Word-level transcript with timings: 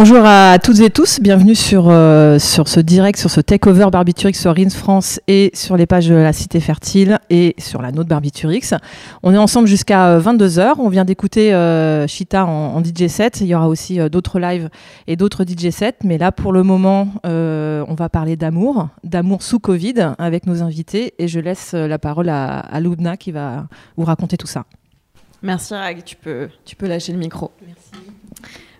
Bonjour 0.00 0.24
à 0.24 0.60
toutes 0.60 0.78
et 0.78 0.90
tous, 0.90 1.18
bienvenue 1.18 1.56
sur, 1.56 1.88
euh, 1.88 2.38
sur 2.38 2.68
ce 2.68 2.78
direct, 2.78 3.18
sur 3.18 3.32
ce 3.32 3.40
takeover 3.40 3.88
Barbiturix 3.90 4.34
sur 4.34 4.54
Rins 4.54 4.70
France 4.70 5.20
et 5.26 5.50
sur 5.54 5.76
les 5.76 5.86
pages 5.86 6.06
de 6.06 6.14
la 6.14 6.32
Cité 6.32 6.60
Fertile 6.60 7.18
et 7.30 7.56
sur 7.58 7.82
la 7.82 7.90
nôtre 7.90 8.08
Barbiturix. 8.08 8.74
On 9.24 9.34
est 9.34 9.38
ensemble 9.38 9.66
jusqu'à 9.66 10.20
22h, 10.20 10.60
euh, 10.60 10.74
on 10.78 10.88
vient 10.88 11.04
d'écouter 11.04 11.52
euh, 11.52 12.06
Chita 12.06 12.46
en, 12.46 12.80
DJ 12.80 13.08
set, 13.08 13.40
il 13.40 13.48
y 13.48 13.56
aura 13.56 13.66
aussi 13.66 13.98
d'autres 14.08 14.38
lives 14.38 14.68
et 15.08 15.16
d'autres 15.16 15.44
DJ 15.44 15.70
sets, 15.70 15.98
mais 16.04 16.16
là 16.16 16.30
pour 16.30 16.52
le 16.52 16.62
moment 16.62 17.08
on 17.24 17.94
va 17.98 18.08
parler 18.08 18.36
d'amour, 18.36 18.90
d'amour 19.02 19.42
sous 19.42 19.58
Covid 19.58 20.12
avec 20.18 20.46
nos 20.46 20.62
invités 20.62 21.14
et 21.18 21.26
je 21.26 21.40
laisse 21.40 21.72
la 21.72 21.98
parole 21.98 22.28
à, 22.28 22.60
à 22.60 22.78
Loubna 22.78 23.16
qui 23.16 23.32
va 23.32 23.66
vous 23.96 24.04
raconter 24.04 24.36
tout 24.36 24.46
ça. 24.46 24.64
Merci 25.42 25.74
Rag, 25.74 26.04
tu 26.04 26.14
peux, 26.14 26.50
tu 26.64 26.76
peux 26.76 26.86
lâcher 26.86 27.10
le 27.10 27.18
micro. 27.18 27.50
Merci. 27.66 28.17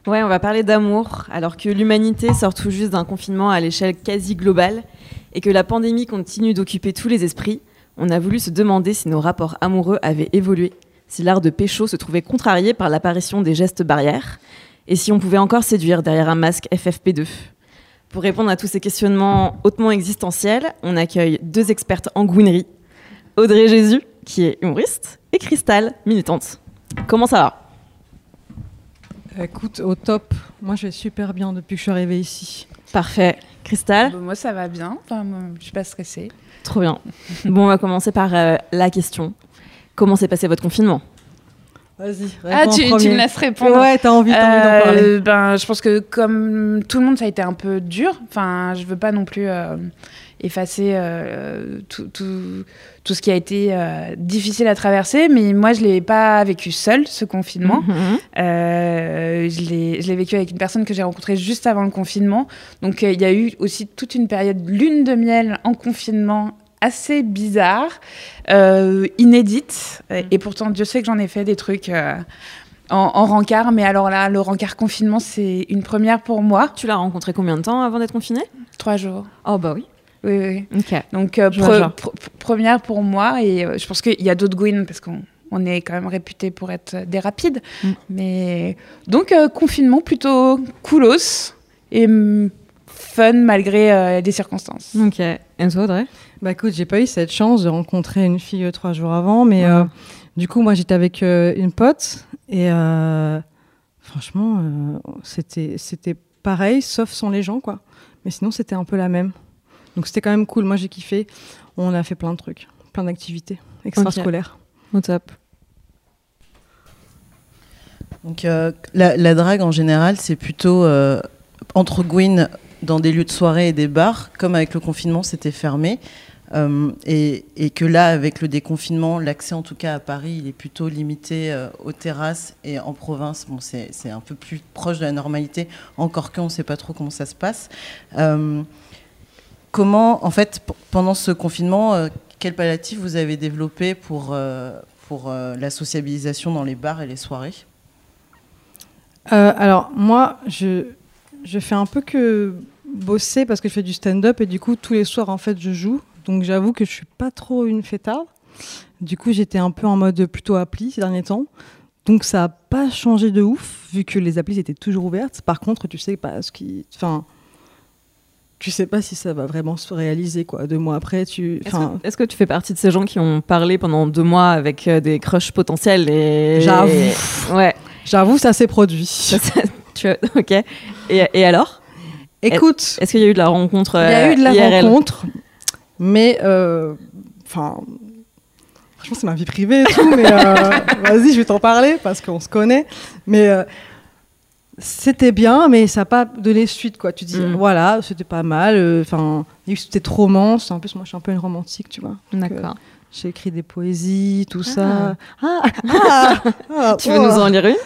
Ouais, 0.09 0.23
on 0.23 0.29
va 0.29 0.39
parler 0.39 0.62
d'amour, 0.62 1.27
alors 1.30 1.59
que 1.59 1.69
l'humanité 1.69 2.33
sort 2.33 2.55
tout 2.55 2.71
juste 2.71 2.93
d'un 2.93 3.05
confinement 3.05 3.51
à 3.51 3.61
l'échelle 3.61 3.95
quasi 3.95 4.37
globale 4.37 4.83
et 5.35 5.43
que 5.43 5.51
la 5.51 5.65
pandémie 5.65 6.07
continue 6.07 6.55
d'occuper 6.55 6.95
tous 6.95 7.09
les 7.09 7.25
esprits. 7.25 7.61
On 7.99 8.09
a 8.09 8.19
voulu 8.19 8.39
se 8.39 8.49
demander 8.49 8.95
si 8.95 9.11
nos 9.11 9.21
rapports 9.21 9.59
amoureux 9.61 9.99
avaient 10.01 10.30
évolué, 10.33 10.73
si 11.09 11.23
l'art 11.23 11.43
de 11.43 11.51
pécho 11.51 11.87
se 11.87 11.97
trouvait 11.97 12.23
contrarié 12.23 12.73
par 12.73 12.89
l'apparition 12.89 13.43
des 13.43 13.55
gestes 13.55 13.83
barrières, 13.83 14.41
et 14.87 14.97
si 14.97 15.13
on 15.13 15.19
pouvait 15.19 15.37
encore 15.37 15.63
séduire 15.63 16.02
derrière 16.02 16.30
un 16.30 16.37
masque 16.37 16.69
FFP2. 16.73 17.27
Pour 18.09 18.23
répondre 18.23 18.49
à 18.49 18.57
tous 18.57 18.66
ces 18.66 18.80
questionnements 18.80 19.59
hautement 19.63 19.91
existentiels, 19.91 20.73
on 20.83 20.97
accueille 20.97 21.38
deux 21.43 21.71
expertes 21.71 22.09
en 22.15 22.25
gouinerie, 22.25 22.65
Audrey 23.37 23.69
Jésus, 23.69 24.01
qui 24.25 24.45
est 24.45 24.59
humoriste, 24.63 25.21
et 25.35 25.38
Cristal, 25.38 25.93
militante. 26.07 26.61
Comment 27.07 27.27
ça 27.27 27.43
va? 27.43 27.68
Écoute, 29.41 29.80
au 29.80 29.95
top. 29.95 30.34
Moi, 30.60 30.74
je 30.74 30.87
vais 30.88 30.91
super 30.91 31.32
bien 31.32 31.52
depuis 31.52 31.76
que 31.76 31.79
je 31.79 31.82
suis 31.82 31.90
arrivée 31.93 32.18
ici. 32.18 32.66
Parfait. 32.93 33.38
Cristal 33.63 34.16
Moi, 34.16 34.35
ça 34.35 34.52
va 34.52 34.66
bien. 34.66 34.99
Enfin, 35.04 35.24
je 35.59 35.63
suis 35.63 35.73
pas 35.73 35.85
stressée. 35.85 36.29
Trop 36.65 36.80
bien. 36.80 36.99
bon, 37.45 37.65
on 37.65 37.66
va 37.66 37.79
commencer 37.79 38.10
par 38.10 38.35
euh, 38.35 38.57
la 38.73 38.90
question. 38.90 39.32
Comment 39.95 40.16
s'est 40.16 40.26
passé 40.26 40.48
votre 40.48 40.63
confinement? 40.63 41.01
Vas-y. 41.98 42.30
Ah, 42.45 42.66
tu, 42.66 42.82
tu, 42.82 43.10
me 43.10 43.16
laisses 43.16 43.37
répondre. 43.37 43.79
Ouais, 43.79 43.98
t'as 43.98 44.10
envie, 44.10 44.32
envie 44.32 44.40
d'en 44.40 44.82
parler. 44.85 45.02
Euh, 45.02 45.21
ben, 45.21 45.57
je 45.57 45.66
pense 45.66 45.80
que 45.80 45.98
comme 46.01 46.82
tout 46.88 46.98
le 46.98 47.07
monde, 47.07 47.18
ça 47.18 47.24
a 47.24 47.29
été 47.29 47.43
un 47.43 47.52
peu 47.52 47.80
dur. 47.80 48.20
Enfin, 48.29 48.74
je 48.74 48.85
veux 48.87 48.96
pas 48.96 49.13
non 49.13 49.24
plus. 49.24 49.48
Euh, 50.41 50.47
effacer 50.47 50.93
euh, 50.95 51.81
tout, 51.89 52.09
tout, 52.09 52.65
tout, 53.05 53.15
ce 53.15 53.23
qui 53.23 53.31
a 53.31 53.35
été 53.35 53.69
euh, 53.71 54.15
difficile 54.17 54.67
à 54.69 54.75
traverser. 54.75 55.29
Mais 55.29 55.53
moi, 55.53 55.73
je 55.73 55.83
ne 55.83 55.87
l'ai 55.87 56.01
pas 56.01 56.43
vécu 56.45 56.73
seul, 56.73 57.07
ce 57.07 57.25
confinement. 57.25 57.83
Mhm. 57.83 58.19
Euh, 58.39 59.49
je 59.49 60.07
l'ai 60.07 60.16
vécu 60.16 60.37
avec 60.37 60.51
une 60.51 60.59
personne 60.59 60.85
que 60.85 60.95
j'ai 60.95 61.03
rencontrée 61.03 61.37
juste 61.37 61.66
avant 61.66 61.83
le 61.83 61.91
confinement. 61.91 62.47
Donc, 62.83 63.03
il 63.03 63.21
y 63.21 63.25
a 63.25 63.33
eu 63.33 63.53
aussi 63.59 63.87
toute 63.87 64.15
une 64.15 64.28
période 64.28 64.69
lune 64.69 65.05
de 65.05 65.15
miel 65.15 65.59
en 65.65 65.75
confinement 65.75 66.56
assez 66.81 67.22
bizarre, 67.22 68.00
inédite. 69.19 70.03
Mhm. 70.11 70.22
Et 70.31 70.39
pourtant, 70.39 70.71
Dieu 70.71 70.84
sait 70.84 71.00
que 71.00 71.06
j'en 71.06 71.19
ai 71.19 71.28
fait 71.28 71.44
des 71.44 71.56
trucs... 71.56 71.91
En, 72.91 73.11
en, 73.12 73.27
rencard, 73.27 73.71
mais 73.71 73.84
alors 73.84 74.09
là, 74.09 74.31
le 74.31 74.41
rencard 74.41 74.75
confinement, 74.75 75.21
c'est 75.21 75.66
une 75.69 75.83
première 75.83 76.22
pour 76.22 76.41
moi. 76.41 76.71
Tu 76.75 76.87
l'as 76.87 76.97
rencontré 76.97 77.34
combien 77.34 77.59
de 77.59 77.61
temps 77.61 77.83
avant 77.83 77.99
d'être 77.99 78.12
confiné 78.12 78.41
Trois 78.78 78.97
jours. 78.97 79.27
Oh 79.44 79.59
bah 79.59 79.75
oui. 79.75 79.84
Oui, 80.25 80.66
oui. 80.72 80.88
Donc, 81.12 81.38
euh, 81.38 81.50
première 82.38 82.81
pour 82.81 83.03
moi, 83.03 83.43
et 83.43 83.65
euh, 83.65 83.78
je 83.78 83.87
pense 83.87 84.03
qu'il 84.03 84.21
y 84.21 84.31
a 84.31 84.34
d'autres 84.34 84.56
Gwyn, 84.56 84.84
parce 84.84 85.00
qu'on 85.00 85.22
on 85.50 85.65
est 85.65 85.81
quand 85.81 85.94
même 85.94 86.06
réputé 86.06 86.50
pour 86.50 86.71
être 86.71 87.06
des 87.06 87.21
rapides. 87.21 87.62
Mm. 87.83 87.91
Mais 88.10 88.77
donc, 89.06 89.33
euh, 89.33 89.49
confinement 89.49 90.00
plutôt 90.00 90.60
coolos 90.83 91.55
et 91.91 92.06
fun 92.87 93.33
malgré 93.33 94.21
les 94.21 94.33
circonstances. 94.33 94.94
Ok. 95.00 95.20
Et 95.20 95.69
toi, 95.70 95.84
Audrey? 95.84 96.06
Bah 96.42 96.53
écoute, 96.53 96.72
j'ai 96.75 96.84
pas 96.84 97.00
eu 97.00 97.06
cette 97.06 97.32
chance 97.32 97.62
de 97.62 97.69
rencontrer 97.69 98.25
une 98.25 98.38
fille 98.38 98.71
trois 98.72 98.92
jours 98.92 99.12
avant, 99.12 99.44
mais 99.44 99.65
du 100.37 100.48
coup, 100.48 100.60
moi 100.60 100.75
j'étais 100.75 100.94
avec 100.94 101.22
une 101.22 101.72
pote 101.72 102.26
et 102.50 102.69
franchement, 104.00 105.00
c'était 105.22 105.76
c'était 105.78 106.16
pareil, 106.42 106.82
sauf 106.82 107.10
sans 107.10 107.31
les 107.31 107.42
gens, 107.42 107.60
quoi. 107.60 107.81
Mais 108.25 108.31
sinon, 108.31 108.50
c'était 108.50 108.75
un 108.75 108.84
peu 108.84 108.97
la 108.97 109.09
même. 109.09 109.32
Donc 109.97 110.06
c'était 110.06 110.21
quand 110.21 110.31
même 110.31 110.47
cool. 110.47 110.65
Moi, 110.65 110.76
j'ai 110.76 110.88
kiffé. 110.88 111.26
On 111.76 111.94
a 111.94 112.03
fait 112.03 112.15
plein 112.15 112.32
de 112.32 112.38
trucs, 112.38 112.69
plein 112.93 113.04
d'activités 113.04 113.59
extrascolaires. 113.84 114.59
Au 114.93 115.00
top. 115.00 115.31
Donc 118.25 118.44
euh, 118.44 118.72
la, 118.94 119.34
drague 119.34 119.62
en 119.62 119.71
général, 119.71 120.16
c'est 120.19 120.37
plutôt 120.37 120.84
euh, 120.84 121.21
entre 121.75 122.03
Gwyn 122.03 122.48
dans 122.82 123.00
des 123.00 123.12
lieux 123.12 123.25
de 123.25 123.31
soirée 123.31 123.69
et 123.69 123.72
des 123.72 123.88
bars. 123.88 124.31
Comme 124.38 124.54
avec 124.54 124.75
le 124.75 124.81
confinement, 124.81 125.22
c'était 125.22 125.50
fermé. 125.50 125.98
Euh, 126.54 126.91
et, 127.04 127.44
que 127.75 127.84
là, 127.84 128.09
avec 128.09 128.41
le 128.41 128.48
déconfinement, 128.48 129.19
l'accès 129.19 129.54
en 129.54 129.62
tout 129.62 129.75
cas 129.75 129.94
à 129.94 130.00
Paris, 130.00 130.41
il 130.43 130.48
est 130.48 130.53
plutôt 130.53 130.88
limité 130.88 131.54
aux 131.84 131.93
terrasses 131.93 132.56
et 132.65 132.81
en 132.81 132.94
province, 132.94 133.47
bon, 133.47 133.59
c'est 133.60 134.10
un 134.10 134.21
peu 134.21 134.34
plus 134.34 134.60
proche 134.72 134.98
de 134.98 135.04
la 135.04 135.12
normalité, 135.12 135.69
encore 135.98 136.32
qu'on 136.32 136.44
ne 136.44 136.48
sait 136.48 136.65
pas 136.65 136.78
trop 136.78 136.94
comment 136.94 137.10
ça 137.10 137.27
se 137.27 137.34
passe 137.34 137.69
comment, 139.70 140.24
en 140.24 140.30
fait, 140.30 140.60
pendant 140.90 141.14
ce 141.14 141.30
confinement, 141.30 141.94
euh, 141.94 142.08
quel 142.38 142.54
palliatif 142.54 142.98
vous 142.98 143.16
avez 143.16 143.36
développé 143.36 143.94
pour, 143.94 144.28
euh, 144.32 144.80
pour 145.08 145.28
euh, 145.28 145.56
la 145.56 145.70
sociabilisation 145.70 146.52
dans 146.52 146.64
les 146.64 146.74
bars 146.74 147.02
et 147.02 147.06
les 147.06 147.16
soirées? 147.16 147.54
Alors, 149.30 149.90
moi, 149.94 150.40
je, 150.46 150.86
je 151.44 151.58
fais 151.58 151.74
un 151.74 151.84
peu 151.84 152.00
que 152.00 152.54
bosser 152.90 153.44
parce 153.44 153.60
que 153.60 153.68
je 153.68 153.74
fais 153.74 153.82
du 153.82 153.92
stand-up 153.92 154.40
et 154.40 154.46
du 154.46 154.58
coup, 154.58 154.74
tous 154.74 154.94
les 154.94 155.04
soirs, 155.04 155.28
en 155.28 155.36
fait, 155.36 155.58
je 155.60 155.70
joue. 155.72 156.00
Donc, 156.24 156.44
j'avoue 156.44 156.72
que 156.72 156.86
je 156.86 156.90
suis 156.90 157.06
pas 157.18 157.30
trop 157.30 157.66
une 157.66 157.82
fêtarde. 157.82 158.26
Du 159.02 159.18
coup, 159.18 159.32
j'étais 159.32 159.58
un 159.58 159.70
peu 159.70 159.86
en 159.86 159.96
mode 159.96 160.24
plutôt 160.26 160.54
appli 160.54 160.92
ces 160.92 161.02
derniers 161.02 161.24
temps. 161.24 161.44
Donc 162.08 162.24
ça 162.24 162.38
n'a 162.38 162.48
pas 162.48 162.88
changé 162.88 163.30
de 163.30 163.42
ouf, 163.42 163.86
vu 163.92 164.02
que 164.02 164.18
les 164.18 164.38
applis 164.38 164.58
étaient 164.58 164.72
toujours 164.72 165.04
ouvertes. 165.04 165.42
Par 165.42 165.60
contre, 165.60 165.86
tu 165.86 165.98
sais 165.98 166.16
pas 166.16 166.40
ce 166.40 166.50
qui. 166.50 166.86
Enfin, 166.94 167.26
tu 168.58 168.70
sais 168.70 168.86
pas 168.86 169.02
si 169.02 169.14
ça 169.14 169.32
va 169.32 169.46
vraiment 169.46 169.76
se 169.76 169.94
réaliser 169.94 170.44
quoi. 170.44 170.66
Deux 170.66 170.78
mois 170.78 170.96
après, 170.96 171.24
tu. 171.24 171.60
Est-ce 172.02 172.16
que, 172.16 172.24
tu 172.24 172.36
fais 172.36 172.46
partie 172.46 172.72
de 172.72 172.78
ces 172.78 172.91
gens 172.91 173.04
qui 173.04 173.19
ont 173.19 173.41
parlé 173.41 173.78
pendant 173.78 174.06
deux 174.06 174.22
mois 174.22 174.50
avec 174.50 174.88
euh, 174.88 175.00
des 175.00 175.19
crushs 175.20 175.52
potentiels 175.52 176.08
et 176.10 176.60
j'avoue. 176.60 176.92
Ouais. 177.54 177.74
J'avoue, 178.04 178.38
ça 178.38 178.52
s'est 178.52 178.66
produit. 178.66 179.08
tu... 179.94 180.08
Ok. 180.34 180.50
Et, 180.50 180.64
et 181.32 181.44
alors? 181.44 181.82
Écoute. 182.42 182.98
Est-ce 183.00 183.12
qu'il 183.12 183.20
y 183.20 183.24
a 183.24 183.28
eu 183.28 183.32
de 183.32 183.38
la 183.38 183.48
rencontre 183.48 183.97
Il 183.97 184.10
y 184.10 184.14
a 184.14 184.32
eu 184.32 184.36
de 184.36 184.42
la 184.42 184.52
euh, 184.52 184.80
rencontre, 184.80 185.26
mais 185.98 186.38
euh, 186.42 186.94
enfin. 187.47 187.80
Franchement, 188.97 189.16
c'est 189.20 189.26
ma 189.26 189.34
vie 189.34 189.44
privée 189.44 189.82
et 189.82 189.84
tout, 189.84 190.10
mais 190.16 190.22
vas-y, 191.04 191.32
je 191.32 191.36
vais 191.36 191.44
t'en 191.44 191.60
parler 191.60 191.98
parce 192.02 192.20
qu'on 192.20 192.41
se 192.41 192.48
connaît. 192.48 192.86
Mais 193.28 193.48
c'était 194.78 195.33
bien, 195.33 195.69
mais 195.69 195.87
ça 195.87 196.03
n'a 196.03 196.05
pas 196.05 196.25
donné 196.25 196.66
suite, 196.66 196.99
quoi. 196.99 197.12
Tu 197.12 197.25
dis, 197.25 197.41
mm. 197.41 197.55
voilà, 197.55 197.99
c'était 198.03 198.25
pas 198.25 198.43
mal. 198.43 198.77
Euh, 198.77 199.05
c'était 199.77 200.00
trop 200.00 200.22
romance. 200.22 200.71
En 200.71 200.81
plus, 200.81 200.94
moi, 200.94 201.05
je 201.05 201.09
suis 201.09 201.16
un 201.16 201.21
peu 201.21 201.33
une 201.33 201.39
romantique, 201.39 201.89
tu 201.89 202.00
vois. 202.00 202.16
D'accord. 202.33 202.77
j'ai 203.11 203.28
écrit 203.28 203.50
des 203.50 203.62
poésies, 203.62 204.47
tout 204.49 204.62
ça. 204.62 205.16
Ah, 205.43 205.62
ah, 205.89 206.43
ah 206.77 206.97
Tu 206.99 207.11
veux 207.11 207.19
nous 207.19 207.39
en 207.39 207.49
lire 207.49 207.66
une? 207.66 207.77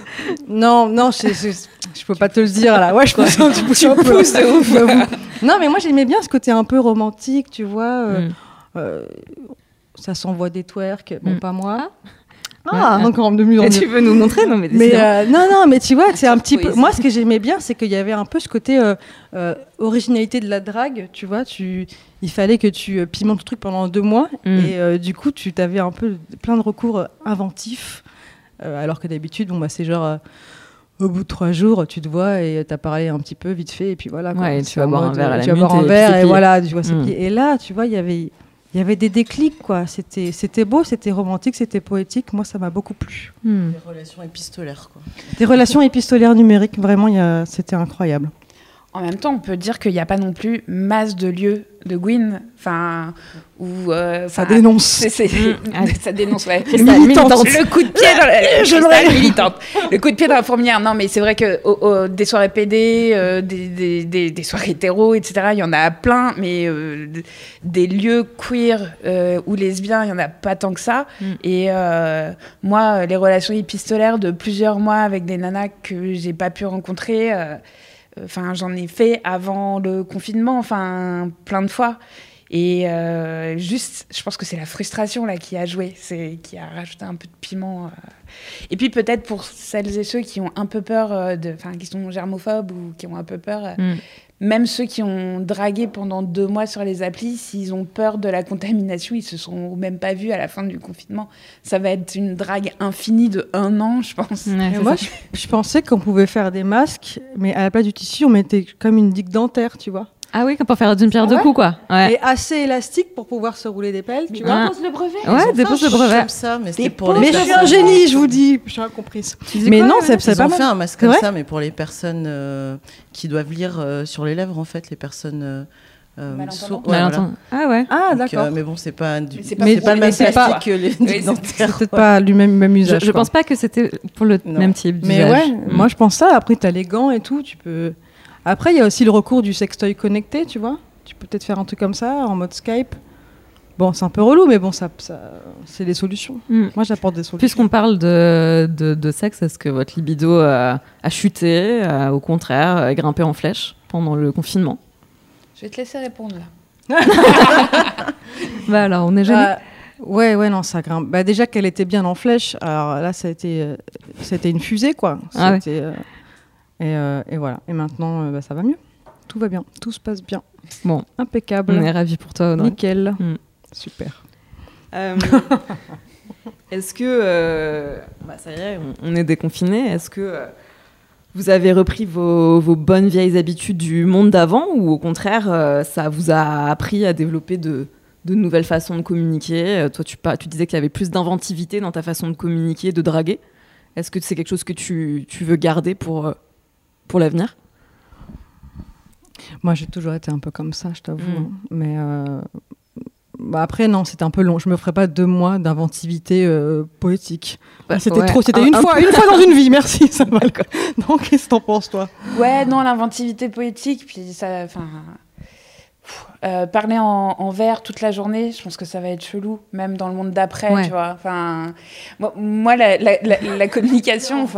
Non, 0.49 0.89
non, 0.89 1.11
je, 1.11 1.29
je, 1.29 2.05
peux 2.05 2.15
pas 2.15 2.29
te 2.29 2.41
le 2.41 2.49
dire 2.49 2.79
là. 2.79 2.95
Ouais, 2.95 3.07
je 3.07 3.15
pense 3.15 3.41
un 3.41 3.51
petit 3.51 3.63
peu. 3.63 3.73
de 3.73 4.59
ouf. 4.59 5.43
non, 5.43 5.57
mais 5.59 5.69
moi 5.69 5.79
j'aimais 5.79 6.05
bien 6.05 6.21
ce 6.23 6.29
côté 6.29 6.51
un 6.51 6.65
peu 6.65 6.79
romantique, 6.79 7.51
tu 7.51 7.65
vois. 7.65 8.07
Euh, 8.07 8.29
mm. 8.29 8.33
euh, 8.77 9.07
ça 9.95 10.15
s'envoie 10.15 10.51
des 10.51 10.65
twerks, 10.65 11.15
bon, 11.23 11.35
mm. 11.35 11.39
pas 11.39 11.53
moi. 11.53 11.91
Ah, 12.67 13.01
encore 13.05 13.33
de 13.33 13.45
mieux. 13.45 13.69
tu 13.71 13.87
veux 13.87 14.01
nous 14.01 14.15
montrer 14.15 14.47
Non, 14.47 14.57
mais, 14.57 14.69
mais 14.71 14.93
euh, 14.95 15.27
non, 15.27 15.47
non, 15.51 15.67
mais 15.67 15.81
tu 15.81 15.95
vois, 15.95 16.15
c'est 16.15 16.29
un 16.29 16.39
petit 16.39 16.59
peu. 16.59 16.73
Moi, 16.75 16.93
ce 16.93 17.01
que 17.01 17.11
j'aimais 17.11 17.39
bien, 17.39 17.59
c'est 17.59 17.75
qu'il 17.75 17.89
y 17.89 17.97
avait 17.97 18.13
un 18.13 18.25
peu 18.25 18.39
ce 18.41 18.49
côté 18.49 18.79
euh, 18.79 18.95
euh, 19.35 19.55
originalité 19.79 20.41
de 20.41 20.49
la 20.49 20.61
drague. 20.61 21.09
Tu 21.13 21.27
vois, 21.27 21.45
tu, 21.45 21.87
il 22.23 22.31
fallait 22.31 22.59
que 22.59 22.69
tu 22.69 23.07
pimentes 23.07 23.39
le 23.39 23.45
truc 23.45 23.61
pendant 23.61 23.89
deux 23.89 24.03
mois, 24.03 24.29
mm. 24.45 24.59
et 24.59 24.99
du 24.99 25.15
coup, 25.15 25.33
tu 25.33 25.53
avais 25.59 25.81
un 25.81 25.91
peu 25.91 26.17
plein 26.41 26.57
de 26.57 26.63
recours 26.63 27.07
inventifs, 27.25 28.05
alors 28.63 29.01
que 29.01 29.09
d'habitude, 29.09 29.49
bon, 29.49 29.59
bah, 29.59 29.69
c'est 29.69 29.85
genre. 29.85 30.19
au 31.01 31.09
bout 31.09 31.25
de 31.25 31.29
trois 31.29 31.51
jours, 31.51 31.85
tu 31.89 32.01
te 32.01 32.09
vois 32.09 32.43
et 32.43 32.65
tu 32.67 32.73
as 32.73 32.79
parlé 32.79 33.09
un 33.09 33.19
petit 33.19 33.35
peu 33.35 33.51
vite 33.51 33.73
fait, 33.73 33.91
et 33.91 33.97
puis 33.97 34.09
voilà. 34.09 34.35
Ouais, 34.35 34.63
tu 34.63 34.79
vas 34.79 34.87
boire 34.87 35.05
un 35.05 35.13
verre 35.13 35.33
à 35.33 35.37
la 35.39 35.43
Tu 35.43 35.51
vas 35.51 35.57
boire 35.57 35.75
un 35.75 35.83
verre, 35.83 36.17
et 36.17 36.25
voilà, 36.25 36.61
tu 36.61 36.75
vois 36.75 36.83
mm. 36.83 37.09
Et 37.09 37.29
là, 37.29 37.59
tu 37.59 37.73
vois, 37.73 37.87
il 37.87 37.93
y 37.93 37.97
avait 37.97 38.31
il 38.75 38.79
y 38.79 38.81
avait 38.81 38.97
des 38.97 39.09
déclics, 39.09 39.59
quoi. 39.59 39.87
C'était, 39.87 40.33
c'était 40.33 40.65
beau, 40.65 40.85
c'était 40.85 41.11
romantique, 41.11 41.55
c'était 41.55 41.81
poétique. 41.81 42.33
Moi, 42.33 42.45
ça 42.45 42.59
m'a 42.59 42.71
beaucoup 42.71 42.95
plu. 42.95 43.33
Hmm. 43.45 43.71
Des 43.73 43.79
relations 43.87 44.23
épistolaires, 44.23 44.89
quoi. 44.93 45.03
Des 45.39 45.45
relations 45.45 45.83
épistolaires 45.83 46.35
numériques, 46.35 46.79
vraiment, 46.79 47.45
c'était 47.45 47.77
incroyable. 47.77 48.31
En 48.95 49.01
même 49.01 49.17
temps, 49.17 49.33
on 49.33 49.39
peut 49.39 49.57
dire 49.57 49.79
qu'il 49.79 49.93
n'y 49.93 50.01
a 50.01 50.07
pas 50.07 50.19
non 50.19 50.35
plus 50.35 50.65
masse 50.67 51.17
de 51.17 51.29
lieux 51.29 51.65
de 51.87 51.97
Gwyn, 51.97 52.43
enfin, 52.59 53.15
où 53.59 53.91
euh, 53.91 54.29
ça 54.29 54.45
dénonce. 54.45 54.85
C'est, 54.85 55.25
mm. 55.25 55.87
ça 56.01 56.13
dénonce, 56.13 56.47
ouais. 56.47 56.63
Militante. 56.73 57.31
Le 57.31 57.65
coup 57.65 57.83
de 57.83 57.89
pied 57.89 58.07
dans 58.21 58.27
la, 58.27 58.65
je 58.65 59.15
militante. 59.15 59.55
Le 59.91 59.99
coup 59.99 60.11
de 60.11 60.17
pied 60.17 60.29
dans 60.29 60.35
la 60.35 60.43
fourmilière. 60.43 60.79
Non, 60.79 60.93
mais 60.93 61.09
c'est 61.09 61.21
vrai 61.21 61.35
que 61.35 62.07
des 62.09 62.25
soirées 62.27 62.51
PD, 62.51 63.13
euh, 63.15 63.41
des, 63.41 64.05
des, 64.05 64.31
des, 64.31 64.43
soirées 64.43 64.73
hétéro, 64.73 65.15
etc. 65.15 65.49
Il 65.53 65.59
y 65.59 65.63
en 65.63 65.73
a 65.73 65.91
plein, 65.91 66.35
mais 66.37 66.67
euh, 66.67 67.07
des 67.65 67.87
lieux 67.87 68.25
queer 68.25 68.93
ou 69.47 69.55
lesbiens, 69.55 70.05
il 70.05 70.11
y 70.11 70.13
en 70.13 70.19
a 70.19 70.29
pas 70.29 70.55
tant 70.55 70.75
que 70.75 70.81
ça. 70.81 71.07
Mm. 71.21 71.33
Et 71.45 71.69
moi, 72.63 73.07
les 73.07 73.17
relations 73.17 73.55
épistolaires 73.55 74.19
de 74.19 74.31
plusieurs 74.31 74.79
mois 74.79 74.97
avec 74.97 75.25
des 75.25 75.39
nanas 75.39 75.69
que 75.83 76.13
j'ai 76.13 76.35
pas 76.35 76.51
pu 76.51 76.67
rencontrer. 76.67 77.33
Enfin, 78.23 78.55
j'en 78.55 78.75
ai 78.75 78.89
fait 78.89 79.21
avant 79.25 79.79
le 79.79 80.05
confinement, 80.05 80.59
enfin, 80.59 81.31
plein 81.45 81.63
de 81.63 81.69
fois. 81.69 81.99
Et 82.53 82.87
euh, 82.87 83.57
juste, 83.57 84.07
je 84.15 84.23
pense 84.23 84.37
que 84.37 84.45
c'est 84.45 84.59
la 84.59 84.67
frustration 84.67 85.25
là 85.25 85.39
qui 85.39 85.57
a 85.57 85.65
joué, 85.65 85.95
c'est 85.97 86.39
qui 86.43 86.59
a 86.59 86.67
rajouté 86.67 87.07
un 87.07 87.15
peu 87.15 87.27
de 87.27 87.33
piment. 87.41 87.87
Euh. 87.87 87.91
Et 88.71 88.77
puis 88.77 88.91
peut-être 88.91 89.23
pour 89.23 89.43
celles 89.45 89.99
et 89.99 90.05
ceux 90.05 90.21
qui 90.21 90.39
ont 90.43 90.53
un 90.55 90.67
peu 90.67 90.83
peur, 90.83 91.13
euh, 91.13 91.35
enfin 91.55 91.73
qui 91.73 91.87
sont 91.87 92.11
germophobes 92.11 92.71
ou 92.71 92.93
qui 92.99 93.07
ont 93.07 93.17
un 93.17 93.25
peu 93.25 93.39
peur, 93.39 93.75
mm. 93.79 93.95
Même 94.43 94.67
ceux 94.67 94.87
qui 94.87 95.05
ont 95.05 95.39
dragué 95.39 95.87
pendant 95.87 96.21
deux 96.21 96.49
mois 96.49 96.67
sur 96.67 96.83
les 96.83 97.03
applis, 97.03 97.37
s'ils 97.37 97.73
ont 97.73 97.85
peur 97.85 98.19
de 98.19 98.29
la 98.29 98.43
contamination, 98.43 99.15
ils 99.15 99.23
se 99.23 99.37
sont 99.37 99.77
même 99.77 100.01
pas 100.01 100.15
vus 100.15 100.33
à 100.33 100.37
la 100.37 100.49
fin 100.49 100.65
du 100.65 100.81
confinement. 100.81 101.29
Ça 101.63 101.79
va 101.79 101.91
être 101.91 102.17
une 102.17 102.35
drague 102.35 102.73
infinie 102.81 103.29
de 103.29 103.49
un 103.53 103.81
an, 103.81 104.03
je 104.03 104.15
pense. 104.15 104.49
moi, 104.83 104.97
je, 104.97 105.07
je 105.33 105.47
pensais 105.47 105.81
qu'on 105.81 106.01
pouvait 106.01 106.27
faire 106.27 106.51
des 106.51 106.65
masques, 106.65 107.21
mais 107.37 107.55
à 107.55 107.63
la 107.63 107.71
place 107.71 107.85
du 107.85 107.93
tissu, 107.93 108.25
on 108.25 108.31
mettait 108.31 108.67
comme 108.81 108.99
une 108.99 109.11
digue 109.11 109.29
dentaire, 109.29 109.79
tu 109.79 109.91
vois. 109.91 110.09
Ah 110.35 110.45
oui, 110.47 110.57
comme 110.57 110.67
pour 110.67 110.79
faire 110.79 110.97
d'une 110.97 111.11
pierre 111.11 111.27
deux 111.27 111.39
coups, 111.39 111.55
quoi. 111.55 111.77
Ouais. 111.91 112.15
Et 112.15 112.19
assez 112.23 112.57
élastique 112.57 113.15
pour 113.15 113.27
pouvoir 113.27 113.57
se 113.57 113.69
rouler 113.69 113.93
des 113.93 114.03
pelles, 114.03 114.27
tu 114.33 114.43
vois. 114.43 114.65
Dépose 114.65 114.83
le 114.83 114.91
brevet. 114.91 115.29
Ouais, 115.29 115.53
dépose 115.53 115.83
le 115.83 115.91
brevet. 115.91 116.19
Comme 116.21 116.29
ça, 116.29 116.59
mais 116.59 116.73
c'est 116.73 116.91
pour 116.91 117.13
les 117.13 117.21
Mais 117.21 117.33
je 117.33 117.39
suis 117.39 117.53
un 117.53 117.67
génie, 117.67 118.09
je 118.09 118.17
vous 118.17 118.27
dis. 118.27 118.61
Je 118.65 118.73
suis 118.73 118.81
incomprise. 118.81 119.37
Mais 119.67 119.81
non, 119.81 119.97
c'est 120.01 120.17
pas 120.37 120.49
fait 120.49 120.63
un 120.63 120.75
masque 120.75 121.01
comme 121.01 121.15
ça, 121.15 121.33
mais 121.33 121.45
pour 121.45 121.61
les 121.61 121.71
personnes 121.71 122.25
euh, 122.27 122.77
qui 123.13 123.29
doivent 123.29 123.53
lire 123.53 123.79
euh, 123.79 124.05
sur 124.05 124.25
les 124.25 124.35
lèvres, 124.35 124.59
en 124.59 124.65
fait, 124.65 124.91
les 124.91 124.97
personnes. 124.97 125.43
Euh, 125.43 125.65
euh, 126.19 126.37
Ah 127.51 127.69
ouais. 127.69 127.87
Ah 127.89 128.15
d'accord. 128.15 128.51
mais 128.53 128.63
bon, 128.63 128.77
c'est 128.77 128.93
pas, 128.93 129.19
du... 129.21 129.43
c'est 129.43 129.57
pas, 129.57 129.65
pas, 129.65 129.95
le 129.95 130.01
même 130.01 130.15
plastique 130.15 130.59
que 130.63 130.71
les 130.71 130.95
oui, 131.01 131.23
dentaires. 131.25 131.75
C'est 131.79 131.91
pas 131.91 132.21
le 132.21 132.35
même, 132.35 132.53
même 132.53 132.77
usage. 132.77 133.01
Je, 133.01 133.07
je 133.07 133.13
pense 133.13 133.31
pas 133.31 133.43
que 133.43 133.55
c'était 133.55 133.91
pour 134.15 134.27
le 134.27 134.39
même 134.45 134.75
type. 134.75 134.97
Mais 135.05 135.25
ouais, 135.25 135.55
moi 135.71 135.89
je 135.89 135.97
pense 135.97 136.17
ça. 136.17 136.37
Après, 136.37 136.57
tu 136.57 136.67
as 136.67 136.71
les 136.71 136.85
gants 136.85 137.11
et 137.11 137.21
tout. 137.21 137.43
Tu 137.43 137.57
peux. 137.57 137.95
Après, 138.45 138.73
il 138.73 138.79
y 138.79 138.81
a 138.81 138.87
aussi 138.87 139.05
le 139.05 139.11
recours 139.11 139.43
du 139.43 139.53
sextoy 139.53 139.95
connecté, 139.95 140.47
tu 140.47 140.59
vois. 140.59 140.79
Tu 141.05 141.15
peux 141.15 141.27
peut-être 141.27 141.45
faire 141.45 141.59
un 141.59 141.65
truc 141.65 141.79
comme 141.79 141.95
ça, 141.95 142.13
en 142.27 142.37
mode 142.37 142.53
Skype. 142.53 142.95
Bon, 143.79 143.93
c'est 143.93 144.05
un 144.05 144.11
peu 144.11 144.23
relou, 144.23 144.47
mais 144.47 144.59
bon, 144.59 144.71
ça, 144.71 144.91
ça 144.99 145.19
c'est 145.65 145.85
des 145.85 145.95
solutions. 145.95 146.41
Mm. 146.49 146.69
Moi, 146.77 146.85
j'apporte 146.85 147.15
des 147.15 147.23
solutions. 147.23 147.39
Puisqu'on 147.39 147.69
parle 147.69 147.99
de, 147.99 148.69
de, 148.69 149.11
sexe, 149.11 149.43
est-ce 149.43 149.59
que 149.59 149.69
votre 149.69 149.95
libido 149.97 150.41
a, 150.41 150.81
chuté, 151.09 151.83
a, 151.83 152.13
au 152.13 152.21
contraire, 152.21 152.95
grimpé 152.95 153.23
en 153.23 153.33
flèche 153.33 153.77
pendant 153.89 154.15
le 154.15 154.31
confinement? 154.33 154.79
Je 155.57 155.63
vais 155.63 155.71
te 155.71 155.77
laisser 155.77 155.99
répondre 155.99 156.37
là. 156.37 156.45
bah 158.69 158.85
alors, 158.85 159.07
on 159.07 159.17
est 159.17 159.25
gêné. 159.25 159.39
Bah, 159.39 159.59
ouais, 160.01 160.35
ouais, 160.35 160.51
non, 160.51 160.63
ça 160.63 160.83
grimpe. 160.83 161.09
Bah, 161.09 161.23
déjà 161.25 161.47
qu'elle 161.47 161.67
était 161.67 161.85
bien 161.85 162.05
en 162.05 162.15
flèche, 162.15 162.57
alors 162.61 162.97
là, 163.01 163.13
ça 163.13 163.29
a 163.29 163.31
été, 163.31 163.63
euh, 163.63 163.77
ça 164.21 164.35
a 164.35 164.37
été 164.37 164.51
une 164.51 164.61
fusée, 164.61 164.95
quoi. 164.95 165.19
Ah 165.35 165.55
euh, 165.67 165.93
et, 166.81 166.97
euh, 166.97 167.23
et, 167.29 167.37
voilà. 167.37 167.61
Et 167.69 167.73
maintenant, 167.73 168.31
bah, 168.31 168.43
ça 168.43 168.55
va 168.55 168.63
mieux. 168.63 168.79
Tout 169.29 169.39
va 169.39 169.49
bien. 169.49 169.65
Tout 169.81 169.93
se 169.93 170.01
passe 170.01 170.23
bien. 170.23 170.43
Bon, 170.85 171.05
impeccable. 171.19 171.73
On 171.73 171.83
est 171.83 171.91
ravis 171.91 172.17
pour 172.17 172.35
toi, 172.35 172.53
Audrey. 172.53 172.71
Nickel. 172.71 173.15
Mm. 173.19 173.37
Super. 173.73 174.25
Euh, 174.95 175.17
est-ce 176.71 176.93
que, 176.95 177.05
euh, 177.05 177.99
bah, 178.27 178.37
ça 178.39 178.53
y 178.53 178.61
est, 178.61 178.79
on, 179.03 179.17
est 179.17 179.25
déconfiné. 179.25 179.91
Est-ce 179.91 180.11
que 180.11 180.21
euh, 180.21 180.47
vous 181.35 181.49
avez 181.51 181.73
repris 181.73 182.05
vos, 182.05 182.61
bonnes 182.77 183.09
vieilles 183.09 183.39
habitudes 183.39 183.79
du 183.79 184.05
monde 184.05 184.31
d'avant 184.31 184.67
ou 184.75 184.91
au 184.91 184.99
contraire, 184.99 185.83
ça 185.85 186.09
vous 186.11 186.31
a 186.31 186.67
appris 186.67 187.07
à 187.07 187.15
développer 187.15 187.57
de, 187.57 187.87
nouvelles 188.27 188.65
façons 188.65 188.97
de 188.97 189.03
communiquer? 189.03 189.87
Toi, 189.93 190.05
tu, 190.05 190.19
tu 190.39 190.49
disais 190.49 190.67
qu'il 190.67 190.77
y 190.77 190.79
avait 190.79 190.91
plus 190.91 191.11
d'inventivité 191.11 191.81
dans 191.81 191.93
ta 191.93 192.03
façon 192.03 192.29
de 192.29 192.37
communiquer, 192.37 192.93
de 192.93 193.01
draguer. 193.01 193.41
Est-ce 193.97 194.11
que 194.11 194.21
c'est 194.21 194.35
quelque 194.35 194.49
chose 194.49 194.65
que 194.65 194.75
tu, 194.75 195.25
tu 195.27 195.45
veux 195.45 195.57
garder 195.57 195.95
pour, 195.95 196.35
pour 197.13 197.21
l'avenir? 197.21 197.59
Moi, 199.63 199.75
j'ai 199.75 199.87
toujours 199.87 200.15
été 200.15 200.31
un 200.31 200.39
peu 200.39 200.51
comme 200.51 200.73
ça, 200.73 200.93
je 200.95 201.03
t'avoue. 201.03 201.21
Mm. 201.21 201.37
Hein. 201.37 201.51
Mais 201.71 201.95
euh, 201.99 202.41
bah, 203.39 203.61
après, 203.61 203.87
non, 203.87 204.07
c'était 204.07 204.23
un 204.23 204.31
peu 204.31 204.41
long. 204.41 204.59
Je 204.59 204.71
me 204.71 204.79
ferais 204.79 204.95
pas 204.95 205.07
deux 205.07 205.27
mois 205.27 205.59
d'inventivité 205.59 206.47
euh, 206.47 206.85
poétique. 207.01 207.61
Bah, 207.87 207.99
c'était 207.99 208.25
trop. 208.25 208.41
C'était 208.41 208.67
une 208.67 208.75
fois, 208.75 208.99
une 208.99 209.13
fois 209.13 209.27
dans 209.31 209.43
une 209.43 209.53
vie. 209.53 209.69
Merci, 209.69 210.09
ça 210.11 210.25
va. 210.25 210.41
Donc, 211.07 211.29
qu'est-ce 211.29 211.45
que 211.45 211.51
t'en 211.51 211.61
penses, 211.61 211.91
toi? 211.91 212.09
Ouais, 212.39 212.65
non, 212.65 212.81
l'inventivité 212.81 213.51
poétique, 213.51 214.07
puis 214.07 214.33
ça, 214.33 214.63
enfin 214.65 214.89
euh, 216.45 216.67
parler 216.67 216.99
en, 216.99 217.37
en 217.39 217.51
vers 217.51 217.85
toute 217.85 218.01
la 218.01 218.11
journée, 218.11 218.51
je 218.51 218.61
pense 218.61 218.77
que 218.77 218.85
ça 218.85 218.99
va 218.99 219.11
être 219.11 219.25
chelou, 219.25 219.61
même 219.73 219.97
dans 219.97 220.09
le 220.09 220.15
monde 220.15 220.33
d'après, 220.33 220.83
tu 220.83 220.91
vois. 220.91 221.13
Enfin, 221.15 221.73
moi, 222.35 222.75
la, 222.75 222.99
la, 222.99 223.19
la, 223.23 223.69
communication. 223.69 224.49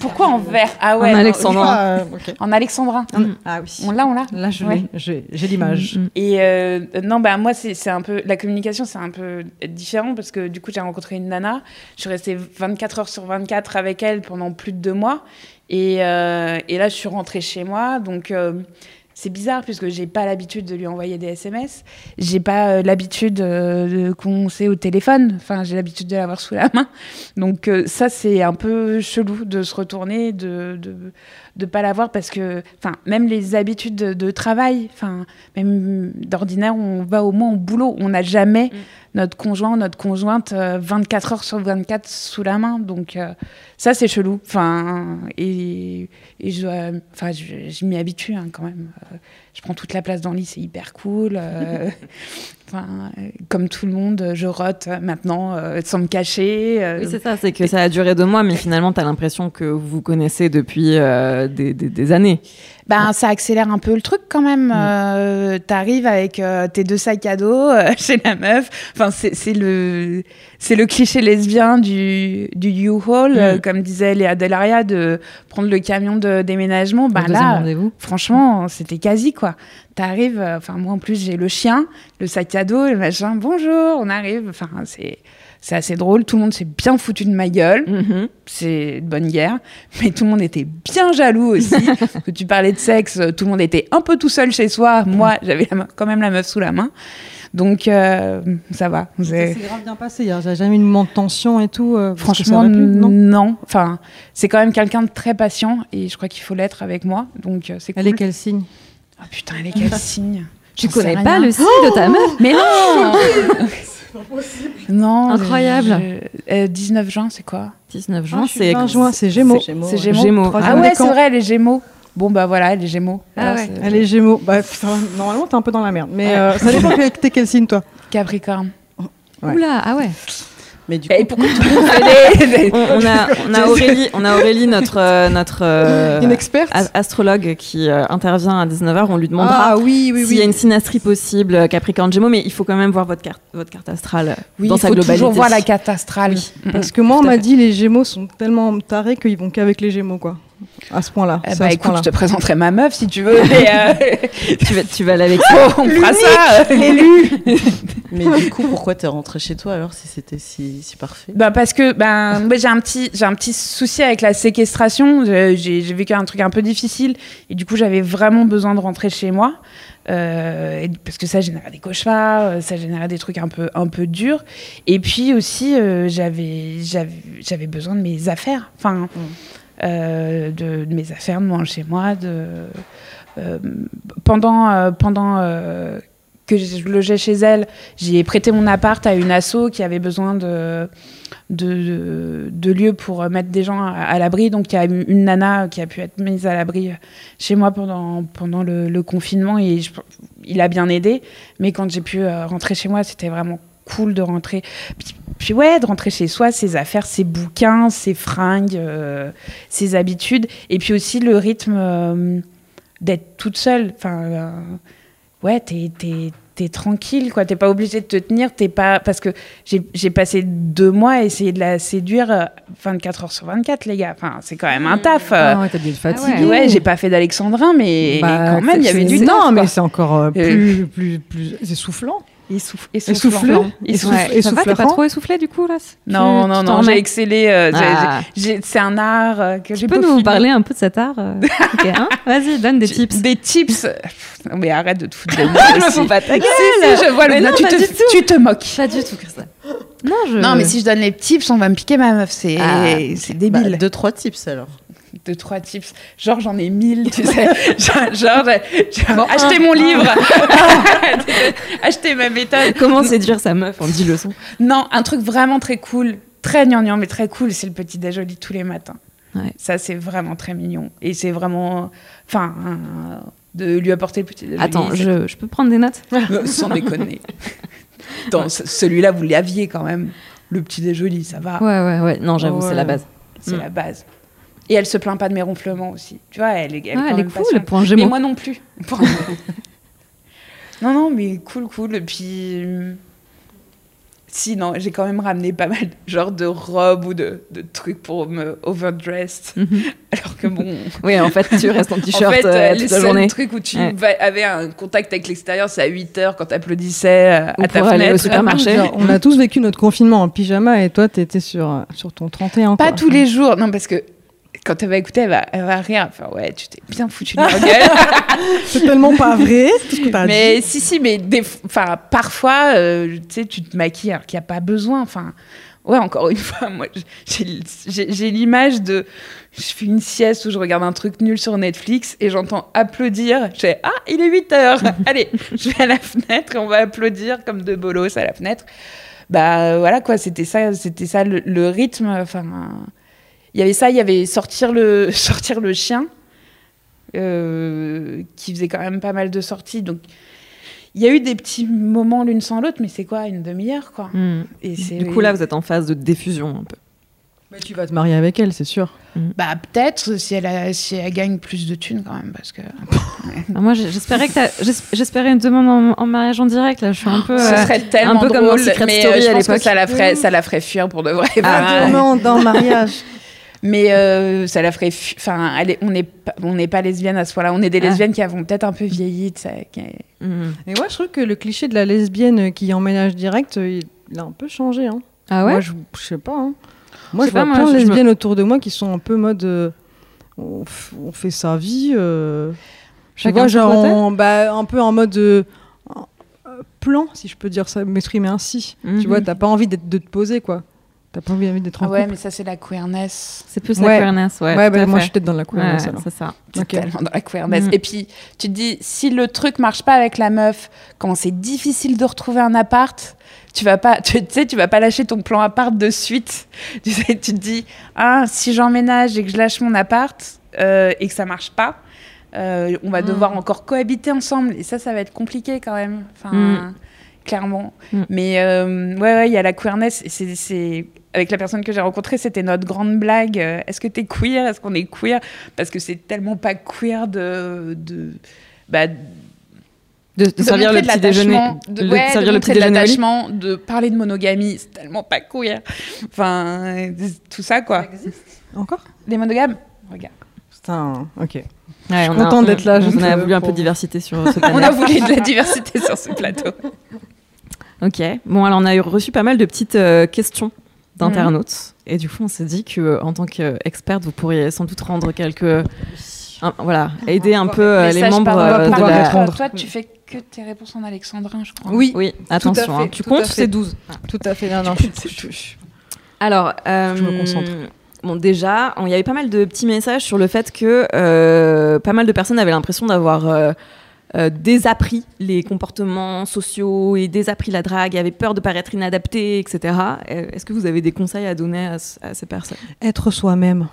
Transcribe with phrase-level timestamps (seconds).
[0.00, 1.12] Pourquoi en vers Ah ouais.
[1.12, 1.76] En alexandrin.
[1.78, 2.04] Euh,
[2.40, 3.04] en alexandrin.
[3.12, 3.24] Mm.
[3.44, 3.84] Ah oui.
[3.86, 4.24] On l'a, on l'a.
[4.32, 5.98] Là, je j'ai l'image.
[5.98, 6.10] Mm, mm.
[6.14, 10.30] Et euh, non, bah moi, c'est un peu la communication, c'est un peu différent parce
[10.30, 11.60] que du coup, j'ai rencontré une nana.
[11.96, 15.22] Je suis restée 24 heures sur 24 avec elle pendant plus de deux mois.
[15.68, 15.98] Et, et
[16.78, 18.32] là, je suis rentrée chez moi, donc
[19.22, 21.84] c'est bizarre puisque j'ai pas l'habitude de lui envoyer des SMS.
[22.18, 25.34] J'ai pas euh, l'habitude euh, de qu'on au téléphone.
[25.36, 26.88] Enfin, j'ai l'habitude de l'avoir sous la main.
[27.36, 30.76] Donc euh, ça, c'est un peu chelou de se retourner, de,
[31.56, 35.26] de pas l'avoir parce que, enfin, même les habitudes de, travail, enfin,
[35.56, 37.94] même d'ordinaire, on va au moins au boulot.
[37.98, 38.76] On n'a jamais mm.
[39.14, 42.78] notre conjoint, notre conjointe 24 heures sur 24 sous la main.
[42.78, 43.18] Donc
[43.76, 44.40] ça, c'est chelou.
[44.46, 46.08] Enfin, et,
[46.40, 48.90] et je, enfin, je, m'y habitue hein, quand même.
[49.54, 51.38] Je prends toute la place dans le lit, c'est hyper cool.
[52.74, 53.10] Euh, enfin,
[53.48, 56.82] comme tout le monde, je rote maintenant euh, sans me cacher.
[56.82, 57.00] Euh.
[57.00, 59.50] Oui, c'est ça, c'est que ça a duré deux mois, mais finalement, tu as l'impression
[59.50, 62.40] que vous vous connaissez depuis des, des, années.
[62.88, 64.68] Ben, ça accélère un peu le truc quand même.
[64.68, 65.60] Mm.
[65.66, 68.68] tu arrives avec tes deux sacs à dos chez la meuf.
[68.94, 70.22] Enfin, c'est le
[70.58, 73.60] c'est le cliché lesbien du, du U-Haul, mm.
[73.60, 77.08] comme disait Léa Delaria, de prendre le camion de déménagement.
[77.08, 77.62] Ben là,
[77.98, 79.56] franchement, c'était quasi quoi.
[79.94, 81.86] T'arrives, euh, enfin moi en plus j'ai le chien,
[82.18, 83.36] le sac à dos, le machin.
[83.36, 84.46] Bonjour, on arrive.
[84.48, 85.18] Enfin c'est
[85.62, 86.24] c'est assez drôle.
[86.24, 87.84] Tout le monde s'est bien foutu de ma gueule.
[87.86, 88.28] Mm-hmm.
[88.46, 89.60] C'est de bonne guerre.
[90.02, 91.76] Mais tout le monde était bien jaloux aussi.
[92.26, 95.04] que tu parlais de sexe, tout le monde était un peu tout seul chez soi.
[95.04, 96.90] Moi, j'avais quand même la meuf sous la main.
[97.54, 98.40] Donc euh,
[98.72, 99.08] ça va.
[99.22, 100.24] C'est grave bien passé.
[100.24, 101.96] Il n'y a jamais eu de moment de tension et tout.
[101.96, 103.56] Euh, Franchement, non.
[103.62, 104.00] Enfin,
[104.34, 107.26] c'est quand même quelqu'un de très patient et je crois qu'il faut l'être avec moi.
[107.40, 108.00] Donc euh, c'est cool.
[108.00, 108.62] Elle est quel signe?
[109.20, 110.44] Ah putain, elle est quel signe?
[110.74, 112.32] Tu connais pas le signe de ta meuf?
[112.40, 113.12] Mais non
[114.88, 115.30] Non.
[115.30, 116.00] Incroyable.
[116.48, 117.72] 19 juin, c'est quoi?
[117.90, 118.72] 19 juin, c'est.
[118.72, 119.60] 20 juin, c'est Gémeaux.
[119.60, 120.52] C'est Gémeaux.
[120.54, 121.82] Ah ouais, c'est vrai, les Gémeaux.
[122.14, 123.22] Bon, bah voilà, les Gémeaux.
[123.36, 123.70] Ah Alors, ouais.
[123.82, 124.38] Allez, Gémeaux.
[124.42, 126.10] Bah, va, normalement, t'es un peu dans la merde.
[126.12, 127.82] Mais euh, ça dépend que t'es quel signe, toi.
[128.10, 128.70] Capricorne.
[129.42, 129.54] Ouais.
[129.54, 130.10] Oula, ah ouais.
[130.88, 133.66] Mais du Et coup, pourquoi tout le monde fait les- On, on a, on a
[133.68, 138.58] Aurélie, on a Aurélie notre, euh, notre euh, Une experte a- astrologue qui euh, intervient
[138.60, 139.06] à 19h.
[139.08, 142.42] On lui demandera Ah oui, oui, s'il y a une synastrie possible, Capricorne Gémeaux, mais
[142.44, 144.88] il faut quand même voir votre carte, votre carte astrale euh, Oui, dans il sa
[144.88, 145.18] faut globalité.
[145.20, 146.34] toujours voir la carte astrale.
[146.72, 149.90] Parce que moi, on m'a dit les Gémeaux sont tellement tarés qu'ils vont qu'avec les
[149.92, 150.36] Gémeaux, quoi.
[150.90, 151.40] À ce point-là.
[151.50, 153.40] Eh bah écoute, je te présenterai ma meuf si tu veux.
[153.48, 153.94] Mais euh,
[154.66, 155.40] tu vas, tu vas aller avec
[155.78, 156.64] on fera ça.
[158.12, 161.32] mais du coup, pourquoi t'es rentrée chez toi alors si c'était si, si parfait?
[161.34, 165.24] Bah parce que ben moi, j'ai un petit j'ai un petit souci avec la séquestration.
[165.24, 167.16] J'ai vécu un truc un peu difficile
[167.50, 169.54] et du coup j'avais vraiment besoin de rentrer chez moi
[170.10, 173.70] Euh, et- parce que ça générait des cauchemars, euh, ça générait des trucs un peu
[173.74, 174.42] un peu durs.
[174.88, 178.72] Et puis aussi euh, j'avais j'avais j'avais besoin de mes affaires.
[178.76, 179.20] Enfin euh,
[179.82, 182.14] de, de mes affaires, de moi chez moi.
[182.14, 182.66] De
[183.38, 183.58] euh,
[184.24, 185.98] pendant euh, pendant euh,
[186.46, 190.34] que je logeais chez elle, j'ai prêté mon appart à une asso qui avait besoin
[190.34, 190.88] de,
[191.50, 194.50] de, lieux pour mettre des gens à, l'abri.
[194.50, 196.90] Donc, il y a une nana qui a pu être mise à l'abri
[197.38, 199.80] chez moi pendant, pendant le, confinement et
[200.44, 201.22] il a bien aidé.
[201.60, 204.62] Mais quand j'ai pu euh, rentrer chez moi, c'était vraiment cool de rentrer.
[204.98, 209.30] Puis, puis ouais, de rentrer chez soi, ses affaires, ses bouquins, ses fringues, euh,
[209.68, 210.46] ses habitudes.
[210.70, 212.40] Et puis aussi le rythme euh,
[213.00, 213.92] d'être toute seule.
[213.96, 214.50] Enfin, euh,
[215.42, 217.44] ouais, t'es, t'es, t'es tranquille, quoi.
[217.44, 218.54] T'es pas obligé de te tenir.
[218.54, 219.00] T'es pas...
[219.00, 219.30] Parce que
[219.64, 222.44] j'ai, j'ai passé deux mois à essayer de la séduire euh,
[222.84, 224.14] 24 heures sur 24, les gars.
[224.16, 225.32] Enfin, c'est quand même un taf.
[225.32, 225.54] euh.
[225.56, 226.44] Ah ouais, t'as dû être Ah fatiguée.
[226.44, 229.24] ouais, j'ai pas fait d'alexandrin, mais Bah, quand même, il y c'est- avait du c'est-
[229.24, 229.52] taf, Non, quoi.
[229.52, 232.18] mais c'est encore Euh, plus, plus, plus essoufflant.
[232.50, 233.28] Essouff- Essouffleux.
[233.30, 233.70] essoufflant.
[233.86, 234.42] Essouffle- Ouais.
[234.42, 237.46] Ça va, t'es pas trop essoufflé du coup là Non, Tu- non, non, j'ai excellé.
[237.48, 238.20] euh, Ah.
[238.62, 241.14] c'est un art euh, que j'ai Tu peux nous parler un peu de cet art
[241.18, 241.34] euh,
[241.96, 242.08] hein?
[242.26, 243.16] Vas-y, donne des tips.
[243.22, 243.86] Des tips.
[244.50, 245.60] Non, mais arrête de te foutre de moi.
[245.94, 248.66] Je me pas ta Si, si, je vois le Mais non, tu, te, tu moques.
[248.76, 249.48] Pas du tout, Christelle.
[250.04, 250.38] Non, je.
[250.38, 252.30] Non, mais si je donne les tips, on va me piquer ma meuf.
[252.32, 252.84] C'est Ah.
[253.16, 253.78] c'est Bah, débile.
[253.78, 254.66] Deux, trois tips alors.
[255.26, 255.92] Deux, trois tips.
[256.18, 257.48] Genre, j'en ai mille, tu sais.
[258.14, 258.48] genre,
[259.30, 260.04] achetez mon livre.
[261.82, 262.74] achetez ma méthode.
[262.78, 266.96] Comment séduire sa meuf en 10 leçons Non, un truc vraiment très cool, très gnangnan,
[266.96, 268.96] mais très cool, c'est le petit déj au lit tous les matins.
[269.34, 269.52] Ouais.
[269.56, 270.90] Ça, c'est vraiment très mignon.
[271.00, 271.90] Et c'est vraiment.
[272.26, 273.18] Enfin, euh,
[273.54, 276.02] de lui apporter le petit déj au Attends, je, je peux prendre des notes?
[276.46, 277.20] Sans déconner.
[278.30, 280.10] Dans celui-là, vous l'aviez quand même.
[280.50, 281.62] Le petit déj au lit, ça va.
[281.62, 282.18] Ouais, ouais, ouais.
[282.20, 283.06] Non, j'avoue, c'est la base.
[283.40, 283.60] C'est Mm.
[283.60, 284.04] la base.
[284.68, 286.18] Et elle se plaint pas de mes ronflements aussi.
[286.30, 287.64] Tu vois, elle, est- elle, Ah, elle est cool, patiente.
[287.64, 288.60] point Mais moi non plus.
[290.82, 291.96] non, non, mais cool, cool.
[291.96, 292.64] Et puis.
[294.34, 298.02] Si, non, j'ai quand même ramené pas mal genre de robes ou de, de trucs
[298.02, 299.52] pour me overdress.
[299.56, 299.66] Mhm.
[300.10, 300.74] Alors que bon.
[301.04, 303.26] Oui, en fait, tu restes en En t-shirt fait, euh, euh, les toute la journée.
[303.26, 303.94] trucs où tu Ouais.
[304.20, 307.80] avais un contact avec l'extérieur, c'est à 8 heures quand t'applaudissais euh, Ou à ta
[307.80, 308.22] pour aller au fenêtre.
[308.22, 308.74] supermarché.
[308.76, 312.30] Genre, on a tous vécu notre confinement en pyjama et toi, t'étais sur, sur ton
[312.30, 312.76] 31.
[312.76, 312.92] Pas quoi.
[312.96, 314.02] tous les jours, non, parce que
[314.64, 316.06] quand elle va écouter, elle va, elle va rire.
[316.08, 317.90] Enfin, ouais, tu t'es bien foutu de ma gueule.
[318.66, 320.62] C'est tellement pas vrai, tout ce que t'as mais dit.
[320.62, 324.44] si, si, mais des, enfin, parfois, euh, tu sais, tu te maquilles alors qu'il n'y
[324.44, 325.00] a pas besoin.
[325.02, 325.32] Enfin,
[325.84, 326.86] ouais, encore une fois, moi,
[327.26, 329.04] j'ai- l'image de.
[329.54, 333.50] Je fais une sieste où je regarde un truc nul sur Netflix et j'entends applaudir.
[333.54, 334.80] Je fais Ah, il est 8 heures.
[335.06, 338.32] Allez, je vais à la fenêtre et on va applaudir comme deux bolos à la
[338.32, 338.64] fenêtre.
[339.28, 342.06] Bah voilà quoi, c'était ça, c'était ça le, le rythme.
[342.06, 342.44] Enfin,
[343.54, 346.06] il y avait ça, il y avait sortir le, sortir le chien
[347.16, 349.82] euh, qui faisait quand même pas mal de sorties.
[349.82, 349.98] Donc
[350.94, 353.92] il y a eu des petits moments l'une sans l'autre, mais c'est quoi, une demi-heure
[353.92, 354.10] quoi?
[354.12, 354.44] Mm.
[354.62, 356.76] Et c'est Du coup, là, vous êtes en phase de diffusion un peu.
[357.50, 358.94] Mais tu vas te marier avec elle, c'est sûr.
[359.14, 362.62] Bah peut-être si elle, a- si elle gagne plus de thunes quand même, parce que
[363.54, 364.40] Ah, Moi, j'espérais que
[364.94, 365.68] j'espérais une demande
[365.98, 366.80] en, en mariage en direct.
[366.80, 367.36] Là, je suis un peu.
[367.36, 369.46] ce euh, serait tellement peu comme drôle, dans Secret mais Story euh, je à pense
[369.46, 369.62] que l'époque.
[369.64, 371.28] ça la ferait, ça la ferait fuir pour de vrai.
[371.42, 373.02] Ah, dans le mariage.
[373.64, 374.90] Mais euh, ça la ferait.
[375.16, 377.52] Enfin, est- on n'est pas, on n'est pas lesbienne à ce point-là.
[377.54, 377.88] On est des Ah.
[377.88, 379.32] lesbiennes qui avons peut-être un peu vieilli.
[379.32, 379.80] qui-
[380.20, 380.52] Mm.
[380.66, 383.84] Et moi, je trouve que le cliché de la lesbienne qui emménage direct, euh, il,
[384.10, 384.86] il a un peu changé.
[384.88, 385.00] Hein.
[385.30, 386.36] Ah ouais Moi, je, je sais pas.
[386.36, 386.54] hein.
[387.12, 389.16] Moi, Je vois pas, plein de me- lesbiennes autour de moi qui sont un peu
[389.16, 389.44] mode.
[389.44, 389.70] euh,
[390.38, 390.64] on,
[391.12, 391.92] fait sa vie.
[391.96, 392.50] euh,
[393.14, 395.16] je Chacun vois, genre, en- bah, un peu en mode.
[395.16, 395.42] euh,
[396.80, 398.76] plan, si je peux dire ça, m'exprimer ainsi.
[398.82, 399.00] Mhm.
[399.00, 400.62] Tu vois, t'as pas envie de te poser, quoi.
[401.12, 402.10] T'as pas envie d'être en Ah ouais, couple.
[402.12, 403.44] mais ça, c'est la queerness.
[403.46, 403.86] C'est plus Ouais.
[403.86, 404.56] la queerness, ouais.
[404.56, 405.74] Ouais, bah, moi, je suis peut-être dans la couleur.
[405.74, 406.32] Ouais, c'est ça.
[406.54, 406.68] C'est Ok.
[406.68, 407.64] tellement dans la queerness.
[407.64, 407.72] Mhm.
[407.74, 411.30] Et puis, tu te dis, si le truc marche pas avec la meuf, quand c'est
[411.38, 413.14] difficile de retrouver un appart,
[413.52, 416.48] tu vas pas, tu, tu sais, tu vas pas lâcher ton plan appart de suite.
[416.82, 420.18] Tu sais, tu te dis, ah, si j'emménage et que je lâche mon appart
[420.58, 421.76] euh, et que ça marche pas,
[422.34, 423.04] Euh, on va Mm.
[423.04, 424.54] devoir encore cohabiter ensemble.
[424.56, 426.04] Et ça, ça va être compliqué quand même.
[426.16, 426.74] Enfin, Mm.
[427.24, 427.72] Clairement.
[427.92, 428.02] Mm.
[428.08, 430.02] Mais euh, ouais, ouais, il y a la queerness.
[430.06, 433.38] c'est- C'est avec la personne que j'ai rencontrée, c'était notre grande blague.
[433.38, 434.46] Euh, Est-ce que t'es queer?
[434.48, 435.20] Est-ce qu'on est queer?
[435.56, 438.12] Parce que c'est tellement pas queer de, de
[438.68, 438.94] bah, de
[440.16, 441.38] De, de servir le de petit déjeuner.
[441.68, 442.84] de, le- ouais, de servir le petit déjeuner
[443.32, 445.60] de parler de monogamie, c'est tellement pas queer.
[446.06, 446.90] Enfin,
[447.30, 447.86] tout ça quoi.
[448.54, 448.84] Encore?
[449.08, 449.56] Les monogames,
[449.90, 450.14] regarde.
[450.50, 451.34] Putain, ok.
[451.34, 451.44] Ouais,
[451.90, 454.38] Je suis contente on- d'être là, On a voulu un peu de diversité sur ce
[454.38, 454.56] panel.
[454.60, 456.50] On a voulu de la diversité sur ce plateau.
[457.82, 458.02] Ok.
[458.26, 460.50] Bon, alors on a eu reçu pas mal de petites euh, questions
[460.96, 461.74] d'internautes.
[461.86, 464.80] Et du coup, on s'est dit que euh, en tant qu'experte, vous pourriez sans doute
[464.82, 465.42] rendre quelques.
[466.42, 469.04] un- voilà, aider un peu euh, les membres euh, de la.
[469.08, 469.34] répondre.
[469.36, 471.72] Toi, tu fais que tes réponses en alexandrin, je crois.
[471.72, 473.76] Oui, Oui, attention, fait, hein, tu comptes, c'est 12.
[474.08, 474.48] tout à fait.
[474.54, 475.54] Non, non, je- je- je-
[476.20, 477.50] Alors, euh, Je me concentre.
[478.04, 480.86] Bon, déjà, on- il y avait pas mal de petits messages sur le fait que
[480.94, 483.26] euh, pas mal de personnes avaient l'impression d'avoir
[484.14, 489.74] euh, désappris les comportements sociaux et désappris la drague, avaient peur de paraître inadaptées, etc.
[490.10, 492.58] Euh, Est-ce que vous avez des conseils à donner à, ce- à ces personnes?
[492.82, 493.68] Être soi-même.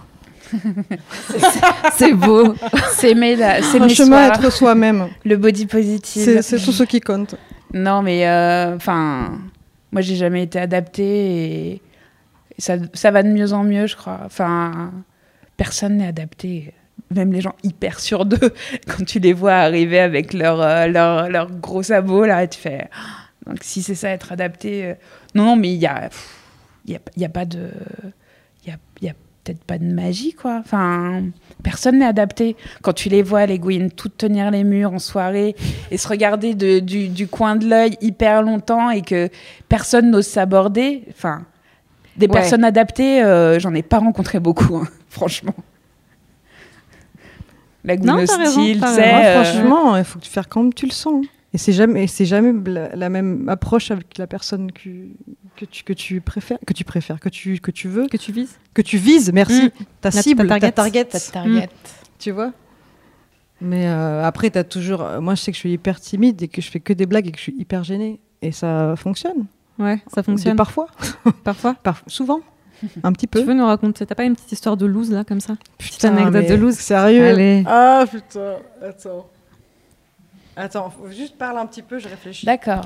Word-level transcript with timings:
C'est 1.96 2.14
beau. 2.14 2.56
S'aimer 2.92 3.36
la- 3.36 3.62
s'aimer 3.62 3.94
Franchement, 3.94 4.06
soi, 4.18 4.28
être 4.28 4.52
soi-même. 4.52 5.08
le 5.26 5.38
body 5.38 5.66
positive. 5.66 6.24
C'est 6.24 6.42
c'est 6.42 6.58
tout 6.60 6.72
ce 6.72 6.84
qui 6.84 7.02
compte. 7.02 7.36
Non, 7.74 8.02
mais 8.02 8.28
euh, 8.28 8.76
enfin, 8.76 9.38
moi, 9.92 10.02
j'ai 10.02 10.16
jamais 10.16 10.44
été 10.44 10.60
adaptée 10.60 11.04
et, 11.04 11.72
et 11.74 11.82
ça, 12.62 12.78
ça 12.94 13.12
va 13.12 13.22
de 13.24 13.30
mieux 13.30 13.54
en 13.54 13.64
mieux, 13.64 13.86
je 13.88 13.96
crois. 13.96 14.22
Enfin, 14.26 14.92
personne 15.58 15.98
n'est 15.98 16.08
adapté. 16.08 16.74
Même 17.12 17.34
les 17.34 17.42
gens 17.42 17.56
hyper 17.64 18.00
sûrs 18.00 18.26
d'eux, 18.26 18.54
quand 18.88 19.04
tu 19.06 19.20
les 19.20 19.34
vois 19.34 19.54
arriver 19.56 20.00
avec 20.00 20.34
leurs 20.34 20.62
euh, 20.62 20.88
leur, 20.88 21.30
leur 21.30 21.50
gros 21.52 21.82
sabots, 21.84 22.26
là, 22.26 22.46
tu 22.48 22.60
fais. 22.60 22.88
Ah. 22.94 23.26
Donc, 23.48 23.60
si 23.62 23.82
c'est 23.82 23.96
ça, 23.96 24.10
être 24.10 24.32
adapté. 24.32 24.86
euh, 24.86 24.94
Non, 25.34 25.44
non, 25.46 25.56
mais 25.56 25.70
il 25.74 25.80
y 25.80 25.88
a, 25.88 26.10
il 26.86 27.00
y 27.18 27.26
a, 27.26 27.30
pas 27.30 27.46
de. 27.46 27.70
Il 28.64 28.70
y 28.70 28.72
a, 28.72 28.78
y 29.02 29.10
a 29.10 29.14
peut-être 29.44 29.64
pas 29.64 29.80
de 29.80 29.86
magie, 29.86 30.34
quoi. 30.34 30.58
Enfin, 30.64 31.24
personne 31.64 31.98
n'est 32.00 32.06
adapté. 32.06 32.56
Quand 32.84 32.94
tu 32.94 33.10
les 33.10 33.24
vois, 33.24 33.48
les 33.48 33.58
Gwyn, 33.58 33.90
toutes 33.90 34.18
tenir 34.18 34.52
les 34.52 34.64
murs 34.64 34.94
en 34.94 35.00
soirée 35.00 35.56
et 35.90 35.98
se 35.98 36.08
regarder 36.08 36.54
de- 36.54 36.78
du, 36.80 37.08
du 37.10 37.28
coin 37.28 37.56
de 37.56 37.68
l'œil 37.68 37.98
hyper 38.02 38.44
longtemps 38.44 38.92
et 38.92 39.02
que 39.02 39.30
personne 39.68 40.12
n'ose 40.12 40.28
s'aborder. 40.28 41.04
Enfin, 41.10 41.44
des 42.18 42.28
Ouais. 42.28 42.34
personnes 42.34 42.64
adaptées, 42.66 43.24
euh, 43.24 43.58
j'en 43.60 43.74
ai 43.74 43.82
pas 43.82 43.98
rencontré 43.98 44.40
beaucoup, 44.40 44.76
hein, 44.78 44.88
franchement. 45.10 45.56
La 45.56 45.64
Non, 45.64 45.68
Gwyn 47.16 47.18
t'as 47.18 47.18
raison, 47.18 47.18
hostile, 47.18 47.58
tu 47.60 47.69
t'as 47.69 47.69
sais. 48.96 49.02
raison. 49.02 49.10
Moi, 49.10 49.20
euh, 49.24 49.44
franchement, 49.44 49.98
il 49.98 50.04
faut 50.04 50.20
faire 50.22 50.48
comme 50.50 50.74
tu 50.74 50.86
le 50.86 50.92
sens. 50.92 51.26
Et 51.54 51.58
c'est 51.58 51.74
jamais, 51.74 52.04
et 52.04 52.08
c'est 52.08 52.26
jamais 52.26 52.54
la, 52.72 52.96
la 52.96 53.10
même 53.10 53.50
approche 53.50 53.90
avec 53.90 54.18
la 54.20 54.28
personne 54.28 54.72
que, 54.72 54.90
que, 55.56 55.66
tu, 55.66 55.84
que 55.84 55.94
tu 55.94 56.22
préfères, 56.22 56.60
que 56.68 56.74
tu 56.74 56.84
préfères, 56.84 57.20
que 57.20 57.30
tu, 57.30 57.60
que 57.60 57.72
tu 57.72 57.88
veux, 57.88 58.08
Que 58.08 58.18
tu 58.18 58.32
vises 58.32 58.60
que 58.76 58.82
tu 58.84 58.98
vises. 58.98 59.32
Merci. 59.34 59.72
Ta 60.02 60.12
Ta- 60.12 60.22
cible, 60.22 60.48
ta 60.48 60.60
ta 60.60 60.72
target. 60.72 61.06
target, 61.06 61.06
ta 61.06 61.20
target. 61.20 61.70
tu 62.20 62.30
vois? 62.32 62.52
Mais 63.62 63.88
euh, 63.88 64.24
après, 64.24 64.50
t'as 64.52 64.64
toujours. 64.64 65.02
euh, 65.02 65.20
Moi, 65.22 65.36
je 65.36 65.42
sais 65.42 65.52
que 65.52 65.56
je 65.56 65.60
suis 65.62 65.72
hyper 65.74 66.00
timide 66.00 66.42
et 66.44 66.48
que 66.48 66.62
je 66.62 66.70
fais 66.70 66.80
que 66.80 66.94
des 66.94 67.06
blagues 67.08 67.28
et 67.28 67.32
que 67.32 67.38
je 67.38 67.44
suis 67.44 67.56
hyper 67.58 67.84
gênée. 67.84 68.20
Et 68.42 68.52
ça 68.52 68.94
fonctionne. 68.96 69.48
Ouais, 69.80 70.00
ça 70.14 70.22
fonctionne. 70.24 70.56
Parfois. 70.56 70.88
Parfois. 71.44 71.74
Par- 71.84 72.04
souvent. 72.08 72.42
Un 73.04 73.12
petit 73.14 73.28
peu. 73.28 73.40
Tu 73.40 73.46
veux 73.46 73.54
nous 73.54 73.66
raconter 73.66 74.06
T'as 74.06 74.16
pas 74.16 74.24
une 74.24 74.36
petite 74.36 74.52
histoire 74.52 74.78
de 74.78 74.86
loose 74.86 75.12
là, 75.12 75.24
comme 75.24 75.40
ça 75.40 75.54
Petite 75.78 75.94
Putain, 75.96 76.16
anecdote 76.16 76.44
mais 76.44 76.50
de 76.50 76.56
loose 76.56 76.76
Sérieux 76.76 77.26
Allez. 77.28 77.64
Ah 77.68 78.06
putain, 78.10 78.56
attends. 78.82 79.26
Attends, 80.56 80.90
faut 80.90 81.10
juste 81.12 81.38
parler 81.38 81.60
un 81.60 81.66
petit 81.66 81.82
peu, 81.82 82.00
je 82.00 82.08
réfléchis. 82.10 82.46
D'accord. 82.46 82.82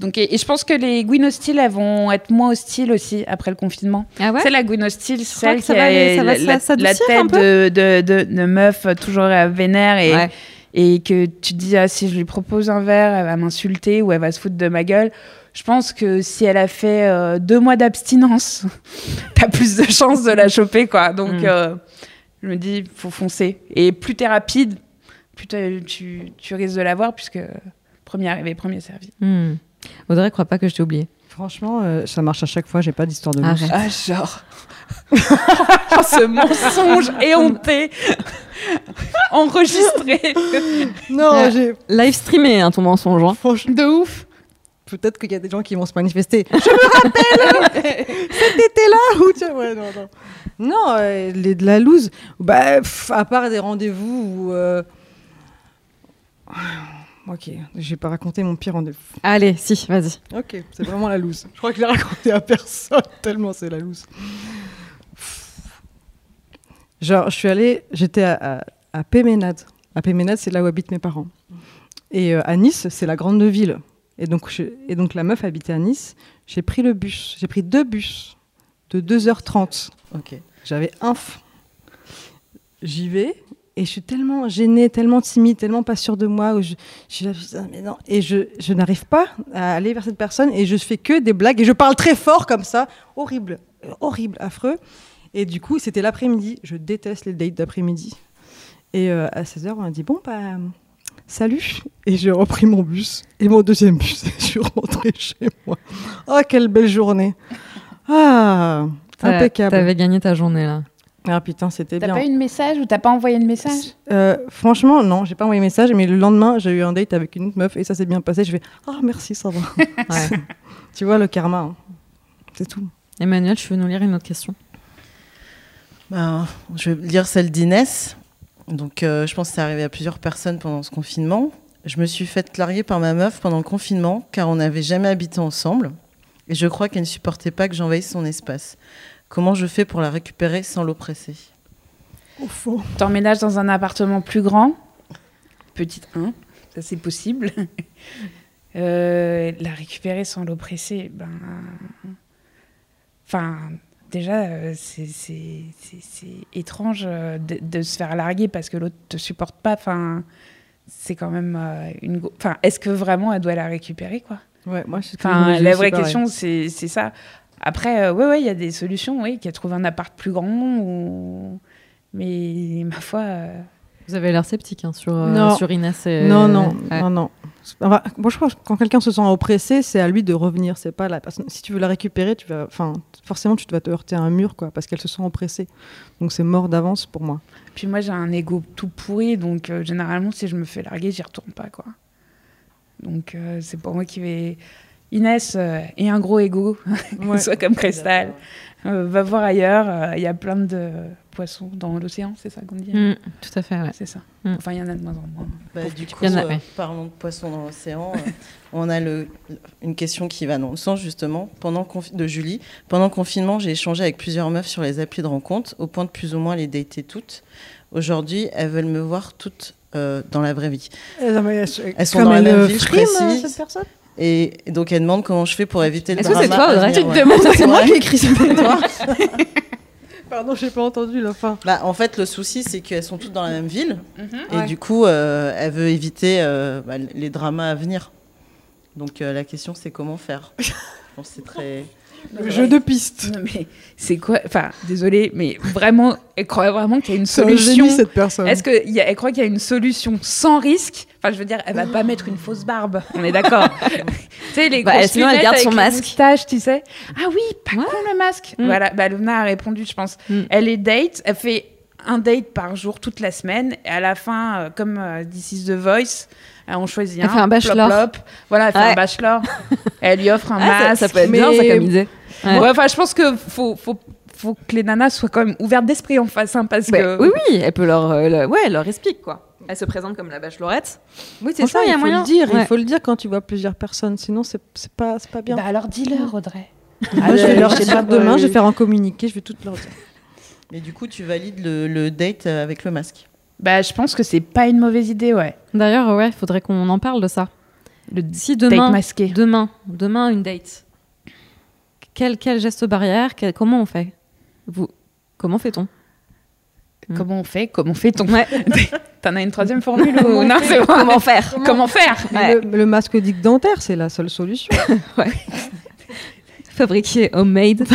Donc, 0.00 0.18
et, 0.18 0.34
et 0.34 0.38
je 0.38 0.44
pense 0.44 0.64
que 0.64 0.74
les 0.74 1.04
Gwyn 1.04 1.24
hostiles, 1.24 1.58
elles 1.60 1.70
vont 1.70 2.10
être 2.10 2.30
moins 2.30 2.50
hostiles 2.50 2.90
aussi 2.90 3.24
après 3.28 3.52
le 3.52 3.56
confinement. 3.56 4.06
Ah 4.18 4.32
ouais 4.32 4.40
C'est 4.42 4.50
la 4.50 4.64
Gwyn 4.64 4.82
hostile, 4.82 5.24
celle 5.24 5.62
qui 5.62 5.70
a 5.72 5.84
aller- 5.84 6.16
la, 6.16 6.58
tête 6.58 6.78
de, 6.78 7.68
de, 7.68 8.00
de, 8.00 8.24
de 8.24 8.44
meuf 8.46 8.84
toujours 9.00 9.24
euh, 9.24 9.46
vénère 9.48 9.98
et, 9.98 10.12
Ouais. 10.12 10.30
et 10.74 11.00
que 11.00 11.26
tu 11.26 11.52
te 11.52 11.58
dis 11.58 11.76
ah, 11.76 11.86
si 11.86 12.08
je 12.08 12.16
lui 12.16 12.24
propose 12.24 12.68
un 12.68 12.80
verre, 12.80 13.14
elle 13.14 13.26
va 13.26 13.36
m'insulter 13.36 14.02
ou 14.02 14.10
elle 14.10 14.20
va 14.20 14.32
se 14.32 14.40
foutre 14.40 14.56
de 14.56 14.68
ma 14.68 14.82
gueule. 14.82 15.12
Je 15.54 15.62
pense 15.64 15.92
que 15.92 16.22
si 16.22 16.44
elle 16.46 16.56
a 16.56 16.66
fait 16.68 17.06
euh, 17.08 17.38
deux 17.38 17.60
mois 17.60 17.76
d'abstinence, 17.76 18.64
t'as 19.34 19.48
plus 19.48 19.76
de 19.76 19.84
chances 19.84 20.22
de 20.24 20.32
la 20.32 20.48
choper 20.48 20.86
quoi. 20.86 21.12
Donc 21.12 21.32
Mm. 21.32 21.44
euh, 21.44 21.74
je 22.42 22.48
me 22.48 22.56
dis 22.56 22.84
faut 22.94 23.10
foncer 23.10 23.58
et 23.74 23.92
plus 23.92 24.14
t'es 24.14 24.26
rapide, 24.28 24.78
plus 25.36 25.46
tu, 25.46 26.32
tu 26.38 26.54
risques 26.54 26.76
de 26.76 26.82
l'avoir 26.82 27.14
puisque 27.14 27.38
premier 28.04 28.28
arrivé 28.28 28.54
premier 28.54 28.80
servi. 28.80 29.10
Hmm. 29.20 29.54
Audrey, 30.08 30.30
crois 30.30 30.44
pas 30.44 30.58
que 30.58 30.68
je 30.68 30.74
t'ai 30.74 30.82
oublié. 30.82 31.08
Franchement, 31.28 31.80
euh, 31.82 32.04
ça 32.06 32.20
marche 32.22 32.42
à 32.42 32.46
chaque 32.46 32.66
fois, 32.66 32.80
j'ai 32.82 32.92
pas 32.92 33.06
d'histoire 33.06 33.34
de. 33.34 33.42
Arrête. 33.42 33.70
Ah, 33.72 33.88
genre. 33.88 34.40
Oh, 35.10 35.16
ce 35.16 36.24
mensonge 36.26 37.10
éhonté 37.22 37.90
enregistré. 39.30 40.20
Non, 41.10 41.32
Euh, 41.34 41.50
j'ai. 41.50 41.74
Live 41.88 42.14
streamé, 42.14 42.60
hein, 42.60 42.70
ton 42.70 42.82
mensonge. 42.82 43.22
hein. 43.24 43.34
Franchement, 43.38 43.74
de 43.74 43.84
ouf. 43.84 44.26
Peut-être 44.96 45.18
qu'il 45.18 45.32
y 45.32 45.34
a 45.34 45.38
des 45.38 45.48
gens 45.50 45.62
qui 45.62 45.74
vont 45.74 45.86
se 45.86 45.92
manifester. 45.96 46.44
Je 46.50 46.56
me 46.56 47.02
rappelle 47.02 48.06
Cet 48.30 48.54
été-là 48.54 49.18
où 49.20 49.32
tu... 49.32 49.44
Ouais, 49.52 49.74
non, 49.74 49.90
non. 49.96 50.08
Non, 50.58 50.96
euh, 50.98 51.32
les, 51.32 51.54
de 51.54 51.64
la 51.66 51.78
loose, 51.80 52.10
bah, 52.38 52.80
pff, 52.80 53.10
à 53.10 53.24
part 53.24 53.48
des 53.50 53.58
rendez-vous 53.58 54.46
où. 54.48 54.52
euh, 54.52 54.82
Ok, 57.28 57.50
je 57.76 57.90
vais 57.90 57.96
pas 57.96 58.08
raconter 58.08 58.42
mon 58.42 58.56
pire 58.56 58.72
rendez-vous. 58.74 58.98
Allez, 59.22 59.54
si, 59.56 59.86
vas-y. 59.88 60.18
Ok, 60.36 60.62
c'est 60.72 60.82
vraiment 60.84 61.08
la 61.08 61.18
loose. 61.18 61.46
Je 61.52 61.58
crois 61.58 61.70
que 61.70 61.76
je 61.76 61.82
l'ai 61.82 61.86
raconté 61.86 62.32
à 62.32 62.40
personne, 62.40 63.00
tellement 63.22 63.52
c'est 63.52 63.70
la 63.70 63.78
loose. 63.78 64.04
Genre, 67.00 67.30
je 67.30 67.36
suis 67.36 67.48
allée, 67.48 67.84
j'étais 67.92 68.22
à, 68.24 68.58
à, 68.92 68.98
à 69.00 69.04
Péménade. 69.04 69.60
À 69.94 70.02
Péménade, 70.02 70.38
c'est 70.38 70.50
là 70.50 70.62
où 70.62 70.66
habitent 70.66 70.90
mes 70.90 70.98
parents. 70.98 71.26
Et 72.10 72.34
euh, 72.34 72.40
à 72.44 72.56
Nice, 72.56 72.86
c'est 72.90 73.06
la 73.06 73.16
grande 73.16 73.42
ville. 73.42 73.78
Et 74.18 74.26
donc, 74.26 74.50
je- 74.50 74.72
et 74.88 74.94
donc 74.96 75.14
la 75.14 75.24
meuf 75.24 75.44
habitait 75.44 75.72
à 75.72 75.78
Nice. 75.78 76.14
J'ai 76.46 76.62
pris 76.62 76.82
le 76.82 76.92
bus. 76.92 77.36
J'ai 77.38 77.46
pris 77.46 77.62
deux 77.62 77.84
bus 77.84 78.36
de 78.90 79.00
2h30. 79.00 79.90
Ok. 80.14 80.34
J'avais 80.64 80.90
un. 81.00 81.14
J'y 82.82 83.08
vais 83.08 83.34
et 83.76 83.84
je 83.86 83.90
suis 83.90 84.02
tellement 84.02 84.48
gênée, 84.48 84.90
tellement 84.90 85.20
timide, 85.22 85.56
tellement 85.56 85.82
pas 85.82 85.96
sûre 85.96 86.16
de 86.16 86.26
moi. 86.26 86.54
Où 86.54 86.62
je, 86.62 86.74
je 87.08 87.14
suis 87.14 87.24
là, 87.24 87.32
mais 87.70 87.80
non. 87.80 87.96
Et 88.06 88.20
je, 88.20 88.48
je 88.60 88.72
n'arrive 88.74 89.06
pas 89.06 89.26
à 89.54 89.74
aller 89.76 89.94
vers 89.94 90.04
cette 90.04 90.18
personne 90.18 90.52
et 90.52 90.66
je 90.66 90.76
fais 90.76 90.98
que 90.98 91.20
des 91.20 91.32
blagues 91.32 91.60
et 91.60 91.64
je 91.64 91.72
parle 91.72 91.94
très 91.96 92.14
fort 92.14 92.46
comme 92.46 92.64
ça. 92.64 92.88
Horrible, 93.16 93.58
horrible, 94.00 94.36
affreux. 94.40 94.76
Et 95.34 95.46
du 95.46 95.60
coup, 95.60 95.78
c'était 95.78 96.02
l'après-midi. 96.02 96.58
Je 96.62 96.76
déteste 96.76 97.24
les 97.24 97.32
dates 97.32 97.54
d'après-midi. 97.54 98.12
Et 98.92 99.10
euh, 99.10 99.26
à 99.32 99.44
16h, 99.44 99.72
on 99.78 99.82
a 99.84 99.90
dit, 99.90 100.02
bon, 100.02 100.20
bah, 100.22 100.58
salut. 101.26 101.80
Et 102.06 102.16
j'ai 102.16 102.30
repris 102.30 102.66
mon 102.66 102.82
bus 102.82 103.22
et 103.40 103.48
mon 103.48 103.62
deuxième 103.62 103.96
bus. 103.98 104.24
Et 104.24 104.30
je 104.38 104.44
suis 104.44 104.60
rentrée 104.60 105.12
chez 105.16 105.48
moi. 105.66 105.76
Oh, 106.26 106.40
quelle 106.48 106.68
belle 106.68 106.88
journée. 106.88 107.34
Ah, 108.08 108.86
T'as- 109.18 109.36
impeccable. 109.36 109.70
T'avais 109.70 109.94
gagné 109.94 110.20
ta 110.20 110.34
journée 110.34 110.66
là. 110.66 110.82
Ah 111.28 111.40
putain, 111.40 111.70
c'était 111.70 112.00
T'as 112.00 112.06
bien. 112.06 112.14
pas 112.16 112.24
eu 112.24 112.30
de 112.32 112.36
message 112.36 112.78
ou 112.78 112.84
t'as 112.84 112.98
pas 112.98 113.10
envoyé 113.10 113.38
de 113.38 113.44
message 113.44 113.94
Euh, 114.10 114.36
franchement, 114.48 115.04
non, 115.04 115.24
j'ai 115.24 115.36
pas 115.36 115.44
envoyé 115.44 115.60
message, 115.60 115.92
mais 115.94 116.04
le 116.08 116.16
lendemain, 116.16 116.58
j'ai 116.58 116.72
eu 116.72 116.82
un 116.82 116.92
date 116.92 117.12
avec 117.12 117.36
une 117.36 117.46
autre 117.46 117.58
meuf 117.58 117.76
et 117.76 117.84
ça 117.84 117.94
s'est 117.94 118.06
bien 118.06 118.20
passé. 118.20 118.42
Je 118.42 118.50
vais, 118.50 118.60
ah 118.88 118.98
merci, 119.04 119.36
ça 119.36 119.48
va. 119.50 119.60
Ouais. 119.78 120.38
tu 120.96 121.04
vois, 121.04 121.18
le 121.18 121.28
karma, 121.28 121.58
hein. 121.58 121.76
c'est 122.54 122.66
tout. 122.66 122.84
Emmanuel, 123.20 123.54
tu 123.56 123.68
veux 123.68 123.76
nous 123.76 123.86
lire 123.86 124.02
une 124.02 124.16
autre 124.16 124.24
question? 124.24 124.52
Ben, 126.10 126.48
je 126.74 126.90
vais 126.90 127.06
lire 127.06 127.26
celle 127.28 127.52
d'Inès. 127.52 128.16
Donc, 128.68 129.02
euh, 129.02 129.26
je 129.26 129.34
pense 129.34 129.48
que 129.48 129.54
c'est 129.56 129.60
arrivé 129.60 129.82
à 129.82 129.88
plusieurs 129.88 130.18
personnes 130.18 130.58
pendant 130.58 130.82
ce 130.82 130.90
confinement. 130.90 131.50
Je 131.84 132.00
me 132.00 132.06
suis 132.06 132.26
faite 132.26 132.58
larguer 132.58 132.82
par 132.82 133.00
ma 133.00 133.12
meuf 133.12 133.40
pendant 133.40 133.56
le 133.58 133.62
confinement 133.62 134.28
car 134.32 134.48
on 134.48 134.56
n'avait 134.56 134.82
jamais 134.82 135.08
habité 135.08 135.40
ensemble. 135.40 135.92
Et 136.48 136.54
je 136.54 136.66
crois 136.66 136.88
qu'elle 136.88 137.02
ne 137.02 137.06
supportait 137.06 137.50
pas 137.50 137.68
que 137.68 137.74
j'envahisse 137.74 138.10
son 138.10 138.24
espace. 138.24 138.76
Comment 139.28 139.54
je 139.54 139.66
fais 139.66 139.84
pour 139.84 140.00
la 140.00 140.10
récupérer 140.10 140.62
sans 140.62 140.84
l'oppresser? 140.84 141.34
Au 142.40 142.46
fond. 142.46 142.80
T'emménages 142.98 143.38
dans 143.38 143.58
un 143.58 143.68
appartement 143.68 144.20
plus 144.20 144.42
grand, 144.42 144.74
petite 145.74 146.08
1, 146.14 146.32
ça 146.74 146.82
c'est 146.82 146.96
possible. 146.96 147.50
Euh, 148.74 149.52
la 149.60 149.72
récupérer 149.72 150.24
sans 150.24 150.44
l'oppresser, 150.44 151.10
ben. 151.12 151.28
Enfin, 153.26 153.58
déjà, 154.12 154.42
euh, 154.42 154.74
c'est 154.76 155.00
étrange 156.54 157.04
euh, 157.06 157.38
de, 157.38 157.58
de 157.60 157.82
se 157.82 157.96
faire 157.96 158.14
larguer 158.14 158.46
parce 158.48 158.68
que 158.68 158.76
l'autre 158.76 158.94
te 159.08 159.16
supporte 159.16 159.56
pas. 159.56 159.72
Enfin, 159.72 160.22
c'est 160.86 161.16
quand 161.16 161.30
même 161.30 161.56
euh, 161.60 161.90
une. 162.02 162.20
Enfin, 162.38 162.56
est-ce 162.62 162.78
que 162.78 162.90
vraiment 162.90 163.32
elle 163.32 163.40
doit 163.40 163.54
la 163.54 163.66
récupérer, 163.66 164.20
quoi? 164.20 164.38
Ouais, 164.66 164.84
moi, 164.86 165.00
Enfin, 165.18 165.56
je 165.58 165.64
la 165.64 165.74
vraie 165.74 165.90
pareil. 165.90 166.04
question, 166.04 166.26
c'est 166.26 166.68
ça. 166.68 167.12
Après, 167.60 168.04
euh, 168.06 168.12
ouais, 168.12 168.26
ouais, 168.26 168.40
il 168.40 168.46
y 168.46 168.50
a 168.50 168.54
des 168.54 168.70
solutions, 168.70 169.20
oui, 169.22 169.38
qu'elle 169.40 169.52
trouve 169.52 169.72
un 169.72 169.84
appart 169.84 170.12
plus 170.16 170.30
grand, 170.32 170.46
ou... 170.78 171.58
mais 172.12 172.82
ma 172.84 173.00
foi. 173.00 173.20
euh, 173.20 173.60
Vous 174.08 174.14
avez 174.14 174.30
l'air 174.32 174.44
sceptique 174.44 174.84
hein, 174.84 174.92
sur, 174.92 175.14
euh, 175.16 175.50
sur 175.56 175.70
Inès. 175.70 176.06
et- 176.06 176.26
Non, 176.28 176.46
non, 176.48 176.74
Ouais. 176.90 177.00
non, 177.00 177.10
non. 177.10 177.30
Enfin, 177.80 178.02
moi, 178.16 178.30
je 178.30 178.38
pense 178.38 178.54
que 178.54 178.60
quand 178.64 178.76
quelqu'un 178.76 179.00
se 179.00 179.10
sent 179.10 179.22
oppressé, 179.24 179.82
c'est 179.82 180.00
à 180.00 180.08
lui 180.08 180.22
de 180.22 180.34
revenir. 180.34 180.76
C'est 180.76 180.92
pas 180.92 181.08
la 181.08 181.20
personne. 181.20 181.44
Si 181.48 181.62
tu 181.62 181.72
veux 181.72 181.78
la 181.78 181.88
récupérer, 181.88 182.34
tu 182.36 182.46
vas, 182.46 182.64
enfin, 182.66 182.92
forcément, 183.24 183.56
tu 183.56 183.66
vas 183.70 183.80
te 183.80 183.90
heurter 183.90 184.16
à 184.16 184.20
un 184.20 184.30
mur, 184.30 184.56
quoi, 184.56 184.70
parce 184.70 184.86
qu'elle 184.86 185.00
se 185.00 185.08
sent 185.08 185.22
oppressée. 185.22 185.68
Donc, 186.20 186.32
c'est 186.32 186.42
mort 186.42 186.68
d'avance 186.68 187.06
pour 187.06 187.22
moi. 187.22 187.40
Puis 187.74 187.86
moi, 187.86 188.00
j'ai 188.00 188.12
un 188.12 188.32
ego 188.32 188.62
tout 188.76 188.88
pourri, 188.88 189.36
donc 189.36 189.70
euh, 189.70 189.84
généralement, 189.84 190.30
si 190.32 190.48
je 190.48 190.56
me 190.56 190.64
fais 190.64 190.82
larguer, 190.82 191.10
j'y 191.12 191.22
retourne 191.22 191.52
pas, 191.52 191.68
quoi. 191.70 191.84
Donc, 193.02 193.34
euh, 193.34 193.58
c'est 193.60 193.80
pour 193.80 193.94
moi 193.94 194.04
qui 194.04 194.20
vais. 194.20 194.58
Inès 195.10 195.56
euh, 195.56 195.80
et 195.98 196.08
un 196.08 196.18
gros 196.20 196.38
ego, 196.40 196.78
Ouais. 197.20 197.38
soit 197.38 197.56
comme 197.56 197.74
Cristal. 197.74 198.32
Euh, 198.86 199.04
va 199.06 199.22
voir 199.22 199.42
ailleurs, 199.42 200.14
il 200.16 200.22
y 200.22 200.26
a 200.26 200.32
plein 200.34 200.56
de 200.56 200.90
poissons 201.34 201.70
dans 201.72 201.98
l'océan, 201.98 202.34
c'est 202.40 202.50
ça 202.50 202.60
qu'on 202.60 202.76
dit 202.76 202.92
Mm, 202.92 203.14
tout 203.40 203.58
à 203.58 203.62
fait, 203.62 203.80
ouais. 203.80 203.90
C'est 203.92 204.06
ça. 204.06 204.20
Mm. 204.44 204.54
Enfin, 204.58 204.72
il 204.72 204.78
y 204.78 204.82
en 204.82 204.88
a 204.88 204.94
de 204.94 205.02
moins 205.02 205.12
en 205.12 205.26
moins. 205.34 205.48
Bah, 205.74 205.80
du 205.96 206.06
coup, 206.06 206.24
a, 206.24 206.28
euh, 206.28 206.46
ouais. 206.48 206.60
parlons 206.76 207.04
de 207.06 207.10
poissons 207.10 207.50
dans 207.50 207.64
l'océan. 207.64 208.12
euh, 208.14 208.30
on 208.72 208.88
a 208.88 209.00
le, 209.00 209.26
une 209.82 209.94
question 209.94 210.28
qui 210.28 210.46
va 210.46 210.58
dans 210.58 210.70
le 210.70 210.76
sens 210.76 211.00
justement 211.00 211.50
pendant 211.60 211.86
de 212.12 212.26
Julie. 212.26 212.60
Pendant 212.88 213.04
le 213.04 213.10
confinement, 213.10 213.58
j'ai 213.58 213.70
échangé 213.70 214.02
avec 214.02 214.16
plusieurs 214.18 214.50
meufs 214.50 214.66
sur 214.68 214.82
les 214.82 215.00
applis 215.00 215.22
de 215.22 215.26
rencontre, 215.26 215.74
au 215.78 215.86
point 215.86 216.04
de 216.04 216.10
plus 216.10 216.34
ou 216.34 216.38
moins 216.38 216.54
les 216.54 216.66
dater 216.66 217.02
toutes. 217.02 217.42
Aujourd'hui, 217.90 218.48
elles 218.52 218.68
veulent 218.68 218.84
me 218.86 219.00
voir 219.00 219.32
toutes 219.34 219.74
euh, 219.94 220.22
dans 220.30 220.40
la 220.40 220.54
vraie 220.54 220.70
vie. 220.70 220.88
Elles, 221.20 221.66
Elles 221.96 222.06
sont 222.06 222.22
dans 222.22 222.32
la 222.32 222.42
même 222.42 222.64
ville, 222.66 222.80
je 222.80 222.86
précise. 222.86 223.42
cette 223.42 223.56
personne 223.56 223.84
Et, 224.16 224.52
donc, 224.68 224.92
elles 224.92 225.02
demandent 225.02 225.24
comment 225.24 225.44
je 225.44 225.54
fais 225.54 225.66
pour 225.66 225.84
éviter 225.84 226.14
le 226.14 226.20
Est-ce 226.20 226.28
que 226.30 226.36
c'est 226.36 226.48
toi, 226.48 226.72
Audrey 226.72 226.92
venir, 226.92 226.94
Tu 226.94 227.02
te 227.04 227.08
ouais. 227.08 227.20
demandes 227.20 227.54
C'est 227.56 227.66
moi 227.66 227.82
qui 227.84 227.92
ai 227.92 227.96
écrit 227.96 228.18
ça. 228.18 228.28
Pardon, 230.32 230.54
j'ai 230.54 230.70
pas 230.70 230.82
entendu 230.82 231.20
la 231.20 231.34
fin. 231.34 231.58
Bah, 231.66 231.80
en 231.82 231.92
fait, 231.92 232.16
le 232.16 232.24
souci, 232.24 232.62
c'est 232.62 232.80
qu'elles 232.80 233.02
sont 233.04 233.18
toutes 233.18 233.34
dans 233.34 233.42
la 233.42 233.50
même 233.50 233.66
ville. 233.66 233.98
Et 234.50 234.56
Ouais. 234.56 234.64
du 234.64 234.78
coup, 234.78 235.04
euh, 235.04 235.52
elle 235.54 235.72
veut 235.72 235.88
éviter 235.88 236.40
euh, 236.40 236.80
bah, 236.80 236.96
les 236.96 237.28
dramas 237.28 237.68
à 237.68 237.74
venir. 237.74 238.12
Donc, 238.96 239.20
euh, 239.20 239.34
la 239.34 239.44
question, 239.44 239.74
c'est 239.74 239.90
comment 239.90 240.16
faire 240.16 240.54
Je 240.58 240.72
pense 241.16 241.28
que 241.28 241.34
c'est 241.34 241.44
très. 241.44 241.84
Le 242.42 242.50
jeu 242.50 242.66
de 242.68 242.78
piste. 242.78 243.30
Non, 243.34 243.40
mais 243.42 243.66
c'est 243.96 244.16
quoi 244.16 244.40
Enfin, 244.46 244.70
désolée, 244.88 245.30
mais 245.34 245.58
vraiment, 245.62 246.16
elle 246.36 246.46
croit 246.46 246.70
vraiment 246.70 247.00
qu'il 247.00 247.14
y 247.14 247.16
a 247.16 247.20
une 247.20 247.26
C'est 247.26 247.42
un 247.42 247.44
solution. 247.44 247.84
génie, 247.86 247.90
cette 247.96 248.12
personne. 248.12 248.46
Est-ce 248.46 248.62
qu'elle 248.62 249.16
croit 249.16 249.30
qu'il 249.30 249.42
y 249.42 249.46
a 249.46 249.48
une 249.48 249.58
solution 249.58 250.18
sans 250.22 250.58
risque? 250.58 251.06
Enfin, 251.18 251.32
je 251.32 251.38
veux 251.38 251.44
dire, 251.44 251.58
elle 251.66 251.76
va 251.76 251.86
pas 251.86 252.02
mettre 252.02 252.28
une 252.28 252.36
fausse 252.36 252.64
barbe. 252.64 253.02
On 253.14 253.22
est 253.24 253.32
d'accord. 253.32 253.68
tu 253.84 254.54
sais, 254.54 254.68
les 254.68 254.82
Bah, 254.82 254.96
grosses 254.98 255.12
sinon, 255.12 255.28
elle 255.28 255.40
garde 255.42 255.54
avec 255.56 255.60
son 255.68 255.72
masque. 255.72 255.98
moustaches, 255.98 256.46
tu 256.46 256.58
sais. 256.60 256.82
Ah 257.16 257.28
oui, 257.28 257.40
pas 257.64 257.76
con 257.82 257.90
le 258.12 258.18
masque. 258.18 258.54
Mm. 258.58 258.64
Voilà, 258.66 258.90
bah, 258.90 259.08
Luna 259.08 259.40
a 259.40 259.44
répondu, 259.44 259.84
je 259.86 259.92
pense. 259.94 260.16
Mm. 260.28 260.40
Elle 260.50 260.68
est 260.68 260.76
date, 260.78 261.22
elle 261.24 261.34
fait 261.36 261.66
un 262.04 262.18
date 262.18 262.46
par 262.52 262.74
jour 262.74 262.98
toute 262.98 263.20
la 263.20 263.30
semaine. 263.30 263.76
Et 263.84 263.88
à 263.88 264.00
la 264.00 264.14
fin, 264.16 264.58
euh, 264.58 264.70
comme 264.74 264.98
euh, 264.98 265.22
This 265.24 265.52
is 265.52 265.66
the 265.66 265.70
Voice, 265.76 266.26
on 266.78 266.86
choisit 266.86 267.18
Elle 267.20 267.26
un. 267.26 267.28
fait 267.28 267.40
un 267.40 267.48
bachelor. 267.48 267.88
plop, 267.88 268.12
plop. 268.12 268.24
Voilà, 268.48 268.66
elle 268.68 268.72
fait 268.72 268.78
Ouais. 268.78 268.84
un 268.84 268.94
bachelor. 268.94 269.42
elle 270.00 270.20
lui 270.20 270.30
offre 270.30 270.52
un 270.52 270.58
Ah, 270.60 270.88
masque. 270.88 271.00
ça 271.00 271.08
peut 271.08 271.18
être 271.18 271.30
mais- 271.30 271.38
bien, 271.38 271.52
ça, 271.52 271.64
comme 271.74 271.82
idée. 271.82 272.08
Ouais. 272.44 272.58
Ouais, 272.58 272.68
enfin, 272.70 272.86
je 272.88 272.94
pense 272.96 273.14
que 273.14 273.36
faut, 273.36 273.76
faut, 273.76 273.98
faut 274.36 274.54
que 274.54 274.74
les 274.74 274.82
nanas 274.82 275.10
soient 275.10 275.28
quand 275.28 275.44
même 275.44 275.56
ouvertes 275.60 275.86
d'esprit 275.86 276.18
en 276.18 276.26
face, 276.26 276.56
hein, 276.56 276.64
parce 276.66 276.90
que. 276.90 277.18
Oui, 277.20 277.30
oui, 277.48 277.60
elle 277.62 277.72
peut 277.72 277.86
leur, 277.86 278.10
euh, 278.10 278.28
le- 278.28 278.46
ouais, 278.46 278.58
elle 278.66 278.72
leur 278.72 278.86
explique 278.88 279.22
quoi. 279.22 279.48
Elle 279.68 279.76
se 279.76 279.84
présente 279.84 280.16
comme 280.16 280.28
la 280.28 280.40
bachelorette. 280.40 281.00
Oui, 281.40 281.52
c'est 281.54 281.68
ça, 281.68 281.80
il 281.86 281.90
y 281.90 281.94
a 281.94 281.96
moyen. 281.96 282.18
le 282.20 282.24
dire. 282.24 282.52
Ouais. 282.52 282.62
Il 282.62 282.66
faut 282.66 282.76
le 282.76 282.82
dire 282.82 282.98
quand 283.00 283.14
tu 283.14 283.28
vois 283.28 283.40
plusieurs 283.40 283.76
personnes. 283.76 284.16
Sinon, 284.16 284.42
c'est 284.42 284.60
c'est 284.74 284.90
pas, 284.90 285.16
c'est 285.20 285.30
pas 285.30 285.40
bien. 285.42 285.54
Bah 285.54 285.62
alors 285.64 285.86
dis-leur, 285.86 286.34
Audrey. 286.34 286.68
Moi, 287.14 287.36
je 287.36 287.46
vais 287.46 287.56
leur 287.56 287.72
dire 287.74 288.02
demain, 288.04 288.34
euh, 288.34 288.38
je 288.38 288.46
vais 288.46 288.52
faire 288.52 288.64
un 288.64 288.72
communiqué, 288.72 289.28
je 289.28 289.34
vais 289.34 289.40
tout 289.40 289.54
leur 289.64 289.74
dire. 289.74 289.84
Mais 290.72 290.80
du 290.80 290.92
coup, 290.92 291.06
tu 291.06 291.22
valides 291.22 291.64
le, 291.64 291.86
le 291.86 292.10
date 292.10 292.46
euh, 292.46 292.62
avec 292.62 292.82
le 292.84 292.90
masque. 292.90 293.28
Bah, 293.62 293.80
je 293.82 293.92
pense 293.92 294.14
que 294.14 294.22
c'est 294.22 294.40
pas 294.40 294.66
une 294.66 294.78
mauvaise 294.78 295.08
idée, 295.08 295.32
ouais. 295.32 295.56
D'ailleurs, 295.72 296.16
ouais, 296.16 296.28
il 296.28 296.32
faudrait 296.32 296.60
qu'on 296.60 296.88
en 296.88 296.98
parle 296.98 297.20
de 297.22 297.28
ça. 297.28 297.48
Le 298.12 298.22
Si 298.32 298.56
date 298.56 298.72
demain, 298.72 298.90
masqué. 298.90 299.28
demain, 299.28 299.70
demain 299.86 300.28
une 300.30 300.42
date. 300.42 300.84
Quel, 302.14 302.36
quel 302.36 302.60
geste 302.60 302.84
barrière 302.84 303.34
quel- 303.36 303.52
Comment 303.52 303.80
on 303.80 303.86
fait? 303.86 304.12
Vous, 304.66 304.88
comment 305.38 305.58
fait-on? 305.58 305.86
Mm. 307.08 307.14
Comment 307.16 307.40
on 307.40 307.44
fait? 307.44 307.68
Comment 307.68 307.94
fait-on? 307.94 308.26
Ouais. 308.26 308.46
T'en 309.22 309.36
as 309.36 309.42
une 309.42 309.52
troisième 309.52 309.80
formule 309.80 310.16
ou 310.26 310.42
non 310.42 310.56
c'est 310.62 310.80
bon. 310.80 310.86
Comment 310.86 311.20
faire? 311.20 311.54
Comment 311.64 311.86
faire? 311.86 312.16
Ouais. 312.32 312.56
Le, 312.60 312.76
le 312.78 312.86
masque 312.86 313.16
dick 313.16 313.40
dentaire, 313.40 313.80
c'est 313.80 313.94
la 313.96 314.08
seule 314.08 314.28
solution. 314.28 314.74
Fabriquer 316.70 317.30
homemade. 317.32 317.86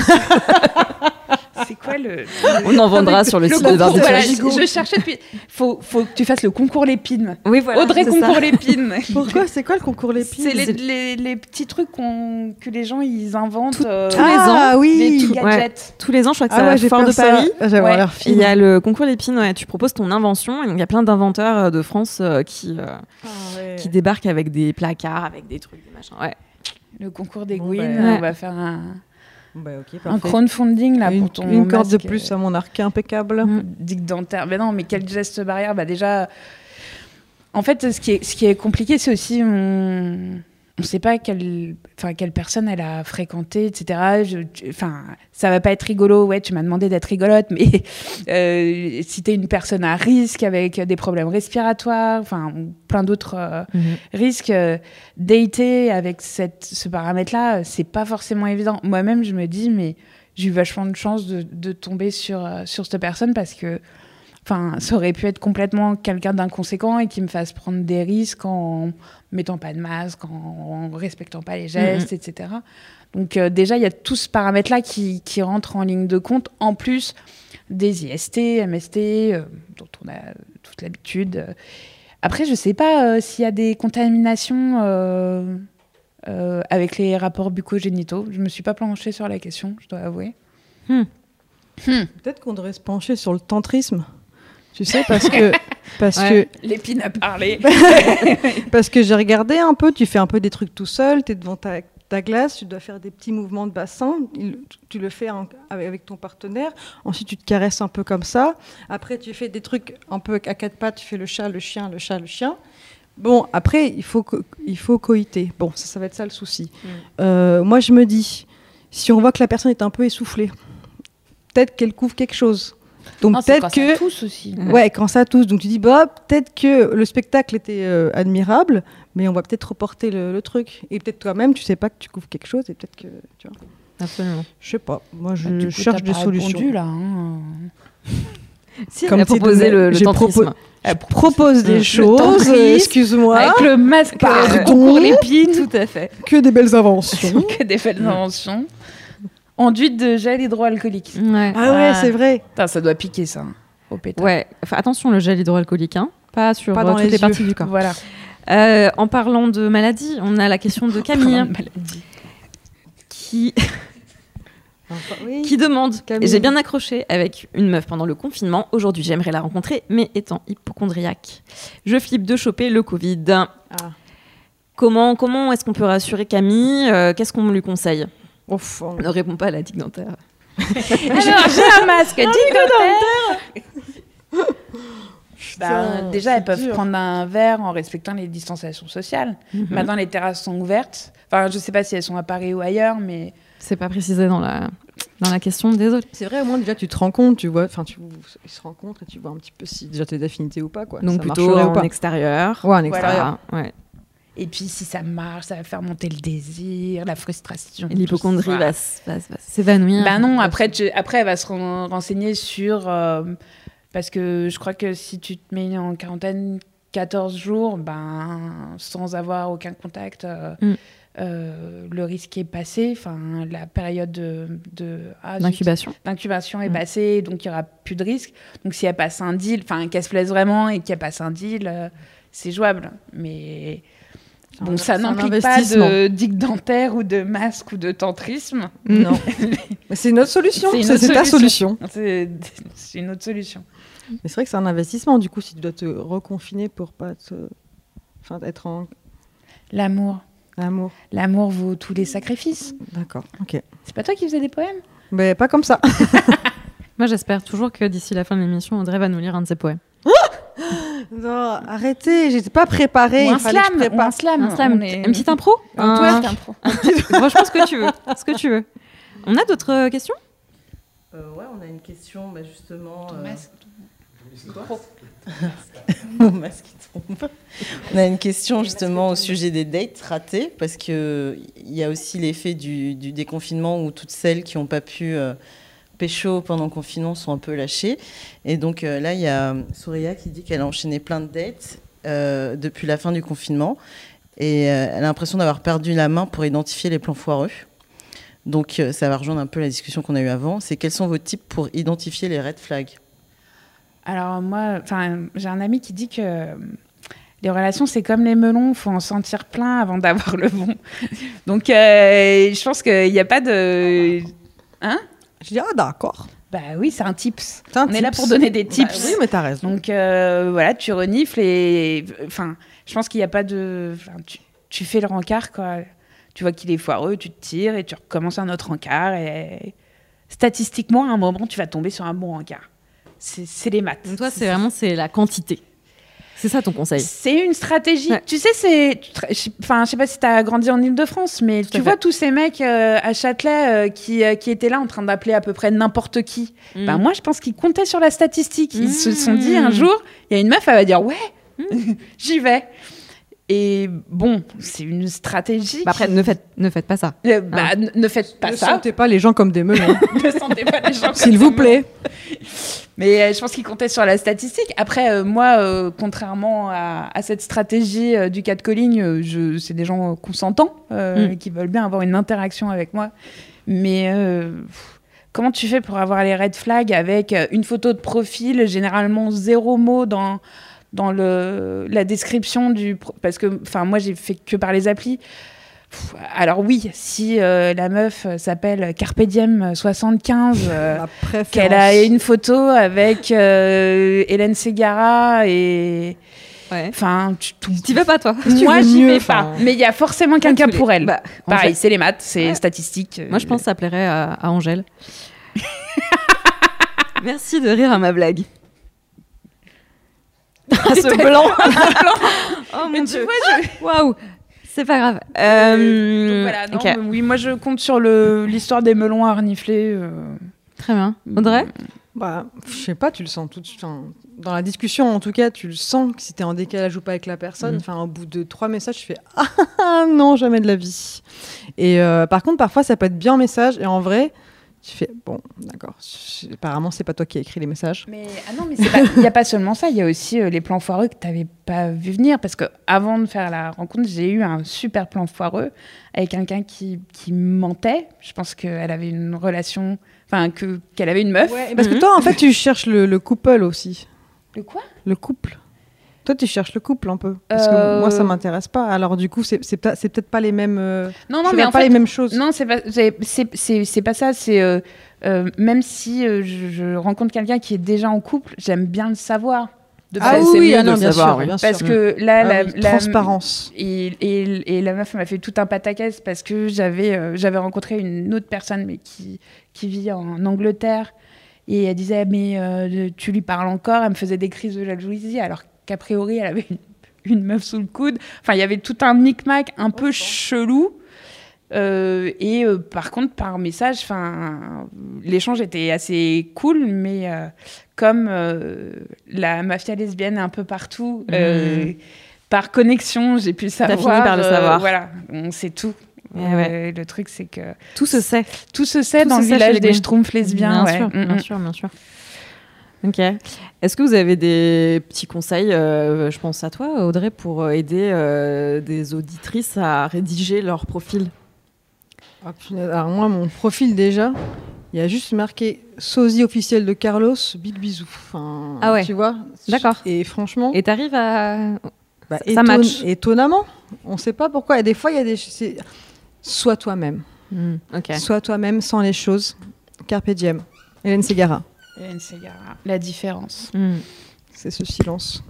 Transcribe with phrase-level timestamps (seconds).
[1.67, 2.23] C'est quoi le
[2.65, 5.17] On en vendra sur le, le site de voilà, Barbie je, cherchais depuis.
[5.49, 7.37] Faut, faut que tu fasses le concours Lépine.
[7.45, 7.81] Oui, voilà.
[7.83, 8.39] Audrey concours ça.
[8.39, 8.93] Lépine.
[9.13, 13.01] Pourquoi C'est quoi le concours Lépine C'est les, les, les petits trucs que les gens
[13.01, 13.81] ils inventent.
[13.85, 15.95] euh, tous les ans, Ah les oui petits gadgets.
[15.99, 17.13] Tous les ans, je crois que c'est Ah à ouais, la j'ai Foire peur de
[17.13, 17.23] ça.
[17.23, 17.51] Paris.
[17.59, 18.05] Ah, Ouais.
[18.27, 20.63] Il y a le concours Lépine, ouais, tu proposes ton invention.
[20.63, 24.51] et Il y a plein d'inventeurs euh, de France euh, qui, euh, qui débarquent avec
[24.51, 26.15] des placards, avec des trucs, des machins.
[26.21, 26.33] Ouais.
[26.99, 28.79] Le concours des Bon, Gwyn, bah, on va faire un,
[29.63, 29.71] Bah,
[30.05, 33.43] un crowdfunding là une, pour ton une corde de plus euh, à mon arc impeccable.
[33.43, 33.63] Mm.
[33.79, 34.45] dick dentaire.
[34.45, 36.29] Mais non, mais quel geste barrière Bah déjà,
[37.53, 40.41] en fait, ce qui est, ce qui est compliqué, c'est aussi on
[40.79, 44.23] on sait pas quelle, enfin quelle personne elle a fréquenté, etc.
[44.23, 46.25] Je- tu- Enfin, ça va pas être rigolo.
[46.25, 47.65] Ouais, tu m'as demandé d'être rigolote, mais
[48.29, 52.53] euh, si t'es une personne à risque avec des problèmes respiratoires, enfin
[52.87, 53.63] plein d'autres euh,
[54.13, 54.77] risques, euh,
[55.17, 58.79] dater avec cette, ce paramètre-là, c'est pas forcément évident.
[58.83, 59.95] Moi-même, je me dis, mais
[60.35, 63.79] j'ai eu vachement de chance de, de tomber sur, euh, sur cette personne parce que
[64.47, 68.45] enfin, ça aurait pu être complètement quelqu'un d'inconséquent et qui me fasse prendre des risques
[68.45, 68.91] en
[69.31, 72.49] mettant pas de masque, en, en respectant pas les gestes, etc.
[73.13, 76.17] Donc euh, déjà, il y a tout ce paramètre-là qui, qui rentre en ligne de
[76.17, 77.13] compte, en plus
[77.69, 79.41] des IST, MST, euh,
[79.75, 80.33] dont on a
[80.63, 81.45] toute l'habitude.
[82.21, 85.57] Après, je sais pas euh, s'il y a des contaminations euh,
[86.27, 88.25] euh, avec les rapports bucogénitaux.
[88.31, 90.33] Je me suis pas penchée sur la question, je dois avouer.
[91.85, 94.03] Peut-être qu'on devrait se pencher sur le tantrisme.
[94.77, 95.51] Tu sais, parce que,
[95.99, 96.47] parce Ouais.
[96.61, 97.57] L'épine a parlé.
[97.57, 101.23] que, parce que j'ai regardé un peu, tu fais un peu des trucs tout seul,
[101.23, 104.59] tu es devant ta, ta glace, tu dois faire des petits mouvements de bassin, il-
[104.87, 106.71] tu le fais en- avec ton partenaire,
[107.05, 108.53] ensuite tu te caresses un peu comme ça,
[108.87, 111.57] après tu fais des trucs un peu à quatre pattes, tu fais le chat, le
[111.59, 112.55] chien, le chat, le chien.
[113.17, 114.23] Bon, après, il faut,
[114.67, 115.51] il faut coïter.
[115.57, 116.69] Bon, ça, ça va être ça le souci.
[117.19, 118.45] Euh, moi, je me dis,
[118.91, 120.51] si on voit que la personne est un peu essoufflée,
[121.53, 122.75] peut-être qu'elle couvre quelque chose.
[123.21, 124.55] Donc c'est peut-être quand que ça tousse aussi.
[124.71, 125.47] Ouais, quand ça tousse.
[125.47, 128.83] Donc tu dis, bah, peut-être que le spectacle était euh, admirable,
[129.15, 130.83] mais on va peut-être reporter le, le truc.
[130.91, 133.07] Et peut-être toi-même, tu sais pas que tu couvres quelque chose, et peut-être que.
[133.37, 133.57] Tu vois.
[133.99, 134.45] Absolument.
[134.59, 135.01] Je sais pas.
[135.13, 136.47] Moi, je Bah, coup, cherche des pas solutions.
[136.59, 136.83] répondu, là.
[136.83, 137.39] hein.
[138.91, 140.53] Si, Comme elle a proposé le, le tantrisme.
[140.85, 144.53] Je propose des Le choses, euh, excuse-moi, Avec le masque Pardon.
[144.55, 145.49] euh, pour l'épine.
[145.51, 146.11] Tout à fait.
[146.27, 147.41] que des belles inventions.
[147.57, 148.65] que des belles inventions.
[149.57, 151.13] Enduite de gel hydroalcoolique.
[151.21, 151.53] Ouais.
[151.55, 152.43] ah ouais, c'est vrai.
[152.49, 153.39] Putain, ça doit piquer ça.
[153.41, 153.53] hein,
[153.89, 154.23] Au pétard.
[154.23, 154.45] Ouais.
[154.63, 156.09] Enfin, attention, le gel hydroalcoolique, hein.
[156.31, 157.19] Pas sur Pas euh, dans toutes les les, yeux.
[157.19, 157.67] parties du corps.
[157.67, 157.93] Voilà.
[158.49, 162.03] Euh, en parlant de maladie, on a la question de Camille Maladie.
[163.09, 163.53] qui,
[165.25, 165.41] Oui.
[165.41, 166.29] qui demande Camille.
[166.29, 168.67] J'ai bien accroché avec une meuf pendant le confinement.
[168.71, 171.43] Aujourd'hui, j'aimerais la rencontrer, mais étant hypochondriaque,
[171.85, 173.25] je flippe de choper le Covid.
[173.31, 173.47] Ah.
[174.77, 178.05] Comment, comment est-ce qu'on peut rassurer Camille Euh, Qu'est-ce qu'on lui conseille?
[178.47, 180.15] Ouf, on- Ne réponds pas à la digue dentaire.
[180.57, 182.15] J'ai un masque.
[182.17, 182.23] Dis
[184.31, 184.45] Bah,
[185.37, 186.73] Putain, déjà, elles peuvent dur.
[186.73, 189.35] prendre un verre en respectant les distanciations sociales.
[189.53, 189.67] Mhm.
[189.71, 191.13] Maintenant, les terrasses sont ouvertes.
[191.31, 194.27] Enfin, je sais pas si elles sont à Paris ou ailleurs, mais C'est pas précisé
[194.27, 194.69] dans la,
[195.19, 196.05] dans la question, désolé.
[196.11, 197.99] C'est vrai, au moins déjà tu te rends compte, tu vois, enfin tu
[198.45, 200.85] ils se rencontrent et tu vois un petit peu si déjà t'es d'affinité ou pas
[200.85, 201.01] quoi.
[201.01, 201.81] Donc ça plutôt en pas.
[201.83, 202.59] extérieur.
[202.63, 203.39] Ouais, en extérieur.
[203.49, 203.73] Voilà, ouais.
[204.37, 207.87] Et puis, si ça marche, ça va faire monter le désir, la frustration.
[207.91, 208.71] L'hypochondrie va,
[209.39, 210.03] s'évanouir.
[210.03, 212.87] Bah non, après, tu- après, elle va se ren- renseigner sur.
[212.87, 213.23] euh,
[213.93, 216.59] parce que je crois que si tu te mets en quarantaine
[216.91, 220.73] 14 jours, ben, sans avoir aucun contact, euh, Mm.
[221.19, 222.89] euh, le risque est passé.
[222.95, 224.59] Enfin, la période de.
[224.73, 226.61] de ah, D'incubation.
[226.61, 226.73] est Mm.
[226.73, 228.33] passée, donc il n'y aura plus de risque.
[228.63, 231.31] Donc si elle passe un deal, enfin qu'elle se plaise vraiment et qu'elle passe un
[231.31, 231.89] deal, euh,
[232.31, 232.91] c'est jouable.
[233.13, 233.81] Mais
[234.61, 238.69] bon, ça n'implique pas de digue dentaire ou de masque ou de tantrisme.
[238.87, 239.19] Non.
[239.89, 240.69] Mais c'est une autre solution.
[240.81, 241.77] C'est ta solution.
[241.91, 242.29] C'est
[242.95, 243.63] une autre solution.
[244.09, 246.93] Mais c'est vrai que c'est un investissement du coup si tu dois te reconfiner pour
[246.93, 247.35] pas te,
[248.21, 248.87] enfin être en
[249.73, 250.19] L'amour.
[250.55, 250.91] amour.
[251.11, 252.73] L'amour vaut tous les sacrifices.
[252.93, 253.25] D'accord.
[253.41, 253.61] Ok.
[253.83, 254.77] C'est pas toi qui faisais des poèmes?
[255.11, 255.81] Mais pas comme ça.
[256.97, 259.47] Moi, j'espère toujours que d'ici la fin de l'émission, Audrey va nous lire un de
[259.47, 259.79] ses poèmes.
[261.11, 262.31] Non, arrêtez.
[262.31, 263.27] J'étais pas préparée.
[263.27, 264.07] Ou un fallait que je slam, ou prépare.
[264.07, 264.41] un slam.
[264.43, 266.35] Un slam, est- une petite impro Un Un- twerk.
[267.09, 267.87] Franchement, ce que tu veux.
[268.17, 268.65] Ce que tu veux.
[269.25, 270.15] On a d'autres euh, questions?
[271.13, 273.05] Euh, ouais, on a une question, bah, justement.
[273.07, 273.51] Ton euh, masque.
[276.19, 276.65] Mon masque
[276.95, 277.29] il tombe.
[277.93, 282.19] On a une question justement au sujet des dates ratées, parce qu'il y a aussi
[282.19, 285.33] l'effet du, du déconfinement où toutes celles qui n'ont pas pu euh,
[285.97, 287.97] pécho pendant le confinement sont un peu lâchées.
[288.45, 291.27] Et donc euh, là, il y a Souria qui dit qu'elle a enchaîné plein de
[291.27, 293.77] dates euh, depuis la fin du confinement.
[294.37, 297.49] Et euh, elle a l'impression d'avoir perdu la main pour identifier les plans foireux.
[298.47, 300.61] Donc euh, ça va rejoindre un peu la discussion qu'on a eue avant.
[300.61, 302.91] C'est quels sont vos tips pour identifier les red flags?
[304.05, 304.79] Alors moi,
[305.35, 306.55] j'ai un ami qui dit que euh,
[307.43, 310.75] les relations c'est comme les melons, faut en sentir plein avant d'avoir le bon.
[311.45, 314.21] Donc euh, je pense qu'il n'y a pas de.
[314.81, 314.99] Hein?
[315.41, 316.27] Je dis ah d'accord.
[316.51, 317.61] Bah oui, c'est un tips.
[317.75, 318.17] Un On est là tips.
[318.19, 319.05] pour donner des Bah tips.
[319.05, 319.69] oui, mais t'as raison.
[319.69, 324.13] Donc euh, voilà, tu renifles et enfin, je pense qu'il n'y a pas de, enfin,
[324.25, 325.79] tu, tu fais le rencard quoi.
[326.33, 329.73] Tu vois qu'il est foireux, tu te tires et tu recommences un autre rencard et
[330.29, 332.69] statistiquement à un moment tu vas tomber sur un bon rencard.
[333.19, 334.05] C'est c'est les maths.
[334.07, 335.59] Donc toi, c'est vraiment c'est la quantité.
[336.39, 336.99] C'est ça ton conseil.
[337.01, 338.11] C'est une stratégie.
[338.11, 338.21] Ouais.
[338.25, 338.99] Tu sais, c'est.
[339.63, 341.97] Enfin, je sais pas si tu as grandi en Ile-de-France, mais Tout tu vois fait.
[341.99, 345.33] tous ces mecs euh, à Châtelet euh, qui, euh, qui étaient là en train d'appeler
[345.33, 346.53] à peu près n'importe qui.
[346.75, 346.85] Mm.
[346.85, 348.75] Bah, moi, je pense qu'ils comptaient sur la statistique.
[348.75, 349.65] Ils se sont dit Mm.
[349.65, 351.15] un jour, il y a une meuf, elle va dire Ouais,
[351.57, 351.93] Mm.
[352.19, 352.63] j'y vais.
[353.49, 355.81] Et bon, c'est une stratégie.
[355.85, 357.13] Bah après, ne faites, ne faites pas ça.
[357.25, 358.65] Euh, bah, n- ne faites pas ne ça.
[358.67, 359.95] sentez pas les gens comme des melons.
[360.23, 361.85] ne sentez pas les gens S'il vous plaît.
[362.97, 364.73] Mais euh, je pense qu'il comptait sur la statistique.
[364.75, 369.75] Après, euh, moi, euh, contrairement à, à cette stratégie euh, du catcalling, euh, je, c'est
[369.75, 371.37] des gens consentants euh, Mm.
[371.37, 373.11] qui veulent bien avoir une interaction avec moi.
[373.67, 374.51] Mais euh,
[375.31, 379.77] comment tu fais pour avoir les red flags avec une photo de profil, généralement zéro
[379.77, 380.39] mot dans
[380.93, 385.19] dans le, la description du parce que enfin moi j'ai fait que par les applis
[386.35, 391.47] alors oui si euh, la meuf euh, s'appelle Carpe Diem 75 euh, Ma préférence.
[391.51, 396.17] qu'elle a une photo avec euh, Hélène Ségara et
[396.69, 396.87] Ouais.
[396.89, 398.35] enfin tu- T'y vas pas, toi.
[398.45, 399.53] Moi j'y vais pas.
[399.61, 401.05] mais il y a forcément quelqu'un pour elle.
[401.05, 402.55] Bah, pareil c'est les maths c'est Ouais.
[402.55, 404.83] statistique Moi, je pense que ça plairait à, à Angèle.
[407.23, 408.41] Merci de rire à ma blague.
[410.69, 411.45] Ah, ce blanc.
[412.73, 413.25] Oh mon dieu.
[413.81, 414.15] Waouh
[414.77, 415.19] C'est pas grave.
[415.39, 416.83] Euh, Euh, donc voilà, non, ok.
[416.85, 419.91] mais oui, moi je compte sur le- l'histoire des melons à renifler.
[419.95, 420.09] euh.
[420.77, 421.15] Très bien.
[421.35, 421.65] Audrey
[422.15, 423.83] Bah, je sais pas, tu le sens tout de suite.
[423.83, 424.03] Enfin,
[424.37, 427.01] dans la discussion, en tout cas, tu le sens que si t'es en décalage ou
[427.01, 427.77] pas avec la personne.
[427.77, 429.17] Enfin, au bout de trois messages, tu fais
[429.79, 431.23] Ah non, jamais de la vie.
[431.79, 433.79] Et euh, par contre, parfois, ça peut être bien en message.
[433.79, 434.31] Et en vrai,
[434.89, 435.93] tu fais Bon, d'accord.
[435.99, 438.05] c'est- Apparemment, c'est pas toi qui as écrit les messages.
[438.07, 438.75] Mais ah non, mais
[439.15, 441.15] il n'y a pas seulement ça, il y a aussi euh, les plans foireux que
[441.19, 442.39] tu n'avais pas vu venir.
[442.39, 445.71] Parce que avant de faire la rencontre, j'ai eu un super plan foireux
[446.13, 448.07] avec quelqu'un qui, qui mentait.
[448.21, 449.97] Je pense qu'elle avait une relation,
[450.27, 451.51] enfin, que, qu'elle avait une meuf.
[451.51, 454.07] Ouais, parce que toi, en fait, tu cherches le, le couple aussi.
[454.55, 454.81] Le quoi?
[455.05, 455.57] Le couple.
[456.27, 457.35] Toi, tu cherches le couple un peu.
[457.47, 458.85] Parce Euh, que moi, ça m'intéresse pas.
[458.85, 460.77] Alors, du coup, c'est c'est peut- c'est peut-être pas les mêmes.
[460.77, 462.33] euh, Non, non, mais en pas fait, les mêmes choses.
[462.37, 464.33] Non, c'est pas, c'est, pas ça.
[464.33, 464.81] C'est euh,
[465.23, 469.07] euh, même si euh, je, je rencontre quelqu'un qui est déjà en couple, j'aime bien
[469.07, 469.69] le savoir.
[470.11, 471.45] De Ah oui, ah de non, le bien savoir, sûr, oui.
[471.45, 471.87] bien Parce sûr.
[471.87, 473.71] que là, Ah la, oui, la- transparence.
[473.77, 477.57] Et, et, et la meuf m'a fait tout un pataquès parce que j'avais euh, j'avais
[477.57, 479.39] rencontré une autre personne mais qui,
[479.71, 481.13] qui vit en Angleterre
[481.69, 484.03] et elle disait mais euh, tu lui parles encore?
[484.03, 486.67] Elle me faisait des crises de jalousie alors qu'a priori elle avait
[487.25, 490.93] une, meuf sous le coude enfin il y avait tout un micmac un peu chelou
[491.73, 494.87] Euh, et euh, par contre par message enfin
[495.21, 497.45] l'échange était assez cool mais euh,
[497.97, 498.29] comme
[499.27, 501.91] la mafia lesbienne est un peu partout euh,
[502.49, 503.99] par connexion, j'ai pu savoir.
[503.99, 504.79] fini par le savoir.
[504.79, 505.93] voilà, on sait tout.
[506.33, 506.93] Ouais, ouais.
[506.95, 507.61] Le truc, c'est que
[507.95, 508.45] Tout se sait.
[508.73, 510.83] tout se sait Tout dans se le village des schtroumpfs lesbiens.
[510.83, 510.97] Bien ouais.
[510.97, 511.39] sûr, Mm, bien mm.
[511.39, 511.89] sûr, bien sûr.
[513.03, 513.19] Ok.
[513.19, 517.71] Est-ce que vous avez des petits conseils, euh, je pense à toi, Audrey, pour euh,
[517.71, 521.29] aider euh, des auditrices à rédiger leur profil?
[522.45, 522.53] Ah.
[522.75, 524.31] Alors moi, mon profil déjà,
[524.93, 528.05] il y a juste marqué sosie officiel de Carlos, big bisou.
[528.05, 529.03] Enfin, Ah ouais.
[529.05, 529.35] Tu vois
[529.67, 529.97] D'accord.
[530.05, 531.73] Et franchement, Et t'arrives à...
[532.29, 533.03] bah, ça match.
[533.03, 533.65] étonnamment,
[534.05, 534.79] on ne sait pas pourquoi.
[534.79, 535.35] Et des fois, il y a des...
[536.41, 537.21] Sois toi-même.
[537.51, 538.13] Hmm, ok.
[538.17, 539.57] Sois toi-même sans les choses.
[540.07, 540.61] Carpe diem.
[541.03, 541.63] Hélène Ségara,
[542.85, 543.71] La différence.
[543.73, 543.97] Hmm.
[544.53, 545.43] c'est ce silence.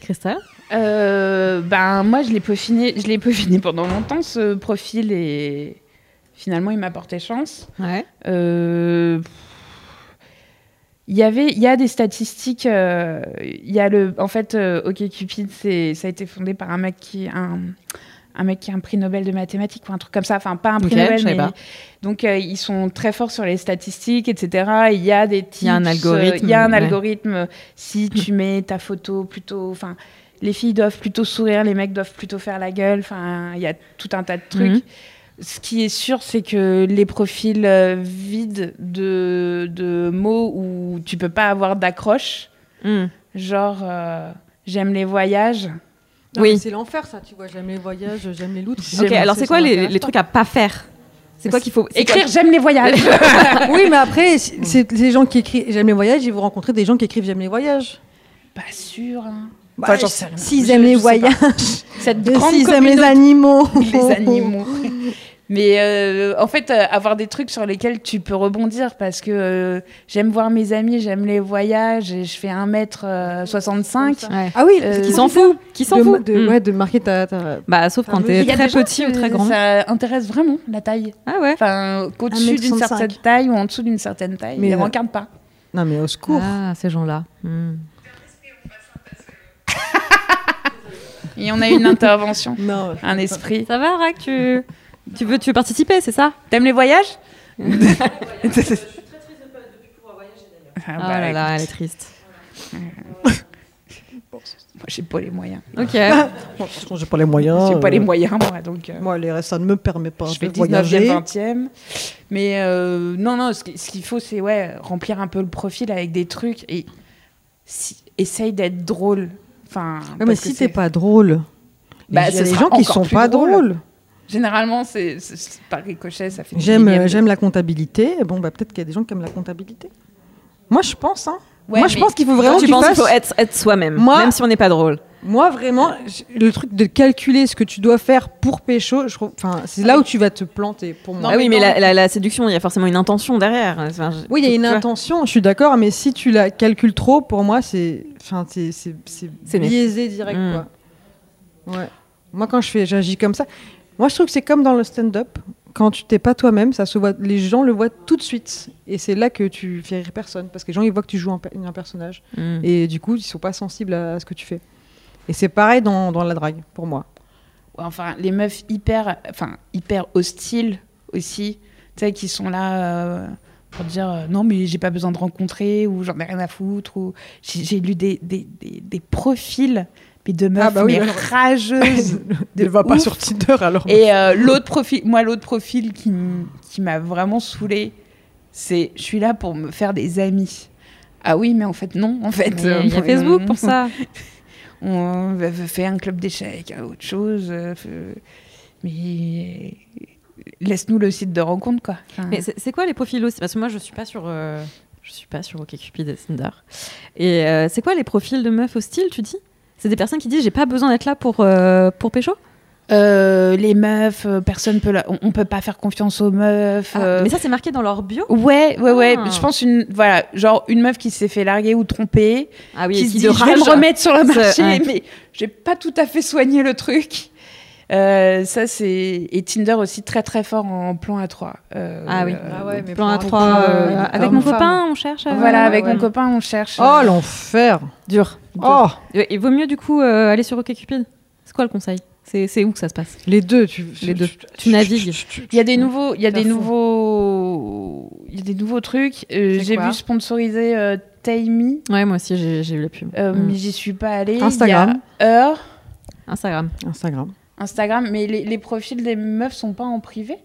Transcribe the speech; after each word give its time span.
Christelle 0.00 0.38
Euh, 0.72 1.60
ben 1.60 2.02
moi, 2.02 2.22
je 2.22 2.30
l'ai 2.30 2.40
peaufiné, 2.40 2.94
je 2.96 3.06
l'ai 3.06 3.18
peaufiné 3.18 3.58
pendant 3.58 3.86
longtemps 3.86 4.22
ce 4.22 4.54
profil 4.54 5.12
et 5.12 5.80
finalement, 6.34 6.70
il 6.70 6.78
m'a 6.78 6.90
porté 6.90 7.18
chance. 7.18 7.68
Ouais. 7.78 8.04
Euh, 8.26 9.20
Il 11.08 11.16
y 11.16 11.22
avait, 11.22 11.48
il 11.48 11.58
y 11.58 11.68
a 11.68 11.76
des 11.76 11.86
statistiques. 11.88 12.66
euh, 12.66 13.22
Il 13.40 13.70
y 13.72 13.78
a 13.80 13.88
le, 13.88 14.12
en 14.18 14.26
fait, 14.28 14.54
euh, 14.54 14.82
OkCupid, 14.84 15.50
c'est, 15.50 15.94
ça 15.94 16.08
a 16.08 16.10
été 16.10 16.26
fondé 16.26 16.52
par 16.54 16.70
un 16.70 16.78
mec 16.78 16.96
qui, 16.98 17.28
un, 17.28 17.60
un 18.36 18.44
mec 18.44 18.60
qui 18.60 18.70
a 18.70 18.74
un 18.74 18.80
prix 18.80 18.96
Nobel 18.96 19.24
de 19.24 19.32
mathématiques 19.32 19.88
ou 19.88 19.92
un 19.92 19.98
truc 19.98 20.12
comme 20.12 20.24
ça. 20.24 20.36
Enfin, 20.36 20.56
pas 20.56 20.72
un 20.72 20.80
prix 20.80 20.94
Nobel, 20.96 21.22
mais 21.24 21.34
pas. 21.36 21.52
donc 22.02 22.24
euh, 22.24 22.36
ils 22.36 22.56
sont 22.56 22.88
très 22.90 23.12
forts 23.12 23.30
sur 23.30 23.44
les 23.44 23.56
statistiques, 23.56 24.28
etc. 24.28 24.70
Il 24.92 25.02
y 25.04 25.12
a 25.12 25.26
des 25.26 25.42
tips, 25.42 25.62
Il 25.62 25.66
y 25.66 25.68
a 25.70 25.74
un 25.74 25.84
euh, 25.84 25.90
algorithme, 25.90 26.38
Il 26.42 26.48
y 26.48 26.54
a 26.54 26.64
un 26.64 26.70
ouais. 26.70 26.76
algorithme. 26.76 27.48
Si 27.74 28.10
tu 28.10 28.32
mets 28.32 28.62
ta 28.62 28.78
photo 28.78 29.24
plutôt, 29.24 29.70
enfin, 29.70 29.96
les 30.42 30.52
filles 30.52 30.74
doivent 30.74 30.98
plutôt 30.98 31.24
sourire, 31.24 31.64
les 31.64 31.74
mecs 31.74 31.92
doivent 31.92 32.12
plutôt 32.14 32.38
faire 32.38 32.58
la 32.58 32.70
gueule. 32.70 33.00
Enfin, 33.00 33.52
il 33.54 33.60
y 33.62 33.66
a 33.66 33.74
tout 33.96 34.08
un 34.12 34.22
tas 34.22 34.36
de 34.36 34.42
trucs. 34.48 34.70
Mhm. 34.72 34.80
Ce 35.38 35.60
qui 35.60 35.84
est 35.84 35.90
sûr, 35.90 36.22
c'est 36.22 36.40
que 36.40 36.86
les 36.88 37.04
profils 37.04 37.66
euh, 37.66 37.96
vides 37.98 38.72
de, 38.78 39.68
de 39.70 40.08
mots 40.10 40.50
où 40.54 40.98
tu 41.04 41.18
peux 41.18 41.28
pas 41.28 41.48
avoir 41.50 41.76
d'accroche, 41.76 42.48
Hmm. 42.84 43.06
genre 43.34 43.78
euh, 43.82 44.30
j'aime 44.66 44.92
les 44.94 45.04
voyages. 45.04 45.68
Non, 46.36 46.42
Oui. 46.42 46.52
mais 46.54 46.58
C'est 46.58 46.70
l'enfer, 46.70 47.06
ça, 47.06 47.20
tu 47.26 47.34
vois. 47.34 47.46
J'aime 47.46 47.68
les 47.68 47.76
voyages, 47.78 48.28
j'aime 48.32 48.54
les 48.54 48.62
loutres. 48.62 48.82
Ok, 49.00 49.12
alors 49.12 49.36
c'est 49.36 49.46
quoi 49.46 49.60
les, 49.60 49.88
les 49.88 50.00
trucs 50.00 50.16
à 50.16 50.24
pas 50.24 50.44
faire? 50.44 50.84
C'est 51.38 51.50
quoi 51.50 51.60
qu'il 51.60 51.72
faut 51.72 51.86
Écrire 51.94 52.26
j'aime 52.28 52.50
les 52.50 52.58
voyages. 52.58 52.98
Oui, 53.70 53.82
mais 53.90 53.96
après, 53.96 54.38
c'est 54.38 54.90
les 54.92 55.10
gens 55.12 55.26
qui 55.26 55.38
écrivent 55.38 55.66
J'aime 55.68 55.86
les 55.88 55.92
voyages, 55.92 56.24
ils 56.24 56.32
vont 56.32 56.40
rencontrer 56.40 56.72
des 56.72 56.84
gens 56.84 56.96
qui 56.96 57.04
écrivent 57.04 57.24
J'aime 57.24 57.40
les 57.40 57.48
voyages. 57.48 58.00
pas 58.54 58.62
sûr. 58.70 59.22
hein. 59.26 59.48
Bah, 59.78 59.88
Enfin. 60.02 60.26
S'ils 60.36 60.64
Je- 60.66 60.72
aiment 60.72 60.82
les 60.84 60.94
je 60.94 60.98
sais 60.98 61.02
pas. 61.20 61.28
voyages, 61.28 61.34
s'ils 62.50 62.70
aiment 62.70 62.84
les 62.86 62.98
animaux. 63.00 63.68
les 63.92 64.10
animaux. 64.14 64.64
Mais 65.48 65.76
euh, 65.78 66.34
en 66.40 66.48
fait, 66.48 66.70
euh, 66.72 66.84
avoir 66.90 67.14
des 67.14 67.28
trucs 67.28 67.50
sur 67.50 67.64
lesquels 67.66 68.02
tu 68.02 68.18
peux 68.18 68.34
rebondir 68.34 68.96
parce 68.96 69.20
que 69.20 69.30
euh, 69.30 69.80
j'aime 70.08 70.30
voir 70.30 70.50
mes 70.50 70.72
amis, 70.72 70.98
j'aime 70.98 71.24
les 71.24 71.38
voyages 71.38 72.10
et 72.12 72.24
je 72.24 72.36
fais 72.36 72.48
1m65. 72.48 74.28
Ouais. 74.28 74.50
Ah 74.56 74.64
oui, 74.66 74.80
Qui 75.04 75.12
s'en 75.12 75.28
fout 75.28 75.56
Qui 75.72 75.84
s'en 75.84 76.02
fout 76.02 76.24
de, 76.26 76.34
Hmm. 76.46 76.48
ouais, 76.48 76.60
de 76.60 76.72
marquer 76.72 76.98
ta. 76.98 77.28
ta- 77.28 77.58
Bah, 77.68 77.88
sauf 77.90 78.06
quand 78.06 78.18
Ah 78.20 78.26
t'es 78.26 78.40
Il 78.42 78.46
y 78.48 78.50
a 78.50 78.56
très 78.56 78.66
petit 78.68 79.06
ou 79.06 79.12
très 79.12 79.30
grand. 79.30 79.44
Ça 79.44 79.84
intéresse 79.88 80.26
vraiment 80.26 80.58
la 80.68 80.80
taille. 80.80 81.14
Ah 81.26 81.38
ouais 81.40 81.52
Enfin, 81.52 82.08
qu'au-dessus 82.18 82.56
d'une 82.56 82.74
1m65. 82.74 82.78
certaine 82.88 83.12
taille 83.22 83.48
ou 83.48 83.54
en 83.54 83.64
dessous 83.66 83.82
d'une 83.82 83.98
certaine 83.98 84.36
taille, 84.36 84.56
Mais, 84.58 84.68
ils 84.70 84.74
euh, 84.74 84.78
ne 84.78 84.82
regardent 84.82 85.12
pas. 85.12 85.28
Non, 85.72 85.84
mais 85.84 86.00
au 86.00 86.06
secours. 86.08 86.40
Ah, 86.42 86.72
ces 86.74 86.90
gens-là. 86.90 87.22
Hmm. 87.44 87.74
Et 91.38 91.52
on 91.52 91.60
a 91.60 91.68
une 91.68 91.84
intervention, 91.86 92.56
Non. 92.58 92.96
un 93.02 93.18
esprit. 93.18 93.66
Ça 93.68 93.78
va, 93.78 93.96
Rack 93.98 94.18
tu... 94.18 94.62
tu, 95.14 95.24
veux, 95.24 95.38
tu 95.38 95.50
veux 95.50 95.54
participer, 95.54 96.00
c'est 96.00 96.12
ça? 96.12 96.32
T'aimes 96.50 96.64
les 96.64 96.72
voyages? 96.72 97.18
Ah, 97.60 97.64
Oh 100.88 100.92
bah, 101.00 101.20
là 101.20 101.32
là, 101.32 101.56
elle 101.56 101.62
est 101.62 101.66
triste. 101.66 102.12
Moi, 102.72 103.32
j'ai 104.88 105.02
pas 105.02 105.20
les 105.20 105.30
moyens. 105.30 105.62
Ok. 105.76 105.92
Que 106.88 106.96
j'ai 106.96 107.06
pas 107.06 107.16
les 107.16 107.24
moyens. 107.24 107.70
J'ai 107.72 107.80
pas 107.80 107.90
les 107.90 107.98
euh, 107.98 108.02
moyens, 108.02 108.32
moi, 108.32 108.60
donc. 108.62 108.88
euh, 108.90 109.00
Moi, 109.00 109.18
les, 109.18 109.42
ça 109.42 109.58
ne 109.58 109.64
me 109.64 109.76
permet 109.76 110.10
pas 110.10 110.26
je 110.26 110.38
fais 110.38 110.48
de 110.48 110.52
19e, 110.52 110.56
voyager. 110.56 111.08
20e. 111.08 111.68
Mais 112.30 112.60
euh, 112.60 113.16
non, 113.18 113.36
non, 113.36 113.52
ce 113.52 113.64
qui- 113.64 113.78
ce 113.78 113.90
qu'il 113.90 114.04
faut, 114.04 114.20
c'est 114.20 114.40
ouais, 114.40 114.76
remplir 114.80 115.20
un 115.20 115.26
peu 115.28 115.40
le 115.40 115.48
profil 115.48 115.90
avec 115.90 116.12
des 116.12 116.26
trucs 116.26 116.64
et 116.70 116.84
si- 117.64 118.02
essaye 118.18 118.52
d'être 118.52 118.84
drôle. 118.84 119.30
Enfin, 119.66 120.00
Ouais, 120.20 120.26
mais 120.26 120.36
si 120.36 120.54
t'es 120.54 120.68
pas 120.68 120.88
drôle, 120.90 121.40
Bah, 122.10 122.28
il 122.28 122.34
y 122.34 122.38
a 122.38 122.42
des 122.42 122.54
gens 122.54 122.68
qui 122.68 122.82
encore 122.82 123.06
sont 123.06 123.06
pas 123.06 123.28
drôle. 123.28 123.50
drôles. 123.50 123.76
Généralement, 124.28 124.84
c'est 124.84 125.18
par 125.70 125.82
ricochet, 125.84 126.30
ça 126.30 126.42
fait. 126.44 126.56
J'aime, 126.58 126.88
euh, 126.88 127.06
j'aime 127.08 127.26
la 127.26 127.36
comptabilité. 127.36 128.16
Bon, 128.24 128.40
bah, 128.40 128.50
peut-être 128.50 128.70
qu'il 128.72 128.78
y 128.78 128.82
a 128.82 128.84
des 128.84 128.92
gens 128.92 129.04
qui 129.04 129.12
aiment 129.14 129.22
la 129.22 129.28
comptabilité. 129.30 129.88
Moi, 130.70 130.82
je 130.82 130.94
pense. 130.94 131.28
Hein. 131.28 131.38
Ouais, 131.68 131.80
Moi, 131.80 131.88
je 131.88 131.98
pense 131.98 132.14
qu'il 132.14 132.26
faut 132.26 132.36
vraiment 132.36 132.58
tu 132.58 132.68
penses 132.68 132.86
qu'il 132.86 132.94
faut 132.96 133.06
être, 133.08 133.34
être 133.38 133.52
soi-même, 133.54 133.94
Moi- 133.96 134.18
même 134.20 134.30
si 134.30 134.40
on 134.42 134.46
n'est 134.46 134.56
pas 134.56 134.68
drôle. 134.68 134.98
Moi, 135.24 135.50
vraiment, 135.50 135.90
le 136.32 136.52
truc 136.52 136.72
de 136.72 136.84
calculer 136.84 137.48
ce 137.48 137.56
que 137.56 137.64
tu 137.64 137.80
dois 137.80 137.98
faire 137.98 138.28
pour 138.28 138.60
pécho, 138.60 139.08
je 139.08 139.14
trouve- 139.14 139.32
enfin, 139.36 139.62
c'est 139.66 139.82
là 139.82 139.98
où 139.98 140.04
tu 140.04 140.16
vas 140.18 140.30
te 140.30 140.44
planter, 140.44 140.94
pour 140.94 141.14
moi. 141.14 141.22
Non, 141.24 141.28
ah 141.32 141.36
oui, 141.36 141.48
mais 141.48 141.58
la, 141.58 141.80
la- 141.80 141.92
la 141.94 142.08
séduction, 142.08 142.48
il 142.48 142.52
y 142.52 142.54
a 142.54 142.60
forcément 142.60 142.86
une 142.86 142.94
intention 142.94 143.36
derrière. 143.36 143.76
Enfin, 143.80 144.12
je- 144.12 144.26
Oui, 144.30 144.42
il 144.44 144.48
y 144.48 144.52
a 144.52 144.54
une 144.54 144.64
intention, 144.64 145.24
je 145.24 145.30
suis 145.30 145.40
d'accord, 145.42 145.76
mais 145.76 145.90
si 145.90 146.12
tu 146.12 146.30
la 146.30 146.50
calcules 146.52 146.94
trop, 146.94 147.20
pour 147.20 147.42
moi, 147.42 147.62
c'est 147.62 148.06
enfin, 148.20 148.46
c'est- 148.48 148.70
c'est- 148.70 148.94
c'est 149.06 149.30
C'est 149.44 149.58
né- 149.58 149.66
biaisé 149.68 150.06
direct. 150.08 150.38
Mm. 150.38 150.52
Quoi. 150.52 151.74
Ouais. 151.78 151.88
Moi, 152.32 152.46
quand 152.46 152.60
je 152.60 152.70
fais, 152.70 152.86
j'agis 152.86 153.16
comme 153.16 153.34
ça. 153.34 153.46
Moi, 153.98 154.08
je 154.08 154.14
trouve 154.14 154.26
que 154.26 154.32
c'est 154.32 154.42
comme 154.42 154.62
dans 154.62 154.74
le 154.74 154.84
stand-up. 154.84 155.38
Quand 155.74 155.90
tu 155.90 156.04
t'es 156.04 156.18
pas 156.18 156.34
toi-même, 156.34 156.72
ça 156.72 156.86
se 156.86 156.98
voit, 156.98 157.12
les 157.20 157.38
gens 157.38 157.62
le 157.62 157.72
voient 157.72 157.90
tout 157.90 158.16
de 158.16 158.22
suite. 158.22 158.70
Et 158.86 158.96
c'est 158.98 159.14
là 159.14 159.28
que 159.28 159.44
tu 159.44 159.82
fais 159.82 159.96
rire 160.00 160.12
personne. 160.12 160.48
Parce 160.48 160.64
que 160.64 160.68
les 160.68 160.74
gens, 160.74 160.82
ils 160.82 160.90
voient 160.92 161.02
que 161.02 161.06
tu 161.08 161.18
joues 161.18 161.32
un, 161.32 161.38
pe- 161.38 161.50
un 161.56 161.72
personnage. 161.72 162.22
Hmm. 162.36 162.60
Et 162.62 162.86
du 162.86 162.98
coup, 163.00 163.16
ils 163.16 163.22
sont 163.22 163.38
pas 163.38 163.52
sensibles 163.52 163.92
à, 163.92 164.18
ce 164.18 164.24
que 164.24 164.34
tu 164.34 164.46
fais. 164.46 164.60
Et 165.28 165.32
c'est 165.32 165.48
pareil 165.48 165.82
dans, 165.82 166.12
dans 166.12 166.24
la 166.24 166.34
drague, 166.34 166.62
pour 166.72 166.86
moi. 166.86 167.04
Enfin, 167.78 168.14
les 168.18 168.32
meufs 168.32 168.64
hyper, 168.70 169.16
enfin, 169.28 169.58
hyper 169.74 170.06
hostiles 170.14 170.78
aussi, 171.12 171.58
tu 171.94 172.06
sais, 172.06 172.12
qui 172.12 172.28
sont 172.28 172.48
là. 172.48 172.82
euh, 172.82 173.26
pour 173.72 173.84
dire 173.84 174.08
euh, 174.08 174.26
non 174.28 174.42
mais 174.44 174.64
j'ai 174.66 174.78
pas 174.78 174.88
besoin 174.88 175.12
de 175.12 175.18
rencontrer 175.18 175.86
ou 175.86 176.02
j'en 176.02 176.18
ai 176.20 176.24
rien 176.24 176.38
à 176.38 176.46
foutre 176.46 176.96
ou 176.96 177.12
j'ai 177.42 177.62
j'ai 177.62 177.80
lu 177.80 177.94
des, 177.94 178.18
des, 178.22 178.46
des, 178.60 178.80
des 178.80 179.00
profils 179.00 179.86
mais 180.26 180.32
de 180.34 180.48
meufs 180.48 180.64
Ah 180.66 180.70
bah 180.70 180.84
oui, 180.84 180.92
mais 180.94 181.00
alors- 181.00 181.14
rageuses 181.14 182.20
Ne 182.56 182.64
de 182.64 182.68
va 182.68 182.84
pas 182.84 182.98
sur 182.98 183.16
Tinder 183.16 183.56
alors. 183.60 183.84
et 183.88 184.12
euh, 184.12 184.34
l'autre 184.34 184.64
profil 184.64 185.02
moi 185.04 185.22
l'autre 185.22 185.42
profil 185.42 185.92
qui, 185.92 186.12
qui 186.70 186.80
m'a 186.80 186.98
vraiment 186.98 187.40
saoulée 187.40 187.92
c'est 188.52 188.92
je 188.96 189.02
suis 189.02 189.18
là 189.20 189.34
pour 189.34 189.54
me 189.54 189.70
faire 189.70 189.92
des 189.94 190.18
amis 190.18 190.68
ah 191.24 191.36
oui 191.36 191.54
mais 191.54 191.64
en 191.64 191.72
fait 191.72 191.94
non 191.94 192.20
en 192.24 192.30
fait 192.32 192.54
Il 192.58 192.64
y 192.64 192.68
a 192.70 192.76
euh, 192.98 193.02
Facebook 193.02 193.44
pour 193.46 193.58
ça. 193.58 193.88
on 194.82 195.36
fait 195.66 195.86
un 195.86 195.96
club 195.96 196.20
d'échecs, 196.20 196.72
autre 196.82 197.02
chose. 197.02 197.46
euh, 197.50 197.74
Mais 198.84 199.74
laisse-nous 200.60 200.98
le 200.98 201.10
site 201.10 201.32
de 201.32 201.40
rencontre, 201.40 201.82
quoi. 201.82 201.96
Enfin, 202.10 202.28
Mais 202.30 202.40
c'est 202.42 202.54
c'est 202.58 202.72
quoi 202.72 202.86
les 202.86 202.94
profils 202.94 203.24
aussi? 203.24 203.38
Parce 203.40 203.54
que 203.54 203.58
moi, 203.58 203.68
je 203.68 203.78
suis 203.78 203.94
pas 203.94 204.04
sur, 204.04 204.24
euh, 204.26 204.62
je 205.02 205.12
suis 205.12 205.26
pas 205.26 205.42
sur 205.42 205.60
OkCupid 205.60 206.08
et 206.08 206.14
Tinder. 206.14 206.50
Et 207.16 207.46
euh, 207.46 207.68
c'est 207.70 207.82
quoi 207.82 207.94
les 207.94 208.04
profils 208.04 208.42
de 208.42 208.50
meufs 208.50 208.76
hostiles 208.76 209.08
Tu 209.10 209.22
dis? 209.22 209.36
C'est 209.78 209.88
des 209.88 209.96
personnes 209.96 210.18
qui 210.18 210.28
disent 210.28 210.42
j'ai 210.44 210.50
pas 210.50 210.66
besoin 210.66 210.90
d'être 210.90 211.04
là 211.04 211.14
pour 211.14 211.36
euh, 211.40 211.90
pour 211.98 212.10
pécho? 212.10 212.32
euh, 212.92 213.56
les 213.56 213.74
meufs, 213.74 214.26
euh, 214.26 214.40
personne 214.40 214.78
peut, 214.78 214.92
la- 214.92 215.04
on, 215.08 215.18
on 215.20 215.32
peut 215.32 215.44
pas 215.44 215.60
faire 215.60 215.76
confiance 215.76 216.20
aux 216.20 216.30
meufs. 216.30 216.92
Ah, 216.94 217.02
euh, 217.02 217.20
Mais 217.24 217.30
ça, 217.30 217.38
c'est 217.40 217.48
marqué 217.48 217.72
dans 217.72 217.82
leur 217.82 218.00
bio? 218.04 218.24
Ouais, 218.28 218.78
ouais, 218.78 218.92
ouais. 218.92 219.16
Ah. 219.18 219.28
Je 219.28 219.40
pense 219.40 219.60
une, 219.60 219.86
voilà, 219.90 220.24
genre 220.34 220.64
une 220.68 220.80
meuf 220.82 220.96
qui 220.96 221.10
s'est 221.10 221.26
fait 221.26 221.42
larguer 221.42 221.74
ou 221.74 221.82
tromper, 221.82 222.48
Ah 222.76 222.86
oui, 222.86 222.94
qui 222.94 223.00
et 223.00 223.06
se 223.06 223.12
qui 223.12 223.18
dit 223.18 223.24
je 223.24 223.44
vais 223.44 223.56
me 223.56 223.68
remettre 223.68 223.98
sur 223.98 224.14
le 224.14 224.22
marché, 224.22 224.62
ouais. 224.62 224.80
mais 224.86 225.02
j'ai 225.32 225.48
pas 225.48 225.74
tout 225.74 225.94
à 225.96 226.06
fait 226.06 226.22
soigné 226.22 226.62
le 226.62 226.74
truc. 226.74 227.30
Euh, 227.92 228.44
ça 228.44 228.66
c'est 228.66 229.28
et 229.30 229.42
Tinder 229.44 229.74
aussi 229.74 230.02
très 230.02 230.24
très 230.24 230.42
fort 230.42 230.64
en 230.66 230.96
plan 230.96 231.18
à 231.18 231.28
3 231.28 231.54
Ah 231.72 232.24
oui. 232.24 232.34
Ah 232.34 232.66
ouais, 232.66 232.82
mais 232.84 232.94
Plan 232.94 233.06
à 233.08 233.18
pour 233.18 233.28
trois. 233.28 233.42
un 233.42 233.60
euh, 233.62 233.88
couple, 233.88 234.08
avec 234.12 234.28
homme, 234.28 234.34
mon 234.34 234.40
femme. 234.40 234.52
copain, 234.54 234.86
on 234.90 234.94
cherche. 234.96 235.26
euh, 235.28 235.34
Voilà, 235.38 235.62
avec 235.64 235.84
ouais. 235.84 235.92
mon 235.94 235.98
copain 236.00 236.26
on 236.28 236.40
cherche. 236.40 236.78
Oh 236.80 236.82
euh, 236.82 237.02
l'enfer 237.04 237.78
Dur. 238.08 238.40
Oh 238.60 238.86
Il 239.14 239.38
vaut 239.38 239.50
mieux 239.50 239.68
du 239.68 239.76
coup 239.76 240.00
euh, 240.00 240.32
aller 240.32 240.42
sur 240.42 240.58
OkCupid. 240.58 241.04
C'est 241.44 241.54
quoi 241.54 241.64
le 241.64 241.70
conseil? 241.70 241.98
C'est 242.24 242.64
où 242.64 242.72
que 242.72 242.78
ça 242.80 242.88
se 242.88 242.94
passe? 242.94 243.18
Les 243.28 243.40
deux, 243.40 243.66
tu, 243.68 243.86
Les 244.02 244.12
deux. 244.14 244.26
Tu 244.58 244.70
navigues. 244.70 245.14
Il 245.52 245.56
y 245.56 245.60
a 245.60 245.64
des 245.64 245.76
nouveaux, 245.76 246.16
il 246.16 246.22
y 246.22 246.26
a 246.26 246.32
des 246.32 246.44
nouveaux, 246.44 248.10
il 248.28 248.36
y 248.36 248.40
a 248.40 248.42
des 248.42 248.54
nouveaux 248.54 248.80
trucs. 248.80 249.26
Euh, 249.32 249.58
j'ai 249.62 249.76
vu 249.76 249.92
sponsoriser 249.92 250.76
euh, 250.76 250.96
Taimi, 251.22 251.82
Ouais, 251.88 252.04
moi 252.04 252.16
aussi, 252.16 252.36
j'ai 252.36 252.74
eu 252.74 252.82
la 252.82 252.88
pub. 252.88 253.10
euh, 253.16 253.32
Mm. 253.32 253.44
mais 253.46 253.54
j'y 253.54 253.70
suis 253.70 253.92
pas 253.92 254.10
allée. 254.10 254.40
Instagram. 254.40 254.98
Il 255.20 255.22
y 255.22 255.26
a 255.26 255.28
Heure, 255.50 255.58
Instagram. 256.26 256.68
Instagram. 256.84 257.28
Instagram, 257.58 258.08
mais 258.10 258.26
les, 258.26 258.44
les 258.44 258.58
profils 258.58 259.02
des 259.02 259.16
meufs 259.16 259.54
sont 259.54 259.72
pas 259.72 259.84
en 259.84 260.00
privé? 260.00 260.36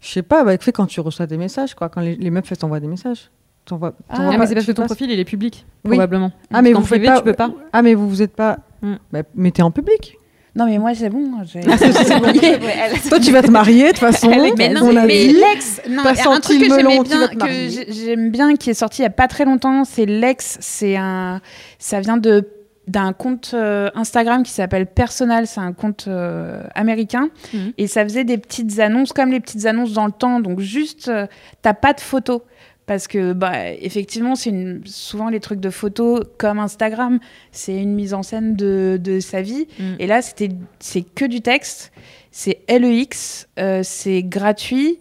Je 0.00 0.08
sais 0.08 0.22
pas, 0.22 0.44
bah, 0.44 0.56
fait 0.58 0.72
quand 0.72 0.86
tu 0.86 1.00
reçois 1.00 1.26
des 1.26 1.38
messages, 1.38 1.74
quoi. 1.74 1.88
Quand 1.88 2.00
les, 2.02 2.16
les 2.16 2.30
meufs 2.30 2.52
t'envoient 2.58 2.80
des 2.80 2.86
messages. 2.88 3.30
T'envoies- 3.64 3.94
Ah, 4.10 4.16
t'envoies 4.16 4.32
Ah, 4.34 4.36
pas- 4.36 4.38
mais 4.42 4.46
c'est 4.48 4.54
parce 4.54 4.66
que 4.66 4.72
ton 4.72 4.82
passes- 4.82 4.88
profil, 4.90 5.10
il 5.10 5.18
est 5.18 5.24
public, 5.24 5.64
Oui. 5.84 5.92
probablement. 5.92 6.32
Ah 6.52 6.60
mais 6.60 6.74
En 6.74 6.80
vous 6.80 6.86
faites 6.86 6.98
privé, 7.00 7.06
pas, 7.06 7.18
tu 7.18 7.24
peux 7.24 7.32
pas. 7.32 7.50
Ah 7.72 7.80
mais 7.80 7.94
vous 7.94 8.08
vous 8.08 8.20
êtes 8.20 8.36
pas. 8.36 8.58
Mm. 8.82 8.94
Bah, 9.10 9.22
mais 9.34 9.50
t'es 9.52 9.62
en 9.62 9.70
public. 9.70 10.18
Non, 10.56 10.66
mais 10.66 10.78
moi 10.78 10.94
c'est 10.94 11.08
bon. 11.08 11.32
j'ai- 11.44 11.60
Toi 13.08 13.18
tu 13.20 13.32
vas 13.32 13.42
te 13.42 13.50
marier 13.50 13.84
de 13.86 13.88
toute 13.88 13.98
façon. 13.98 14.28
mais 14.56 14.68
non, 14.68 14.82
on 14.84 14.96
a 14.96 15.04
mais 15.06 15.26
l'ex, 15.28 15.80
non, 15.88 16.02
T'as 16.04 16.12
il 16.12 16.18
y 16.18 16.20
a 16.20 16.30
un 16.30 16.40
truc 16.40 16.60
que 16.60 16.64
j'aimais 16.68 17.00
bien, 17.02 17.28
que 17.28 17.92
j'aime 17.92 18.30
bien, 18.30 18.54
qui 18.56 18.70
est 18.70 18.74
sorti 18.74 19.00
il 19.00 19.04
y 19.04 19.06
a 19.06 19.10
pas 19.10 19.26
très 19.26 19.44
longtemps, 19.46 19.84
c'est 19.84 20.06
l'ex. 20.06 20.58
C'est 20.60 20.96
un, 20.96 21.40
ça 21.80 22.00
vient 22.00 22.18
de 22.18 22.46
d'un 22.86 23.12
compte 23.12 23.52
euh, 23.54 23.90
Instagram 23.94 24.42
qui 24.42 24.50
s'appelle 24.52 24.86
Personal, 24.86 25.46
c'est 25.46 25.60
un 25.60 25.72
compte 25.72 26.06
euh, 26.08 26.62
américain, 26.74 27.28
Mhm. 27.52 27.72
et 27.78 27.86
ça 27.86 28.04
faisait 28.04 28.24
des 28.24 28.38
petites 28.38 28.78
annonces 28.78 29.12
comme 29.12 29.30
les 29.30 29.40
petites 29.40 29.66
annonces 29.66 29.92
dans 29.94 30.06
le 30.06 30.12
temps, 30.12 30.40
donc 30.40 30.60
juste 30.60 31.08
euh, 31.08 31.26
t'as 31.62 31.74
pas 31.74 31.92
de 31.92 32.00
photos. 32.00 32.40
Parce 32.86 33.08
que 33.08 33.32
bah 33.32 33.70
effectivement 33.80 34.34
c'est 34.34 34.50
une... 34.50 34.82
souvent 34.84 35.30
les 35.30 35.40
trucs 35.40 35.58
de 35.60 35.70
photos 35.70 36.20
comme 36.36 36.58
Instagram 36.58 37.18
c'est 37.50 37.74
une 37.74 37.94
mise 37.94 38.12
en 38.12 38.22
scène 38.22 38.56
de, 38.56 39.00
de 39.02 39.20
sa 39.20 39.40
vie 39.40 39.66
Mm. 39.78 39.82
et 39.98 40.06
là 40.06 40.20
c'était 40.20 40.50
c'est 40.80 41.00
que 41.00 41.24
du 41.24 41.40
texte 41.40 41.92
c'est 42.36 42.68
LEX 42.68 43.46
euh, 43.60 43.82
c'est 43.84 44.24
gratuit 44.24 44.98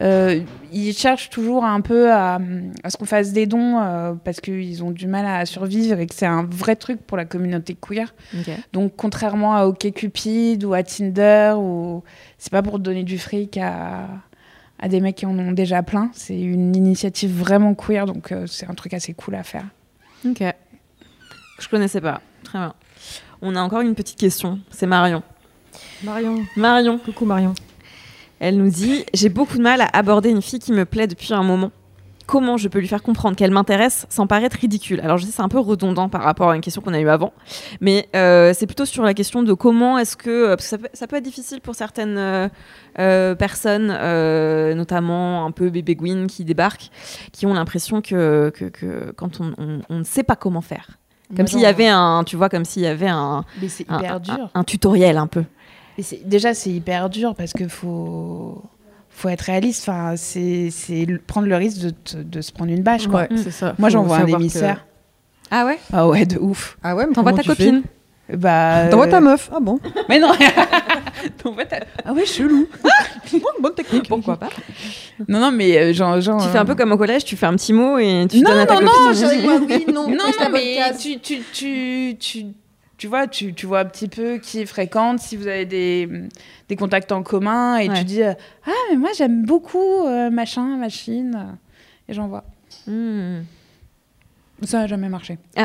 euh, 0.00 0.40
ils 0.72 0.92
cherchent 0.92 1.30
toujours 1.30 1.64
un 1.64 1.80
peu 1.80 2.10
à, 2.10 2.40
à 2.82 2.90
ce 2.90 2.96
qu'on 2.96 3.04
fasse 3.04 3.32
des 3.32 3.46
dons 3.46 3.78
euh, 3.78 4.14
parce 4.14 4.40
qu'ils 4.40 4.82
ont 4.82 4.90
du 4.90 5.06
mal 5.06 5.24
à 5.24 5.46
survivre 5.46 6.00
et 6.00 6.08
que 6.08 6.14
c'est 6.14 6.26
un 6.26 6.42
vrai 6.42 6.74
truc 6.74 7.00
pour 7.00 7.16
la 7.16 7.24
communauté 7.24 7.76
queer 7.80 8.12
donc 8.72 8.94
contrairement 8.96 9.54
à 9.54 9.66
OkCupid 9.66 10.64
ou 10.64 10.74
à 10.74 10.82
Tinder 10.82 11.54
ou 11.56 12.02
c'est 12.36 12.50
pas 12.50 12.62
pour 12.62 12.80
donner 12.80 13.04
du 13.04 13.16
fric 13.16 13.58
à 13.58 14.08
à 14.80 14.88
des 14.88 14.98
mecs 14.98 15.14
qui 15.14 15.26
en 15.26 15.38
ont 15.38 15.52
déjà 15.52 15.84
plein. 15.84 16.10
C'est 16.12 16.40
une 16.40 16.74
initiative 16.74 17.30
vraiment 17.30 17.72
queer, 17.76 18.04
donc 18.04 18.34
c'est 18.46 18.68
un 18.68 18.74
truc 18.74 18.94
assez 18.94 19.14
cool 19.14 19.36
à 19.36 19.44
faire. 19.44 19.66
Ok. 20.26 20.42
Je 21.60 21.68
connaissais 21.68 22.00
pas. 22.00 22.20
Très 22.42 22.58
bien. 22.58 22.74
On 23.42 23.54
a 23.54 23.60
encore 23.60 23.82
une 23.82 23.94
petite 23.94 24.18
question. 24.18 24.58
C'est 24.72 24.86
Marion. 24.88 25.22
Marion. 26.04 26.44
Marion, 26.56 26.98
Coucou 26.98 27.24
Marion. 27.24 27.54
elle 28.40 28.56
nous 28.56 28.70
dit 28.70 29.04
J'ai 29.14 29.28
beaucoup 29.28 29.56
de 29.58 29.62
mal 29.62 29.80
à 29.80 29.88
aborder 29.96 30.30
une 30.30 30.42
fille 30.42 30.58
qui 30.58 30.72
me 30.72 30.84
plaît 30.84 31.06
depuis 31.06 31.32
un 31.32 31.42
moment. 31.42 31.70
Comment 32.24 32.56
je 32.56 32.68
peux 32.68 32.78
lui 32.78 32.86
faire 32.86 33.02
comprendre 33.02 33.36
qu'elle 33.36 33.50
m'intéresse 33.50 34.06
sans 34.08 34.28
paraître 34.28 34.56
ridicule? 34.56 35.00
Alors 35.00 35.18
je 35.18 35.26
sais 35.26 35.32
c'est 35.32 35.42
un 35.42 35.48
peu 35.48 35.58
redondant 35.58 36.08
par 36.08 36.22
rapport 36.22 36.50
à 36.50 36.54
une 36.54 36.62
question 36.62 36.80
qu'on 36.80 36.94
a 36.94 37.00
eue 37.00 37.08
avant, 37.08 37.32
mais 37.80 38.08
euh, 38.14 38.52
c'est 38.56 38.66
plutôt 38.66 38.84
sur 38.84 39.02
la 39.02 39.12
question 39.12 39.42
de 39.42 39.52
comment 39.52 39.98
est-ce 39.98 40.16
que 40.16 40.54
parce 40.54 40.62
que 40.62 40.68
ça 40.70 40.78
peut, 40.78 40.88
ça 40.94 41.06
peut 41.08 41.16
être 41.16 41.24
difficile 41.24 41.60
pour 41.60 41.74
certaines 41.74 42.16
euh, 42.16 42.48
euh, 43.00 43.34
personnes, 43.34 43.90
euh, 43.90 44.72
notamment 44.74 45.44
un 45.44 45.50
peu 45.50 45.68
bébé 45.68 45.96
Gwyn 45.96 46.26
qui 46.28 46.44
débarquent, 46.44 46.90
qui 47.32 47.44
ont 47.44 47.54
l'impression 47.54 48.00
que, 48.00 48.50
que, 48.54 48.66
que 48.66 49.12
quand 49.16 49.40
on, 49.40 49.52
on- 49.58 49.80
on 49.90 49.98
ne 49.98 50.04
sait 50.04 50.22
pas 50.22 50.36
comment 50.36 50.62
faire, 50.62 50.98
comme 51.36 51.46
s'il 51.48 51.60
y 51.60 51.66
avait 51.66 51.88
un, 51.88 52.22
tu 52.24 52.36
vois, 52.36 52.48
comme 52.48 52.64
s'il 52.64 52.82
y 52.82 52.86
avait 52.86 53.08
un, 53.08 53.44
un, 53.88 53.98
un 54.54 54.64
tutoriel 54.64 55.18
un 55.18 55.26
peu. 55.26 55.42
Déjà, 56.24 56.54
c'est 56.54 56.70
hyper 56.70 57.10
dur 57.10 57.34
parce 57.34 57.52
que 57.52 57.68
faut 57.68 58.62
faut 59.10 59.28
être 59.28 59.42
réaliste. 59.42 59.88
Enfin, 59.88 60.14
c'est 60.16 60.70
prendre 61.26 61.46
le 61.48 61.56
risque 61.56 61.80
de, 61.82 61.90
te- 61.90 62.16
de 62.16 62.40
se 62.40 62.50
prendre 62.52 62.72
une 62.72 62.82
bâche. 62.82 63.06
Quoi. 63.06 63.22
Ouais, 63.22 63.28
c'est 63.36 63.50
ça. 63.50 63.74
Moi, 63.78 63.88
j'envoie 63.90 64.16
un 64.18 64.24
que- 64.26 64.30
émissaire. 64.30 64.86
Ah 65.50 65.66
ouais? 65.66 65.78
Ah 65.92 66.08
ouais, 66.08 66.24
de 66.24 66.38
ouf. 66.38 66.78
Ah 66.82 66.96
ouais, 66.96 67.06
mais 67.06 67.12
T'envoies 67.12 67.34
ta 67.34 67.42
copine 67.42 67.82
Bah. 68.32 68.86
T'envoies 68.90 69.08
ta 69.08 69.18
euh, 69.18 69.20
meuf. 69.20 69.50
Ah 69.54 69.58
bon? 69.60 69.78
Mais 70.08 70.18
non. 70.18 70.32
T'envoies 71.42 71.66
ta- 71.66 71.80
Ah 72.06 72.14
ouais, 72.14 72.24
chelou. 72.24 72.66
Bonne 73.60 73.74
technique. 73.74 74.08
Pourquoi 74.08 74.38
pas? 74.38 74.48
Non, 75.28 75.40
non, 75.40 75.52
mais 75.52 75.76
euh, 75.78 75.92
genre, 75.92 76.20
genre. 76.20 76.42
Tu 76.42 76.48
fais 76.48 76.58
un 76.58 76.64
peu 76.64 76.74
comme 76.74 76.92
au 76.92 76.96
collège, 76.96 77.24
tu 77.24 77.36
fais 77.36 77.46
un 77.46 77.54
petit 77.54 77.72
mot 77.72 77.98
et 77.98 78.26
tu 78.30 78.40
Non, 78.40 78.50
donnes 78.50 78.58
à 78.60 78.66
ta 78.66 78.74
non, 78.80 78.80
copine. 78.88 79.20
non, 79.22 79.60
oui, 79.68 79.84
non. 79.92 80.08
Non, 80.08 80.16
non, 80.16 80.48
mais 80.52 80.78
tu, 80.98 81.18
tu, 81.20 81.40
tu, 81.52 82.16
tu, 82.18 82.46
tu 83.02 83.08
vois, 83.08 83.26
tu, 83.26 83.52
tu 83.52 83.66
vois 83.66 83.80
un 83.80 83.84
petit 83.84 84.06
peu 84.06 84.38
qui 84.38 84.64
fréquente, 84.64 85.18
si 85.18 85.36
vous 85.36 85.48
avez 85.48 85.66
des, 85.66 86.08
des 86.68 86.76
contacts 86.76 87.10
en 87.10 87.24
commun, 87.24 87.76
et 87.78 87.88
Ouais. 87.88 87.98
tu 87.98 88.04
dis 88.04 88.22
euh, 88.22 88.32
Ah, 88.64 88.70
mais 88.90 88.96
moi 88.96 89.10
j'aime 89.16 89.44
beaucoup 89.44 90.06
euh, 90.06 90.30
machin, 90.30 90.76
machine, 90.76 91.34
euh, 91.36 91.52
et 92.08 92.14
j'envoie. 92.14 92.44
Hmm. 92.86 93.40
Ça 94.62 94.78
n'a 94.82 94.86
jamais 94.86 95.08
marché. 95.08 95.36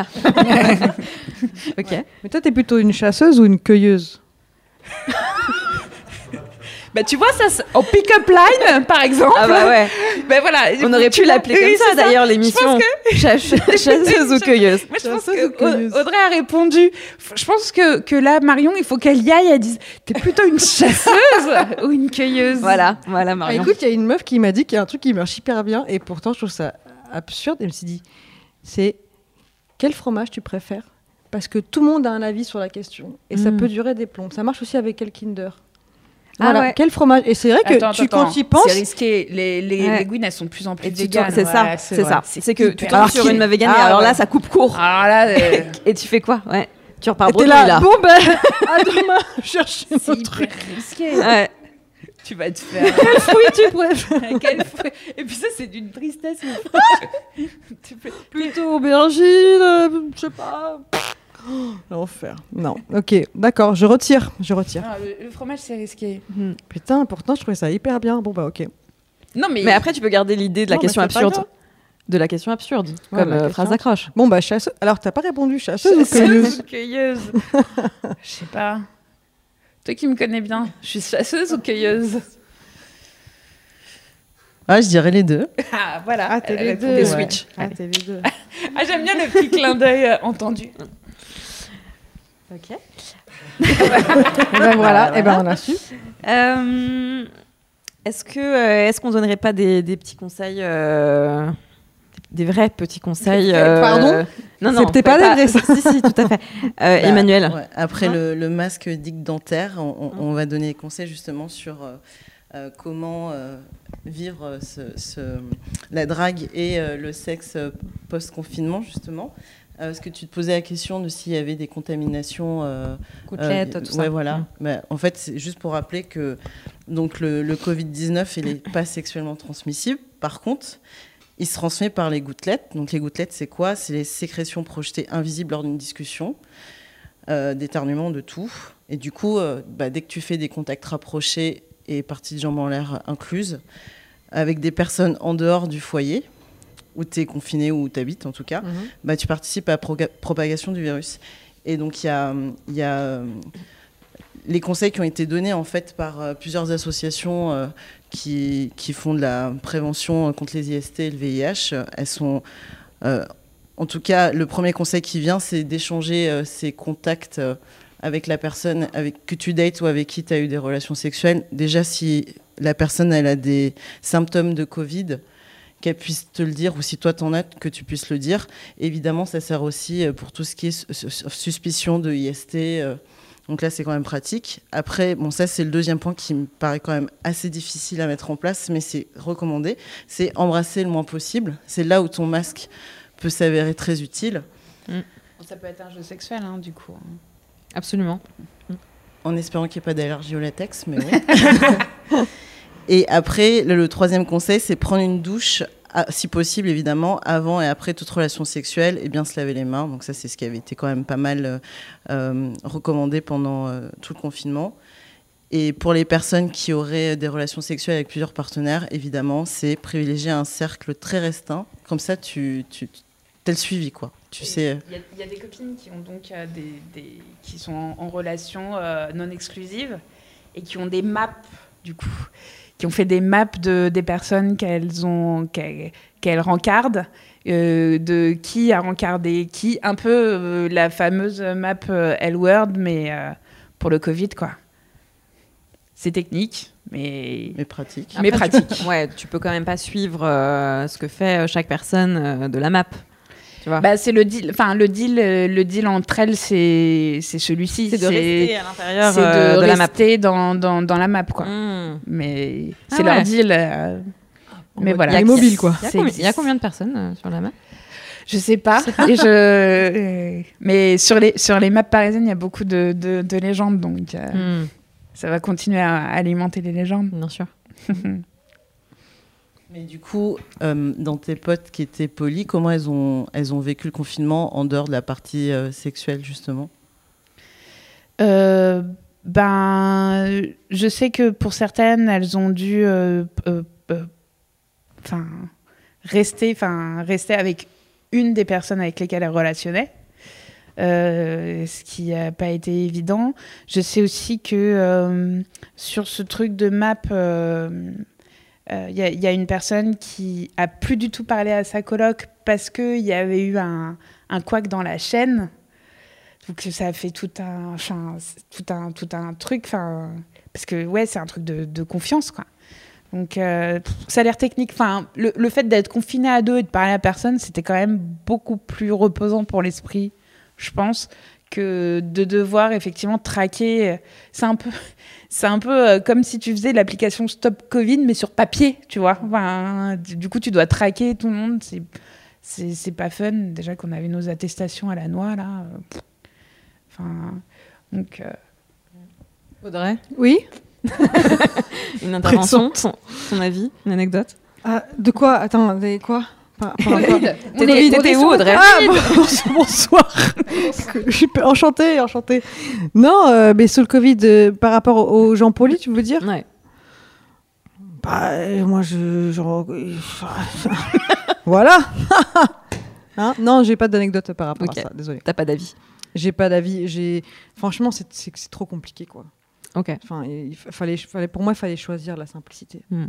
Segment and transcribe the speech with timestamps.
[1.78, 1.92] Ok.
[2.24, 4.20] Mais toi, t'es plutôt une chasseuse ou une cueilleuse?
[6.98, 9.88] Bah, tu vois, ça, au pick-up line, par exemple, Ah bah ouais.
[10.28, 10.60] bah voilà.
[10.84, 12.80] On aurait pu l'appeler comme ça d'ailleurs l'émission.
[13.16, 14.82] Chasse- Chasseuse ou cueilleuse.
[14.90, 16.92] Moi, je pense que Audrey a répondu.
[17.36, 19.48] Je pense que, que là, Marion, il faut qu'elle y aille.
[19.52, 21.50] Elle dise T'es plutôt une chasseuse
[21.84, 22.60] ou une cueilleuse?
[22.60, 23.62] Voilà, voilà Ah, Marion.
[23.64, 25.14] écoute, il y a une meuf qui m'a dit qu'il y a un truc qui
[25.14, 26.74] marche hyper bien et pourtant je trouve ça
[27.14, 27.58] absurde.
[27.62, 28.02] Elle me s'est dit
[28.64, 28.96] c'est
[29.78, 30.84] quel fromage tu préfères?
[31.30, 33.58] Parce que tout le monde a un avis sur la question et ça Mm.
[33.58, 34.30] peut durer des plombs.
[34.32, 35.50] Ça marche aussi avec quel Kinder.
[36.40, 36.74] Ah Voilà, ouais.
[36.76, 39.28] quel fromage Et c'est vrai que Attends, tu, attends, quand tu y penses, C'est risqué.
[39.32, 39.98] Les, les, Ouais.
[40.00, 41.32] les Gwyn, elles sont de plus en plus Et véganes.
[41.34, 42.22] c'est ça, Ouais, c'est ça.
[42.24, 44.26] C'est que tu tombes Alors sur qui- une meuf végane et Ah alors là ça
[44.28, 44.76] coupe court.
[44.78, 46.42] Là, euh, Et tu fais quoi?
[46.46, 46.70] Ouais.
[47.02, 47.80] Tu repars bredouille là, là.
[47.80, 48.10] bon ben,
[48.68, 51.16] à demain, chercher c'est hyper risqué.
[51.18, 51.50] Ouais.
[52.24, 52.94] Tu vas te faire.
[53.00, 54.40] Quel fruit tu préfères?
[54.42, 54.92] Quel fruit?
[55.18, 56.40] Et puis ça, c'est d'une tristesse.
[57.36, 60.80] Tu fais- Plutôt aubergine, euh, je sais pas.
[61.50, 62.36] Oh, L'enfer.
[62.54, 64.82] Non, ok, d'accord, je retire, je retire.
[64.82, 66.22] Non, le, le fromage, c'est risqué.
[66.70, 68.22] Putain, pourtant je trouvais ça hyper bien.
[68.22, 68.68] Bon bah ok.
[69.36, 69.64] Non, mais...
[69.64, 71.46] mais après, tu peux garder l'idée de la question absurde.
[72.10, 74.10] De la question absurde, comme euh, phrase d'accroche.
[74.16, 74.74] Bon, bah, chasseuse.
[74.80, 77.32] Alors, t'as pas répondu chasseuse, ou cueilleuse cueilleuse
[78.24, 78.80] Je sais pas.
[79.84, 82.20] Toi qui me connais bien, je suis chasseuse ou cueilleuse?
[84.70, 85.48] Ah, je dirais les deux.
[85.74, 86.28] Ah, voilà.
[86.32, 87.04] Ah, t'es les deux.
[87.06, 87.46] switch.
[87.58, 88.22] Ah, t'es les deux.
[88.76, 90.72] ah, j'aime bien le petit clin d'œil euh, entendu.
[92.54, 92.72] Ok.
[92.72, 92.78] et
[94.60, 95.74] ben voilà, et ben on a su.
[96.26, 97.26] Euh,
[98.06, 101.50] est-ce que euh, est-ce qu'on donnerait pas des, des petits conseils euh,
[102.32, 104.26] des vrais petits conseils Pardon
[104.62, 105.48] Non, non, c'était pas, des vrais.
[105.48, 106.40] si, si, tout à fait.
[106.78, 107.52] Bah, Emmanuel.
[107.54, 111.80] Ouais, après le, le, masque dic dentaire, on, on, va donner des conseils justement sur
[112.78, 113.34] comment
[114.06, 115.40] vivre ce, ce,
[115.92, 117.58] la drague et le sexe
[118.08, 119.34] post-confinement justement.
[119.80, 122.96] Euh, est-ce que tu te posais la question de s'il y avait des contaminations euh,
[123.28, 124.10] Côtelettes, euh, tout ça.
[124.10, 124.48] voilà.
[124.60, 126.38] Bah, en fait, c'est juste pour rappeler que
[126.88, 130.00] donc le, Covid-19, il n'est pas sexuellement transmissible.
[130.20, 130.80] Par contre,
[131.38, 132.70] il se transmet par les gouttelettes.
[132.74, 133.76] Donc les gouttelettes, c'est quoi?
[133.76, 136.36] C'est les sécrétions projetées invisibles lors d'une discussion,
[137.30, 138.52] euh, d'éternuement, de tout.
[138.90, 142.58] Et du coup, bah, dès que tu fais des contacts rapprochés et parties de jambes
[142.58, 143.60] en l'air incluses,
[144.32, 146.24] avec des personnes en dehors du foyer,
[146.98, 148.74] où tu es confiné ou où tu habites en tout cas, mhm.
[149.04, 151.20] bah, tu participes à la propagation du virus.
[151.66, 152.34] Et donc il y a,
[152.70, 153.26] y a euh,
[154.48, 157.68] les conseils qui ont été donnés en fait par euh, plusieurs associations euh,
[158.10, 161.76] qui, qui, font de la prévention contre les IST et le VIH.
[161.96, 162.42] Elles sont
[163.80, 167.40] en tout cas, le premier conseil qui vient, c'est d'échanger ces contacts
[168.02, 170.96] avec la personne avec, que tu dates ou avec qui tu as eu des relations
[170.96, 171.46] sexuelles.
[171.52, 172.26] Déjà, si
[172.58, 175.20] la personne elle a des symptômes de Covid,
[175.82, 178.48] qu'elle puisse te le dire, ou si toi t'en as, que tu puisses le dire.
[178.80, 182.56] Évidemment, ça sert aussi euh, pour tout ce qui est suspicion de IST.
[182.56, 182.96] Euh,
[183.48, 184.62] donc là, c'est quand même pratique.
[184.72, 188.08] Après, bon, ça, c'est le deuxième point qui me paraît quand même assez difficile à
[188.08, 189.78] mettre en place, mais c'est recommandé.
[190.08, 191.58] C'est embrasser le moins possible.
[191.66, 192.70] C'est là où ton masque
[193.18, 194.44] peut s'avérer très utile.
[194.90, 195.00] Mm.
[195.46, 196.94] Ça peut être un jeu sexuel, hein, du coup.
[196.94, 197.18] Hein.
[197.74, 198.20] Absolument.
[199.24, 200.98] En espérant qu'il n'y ait pas d'allergie au latex, mais
[202.12, 202.18] oui.
[202.90, 205.64] Et après, le, troisième conseil, c'est prendre une douche,
[206.10, 209.88] si possible évidemment, avant et après toute relation sexuelle, et bien se laver les mains.
[209.88, 211.60] Donc ça, c'est ce qui avait été quand même pas mal euh,
[212.10, 214.76] euh, recommandé pendant euh, tout le confinement.
[215.52, 220.32] Et pour les personnes qui auraient des relations sexuelles avec plusieurs partenaires, évidemment, c'est privilégier
[220.32, 221.66] un cercle très restreint.
[221.88, 222.90] Comme ça, tu, tu
[223.46, 224.12] le suivi, quoi.
[224.30, 224.78] Tu sais.
[224.90, 228.74] Il y, a des copines qui ont donc des, qui sont en, en relation
[229.16, 229.98] non exclusive
[230.54, 231.34] et qui ont des maps
[231.86, 232.10] du coup
[232.78, 237.06] qui ont fait des maps de, des personnes qu'elles ont qu'elles rencardent,
[237.48, 243.12] euh, de qui a rencardé qui, un peu euh, la fameuse map euh, L-Word, mais
[243.80, 244.52] pour le Covid, quoi.
[245.96, 248.16] C'est technique, mais, mais pratique.
[248.22, 248.84] mais pratique.
[248.88, 252.86] ouais, tu peux quand même pas suivre ce que fait chaque personne de la map.
[253.68, 254.50] Bah, c'est le deal.
[254.52, 257.90] Enfin, le deal, le deal entre elles, c'est c'est celui-ci.
[257.90, 259.88] C'est de rester à l'intérieur de, de, la map.
[260.18, 261.46] Dans, dans, dans, la map, quoi.
[261.46, 262.00] Hmm.
[262.08, 263.52] Mais ah c'est leur deal.
[263.52, 264.00] Euh,
[264.80, 265.14] mais voilà.
[265.14, 265.76] Il y a mobile, quoi.
[265.94, 267.52] Il y, a combien de personnes euh, sur la map?
[268.26, 268.84] Je sais pas.
[269.08, 269.24] Et je...
[269.26, 273.38] Euh, mais sur les, sur les maps parisiennes, il y a beaucoup de, de, de
[273.38, 273.80] légendes.
[273.80, 274.66] Donc, hmm.
[275.14, 277.10] ça va continuer à alimenter les légendes.
[277.12, 277.46] Bien sûr.
[279.78, 283.60] Mais du coup, euh, dans tes potes qui étaient polis, comment elles ont, elles ont
[283.60, 286.72] vécu le confinement en dehors de la partie euh, sexuelle, justement?
[288.20, 288.82] Euh,
[289.24, 292.88] Ben, je sais que pour certaines, elles ont dû
[295.00, 295.28] enfin
[296.04, 296.58] rester,
[297.06, 297.68] rester avec
[298.12, 299.92] une des personnes avec lesquelles elles relationnaient.
[300.78, 303.36] ce qui n'a pas été évident.
[303.68, 305.44] Je sais aussi que
[305.76, 306.96] sur ce truc de map,
[308.70, 312.28] il euh, y, a une personne qui a plus du tout parlé à sa coloc
[312.44, 313.98] parce qu'il y avait eu un,
[314.30, 315.50] un couac dans la chaîne.
[316.48, 317.76] Donc ça a fait tout un,
[318.50, 319.70] tout un, tout un truc.
[319.72, 322.32] Parce que ouais, c'est un truc de, confiance.
[322.32, 322.46] Quoi.
[323.14, 324.74] Donc euh, ça a l'air technique.
[325.16, 327.98] Le, le fait d'être confiné à deux et de parler à personne, c'était quand même
[328.26, 330.12] beaucoup plus reposant pour l'esprit,
[330.58, 331.08] je pense,
[331.50, 334.00] que de devoir effectivement traquer.
[334.32, 334.70] C'est un peu,
[335.30, 339.00] c'est un peu euh, comme si tu faisais l'application Stop Covid, mais sur papier, tu
[339.00, 339.18] vois.
[339.24, 341.64] Enfin, du coup, tu dois traquer tout le monde.
[341.64, 341.84] C'est,
[342.42, 343.32] c'est, pas fun.
[343.32, 345.66] Déjà qu'on avait nos attestations à la noix, là.
[346.92, 347.42] Enfin,
[347.92, 348.22] donc.
[348.22, 348.32] Euh,
[349.64, 349.98] Audrey?
[350.18, 350.40] Oui
[352.02, 352.94] Une intervention, son,
[353.30, 354.38] son avis, une anecdote?
[354.64, 355.36] Ah, De quoi?
[355.36, 356.26] Attends, quoi?
[357.58, 358.80] T'étais où, Audrey ah,
[359.54, 360.10] Bonsoir.
[361.06, 362.42] Je suis enchantée, enchantée.
[362.96, 366.22] Non, euh, mais sur le Covid, euh, par rapport aux gens polis, tu veux dire
[366.24, 366.46] Ouais.
[368.02, 369.32] Bah, euh, moi, je.
[369.32, 369.68] genre,
[371.46, 371.80] voilà
[373.18, 373.34] Hein?
[373.40, 375.20] Non, j'ai pas d'anecdote par rapport à ça, désolé.
[375.24, 375.76] T'as pas d'avis
[376.16, 376.88] J'ai pas d'avis.
[376.88, 377.24] J'ai
[377.56, 379.26] Franchement, c'est c'est- c'est trop compliqué, quoi.
[379.76, 379.92] Ok.
[380.04, 382.84] Enfin, il fa- fallait, fallait, pour moi, il fallait choisir la simplicité.
[382.92, 383.08] Hmm.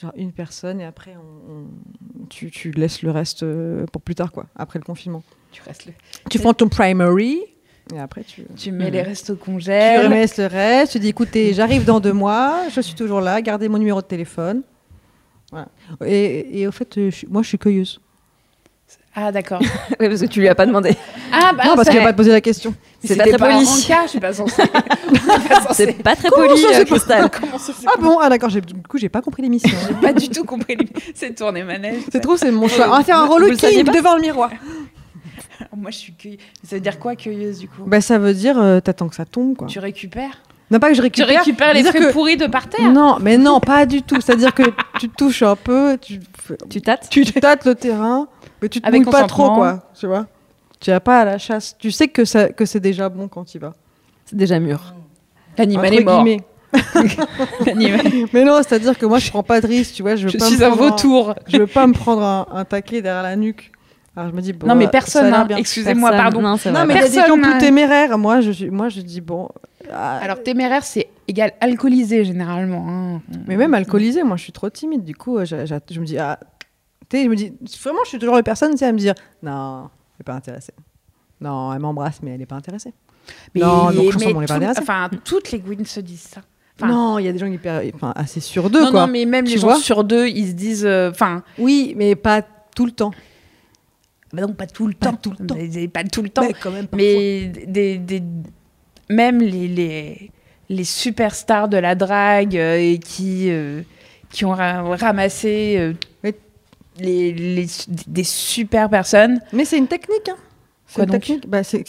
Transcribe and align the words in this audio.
Genre 0.00 0.12
une 0.16 0.32
personne 0.32 0.80
et 0.80 0.84
après, 0.84 1.14
on, 1.16 1.52
on- 1.52 2.26
tu, 2.28 2.50
tu 2.50 2.70
laisses 2.70 3.02
le 3.02 3.10
reste 3.10 3.42
euh, 3.44 3.86
pour 3.92 4.02
plus 4.02 4.14
tard, 4.14 4.30
quoi, 4.32 4.46
après 4.56 4.78
le 4.78 4.84
confinement. 4.84 5.22
Tu 5.52 5.62
restes 5.62 5.86
le- 5.86 5.92
Tu 6.30 6.38
prends 6.38 6.52
ton 6.54 6.68
primary 6.68 7.40
et 7.94 7.98
après, 7.98 8.24
tu, 8.24 8.42
Tu 8.56 8.72
mets 8.72 8.90
les 8.90 9.00
restes 9.02 9.30
au 9.30 9.36
tu 9.36 9.40
congèle. 9.44 10.04
remets 10.04 10.26
le 10.36 10.46
reste. 10.46 10.92
Tu 10.92 10.98
dis 10.98 11.08
écoutez, 11.08 11.54
j'arrive 11.54 11.84
dans 11.84 12.00
deux 12.00 12.12
mois, 12.12 12.64
je 12.70 12.80
suis 12.80 12.94
toujours 12.94 13.20
là, 13.20 13.40
gardez 13.40 13.68
mon 13.68 13.78
numéro 13.78 14.00
de 14.02 14.06
téléphone. 14.06 14.62
Voilà. 15.50 15.68
Et, 16.04 16.60
et 16.60 16.66
au 16.66 16.72
fait, 16.72 17.08
je 17.10 17.26
moi, 17.28 17.42
je 17.42 17.48
suis 17.48 17.58
cueilleuse. 17.58 18.00
Ah, 19.18 19.32
d'accord. 19.32 19.60
Oui, 19.98 20.08
parce 20.08 20.20
que 20.20 20.26
tu 20.26 20.40
lui 20.40 20.48
as 20.48 20.54
pas 20.54 20.66
demandé. 20.66 20.94
Ah, 21.32 21.52
bah, 21.56 21.62
non, 21.66 21.74
parce 21.74 21.88
qu'il 21.88 21.98
n'a 21.98 22.04
pas 22.04 22.12
posé 22.12 22.30
la 22.30 22.40
question. 22.42 22.74
C'est 23.02 23.14
C'était 23.14 23.32
pas 23.32 23.38
très 23.38 23.54
poli. 23.54 23.66
je 24.04 24.08
suis 24.10 24.20
pas 24.20 24.32
censée. 24.34 24.62
C'est 25.72 26.02
pas 26.02 26.14
très 26.16 26.28
poli, 26.28 26.60
c'est 26.72 26.84
Cristal. 26.84 27.30
Comment 27.40 27.58
ça, 27.58 27.72
c'est 27.78 27.86
Ah 27.86 27.98
bon? 27.98 28.18
Ah 28.20 28.28
d'accord, 28.28 28.50
du 28.50 28.60
coup, 28.88 28.98
j'ai 28.98 29.08
pas 29.08 29.22
compris 29.22 29.42
l'émission. 29.42 29.70
J'ai 29.88 29.94
pas 29.94 30.12
du 30.12 30.28
tout 30.28 30.44
compris 30.44 30.76
les- 30.76 30.88
cette 31.14 31.36
tournée 31.36 31.62
manège. 31.62 32.02
C'est 32.12 32.20
trop, 32.20 32.36
c'est 32.36 32.50
mon 32.50 32.68
choix. 32.68 32.88
On 32.88 32.96
va 32.98 33.04
faire 33.04 33.18
un 33.18 33.26
rolling 33.26 33.56
pas 33.56 33.92
devant 33.92 34.14
le 34.16 34.20
miroir. 34.20 34.50
Moi, 35.74 35.90
je 35.90 35.96
suis 35.96 36.12
cueilleuse. 36.14 36.38
Ça 36.62 36.76
veut 36.76 36.80
dire 36.80 36.98
quoi, 36.98 37.16
cueilleuse, 37.16 37.58
du 37.58 37.68
coup? 37.68 37.82
Bah, 37.86 38.00
ça 38.00 38.18
veut 38.18 38.34
dire, 38.34 38.58
euh, 38.58 38.80
t'attends 38.80 39.08
que 39.08 39.14
ça 39.14 39.24
tombe, 39.24 39.56
quoi. 39.56 39.66
Tu 39.66 39.78
récupères? 39.78 40.42
Non, 40.70 40.78
pas 40.80 40.88
que 40.88 40.94
je 40.94 40.98
Tu 41.00 41.02
récupère. 41.22 41.38
récupères 41.38 41.74
les 41.74 41.82
que- 41.84 42.12
pourris 42.12 42.36
de 42.36 42.46
par 42.46 42.68
terre? 42.68 42.90
Non, 42.90 43.18
mais 43.20 43.38
non, 43.38 43.60
pas 43.60 43.86
du 43.86 44.02
tout. 44.02 44.20
C'est-à-dire 44.20 44.52
que 44.54 44.62
tu 44.98 45.08
touches 45.08 45.42
un 45.42 45.54
peu, 45.54 45.96
tu, 46.00 46.18
Tu 46.68 46.80
tâtes? 46.82 47.06
tu 47.10 47.24
tâtes 47.24 47.64
le 47.66 47.74
terrain, 47.74 48.26
mais 48.62 48.68
tu 48.68 48.80
te 48.80 48.86
Avec 48.86 49.02
mouilles 49.04 49.12
pas 49.12 49.24
trop, 49.24 49.54
quoi. 49.54 49.82
Tu 49.98 50.06
vois 50.06 50.26
Tu 50.80 50.90
vas 50.90 51.00
pas 51.00 51.20
à 51.20 51.24
la 51.24 51.38
chasse. 51.38 51.76
Tu 51.78 51.90
sais 51.90 52.08
que, 52.08 52.24
ça, 52.24 52.48
que 52.48 52.64
c'est 52.64 52.80
déjà 52.80 53.08
bon 53.08 53.28
quand 53.28 53.44
tu 53.44 53.56
y 53.56 53.60
vas. 53.60 53.74
C'est 54.24 54.36
déjà 54.36 54.58
mûr. 54.58 54.94
L'animal 55.58 55.86
Entre 55.86 56.00
est 56.00 56.04
mort. 56.04 56.24
Mais 58.32 58.44
non, 58.44 58.58
c'est-à-dire 58.62 58.98
que 58.98 59.06
moi, 59.06 59.18
je 59.18 59.30
prends 59.30 59.42
pas 59.42 59.60
de 59.60 59.66
risque, 59.66 59.94
tu 59.94 60.02
vois. 60.02 60.16
Je, 60.16 60.24
veux 60.24 60.30
Je 60.30 60.38
pas 60.38 60.46
suis 60.46 60.62
un 60.62 60.70
vautour. 60.70 61.34
Je 61.46 61.58
veux 61.58 61.66
pas 61.66 61.86
me 61.86 61.92
prendre 61.92 62.22
un, 62.22 62.46
un 62.52 62.64
taquet 62.64 63.02
derrière 63.02 63.22
la 63.22 63.36
nuque. 63.36 63.72
Alors 64.16 64.30
je 64.30 64.34
me 64.34 64.40
dis, 64.40 64.52
bon, 64.54 64.66
Non, 64.66 64.74
mais 64.74 64.86
euh, 64.86 64.90
personne, 64.90 65.32
hein. 65.32 65.46
excusez-moi, 65.56 66.10
pardon. 66.12 66.40
Non, 66.40 66.56
mais 66.56 66.64
il 66.66 66.72
y 66.72 66.80
a 66.80 66.84
des 67.08 67.16
Personne 67.16 67.26
gens 67.26 67.50
plus 67.50 67.58
téméraires. 67.58 68.16
Moi, 68.16 68.40
je, 68.40 68.50
suis- 68.50 68.70
moi, 68.70 68.88
je 68.88 69.02
dis, 69.02 69.20
bon. 69.20 69.50
ah, 69.92 70.18
Alors, 70.22 70.42
téméraire, 70.42 70.84
c'est 70.84 71.08
égal 71.28 71.52
alcoolisé, 71.60 72.24
généralement. 72.24 72.86
hein. 72.88 73.20
Mais 73.46 73.56
même 73.56 73.74
alcoolisé, 73.74 74.22
moi 74.22 74.36
je 74.36 74.42
suis 74.44 74.52
trop 74.52 74.70
timide. 74.70 75.04
Du 75.04 75.14
coup, 75.14 75.36
euh, 75.36 75.44
j'a- 75.44 75.66
je 75.66 76.00
me 76.00 76.06
dis, 76.06 76.16
ah, 76.18 76.38
tu 77.08 77.16
sais, 77.18 77.24
je 77.24 77.28
me 77.28 77.36
dis, 77.36 77.52
vraiment, 77.82 78.00
je 78.04 78.08
suis 78.10 78.18
toujours 78.18 78.34
la 78.36 78.42
personne, 78.42 78.72
tu 78.72 78.78
sais, 78.78 78.86
à 78.86 78.92
me 78.92 78.98
dire, 78.98 79.14
non, 79.42 79.82
elle 79.84 79.88
n'est 80.20 80.24
pas 80.24 80.34
intéressée. 80.34 80.72
Non, 81.40 81.72
elle 81.72 81.80
m'embrasse, 81.80 82.20
mais 82.22 82.32
elle 82.32 82.38
n'est 82.38 82.46
pas 82.46 82.56
intéressée. 82.56 82.92
Mais, 83.54 83.60
Non, 83.60 83.90
donc, 83.90 84.16
mais 84.20 84.34
on 84.34 84.40
est 84.42 84.46
pas 84.46 84.54
tout- 84.54 84.62
intéressé. 84.64 84.80
Enfin, 84.80 85.10
toutes 85.24 85.50
les 85.52 85.58
Gwyn 85.58 85.84
se 85.84 86.00
disent 86.00 86.20
ça. 86.32 86.40
Enfin, 86.78 86.92
non, 86.92 87.18
il 87.18 87.24
y 87.24 87.28
a 87.28 87.32
des 87.32 87.38
gens 87.38 87.46
hyper, 87.46 87.82
enfin, 87.94 88.12
assez 88.16 88.40
sur 88.40 88.68
deux, 88.70 88.84
non, 88.84 88.90
quoi. 88.90 89.06
non, 89.06 89.12
mais 89.12 89.24
même 89.24 89.44
Tu 89.46 89.52
les 89.54 89.58
gens 89.58 89.76
sur 89.76 90.04
deux, 90.04 90.28
ils 90.28 90.48
se 90.48 90.52
disent. 90.52 90.84
euh, 90.86 91.10
Enfin, 91.10 91.42
Oui, 91.58 91.94
mais 91.96 92.14
pas 92.16 92.42
tout 92.74 92.84
le 92.86 92.92
temps. 92.92 93.12
bah 94.32 94.42
non, 94.42 94.52
pas 94.52 94.66
tout 94.66 94.86
le 94.86 94.94
Pas 94.94 95.10
temps. 95.12 95.16
tout 95.16 95.32
le 95.38 95.46
temps. 95.46 95.54
Mais- 95.56 95.88
Pas 95.88 96.04
tout 96.04 96.22
le 96.22 96.28
temps. 96.28 96.42
Mais 96.42 96.52
quand 96.52 96.70
même. 96.70 96.86
Mais 96.92 97.46
des, 97.66 97.98
des- 97.98 98.22
même 99.08 99.40
les, 99.40 99.68
les, 99.68 100.30
les 100.68 100.84
superstars 100.84 101.68
de 101.68 101.76
la 101.78 101.94
drague 101.94 102.56
euh, 102.56 102.76
et 102.76 102.98
qui, 102.98 103.50
euh, 103.50 103.82
qui 104.30 104.44
ont 104.44 104.50
ra- 104.52 104.82
ramassé 104.96 105.76
euh. 105.78 105.94
Les, 107.00 107.32
les- 107.32 107.66
des 108.06 108.24
super 108.24 108.88
personnes. 108.88 109.40
Mais 109.52 109.64
c'est 109.64 109.78
une 109.78 109.88
technique, 109.88 110.28
hein. 110.28 110.36
C'est 110.86 110.94
Quoi 110.96 111.04
une 111.04 111.10
donc 111.10 111.20
technique. 111.22 111.48
Bah, 111.48 111.62
c'est, 111.64 111.84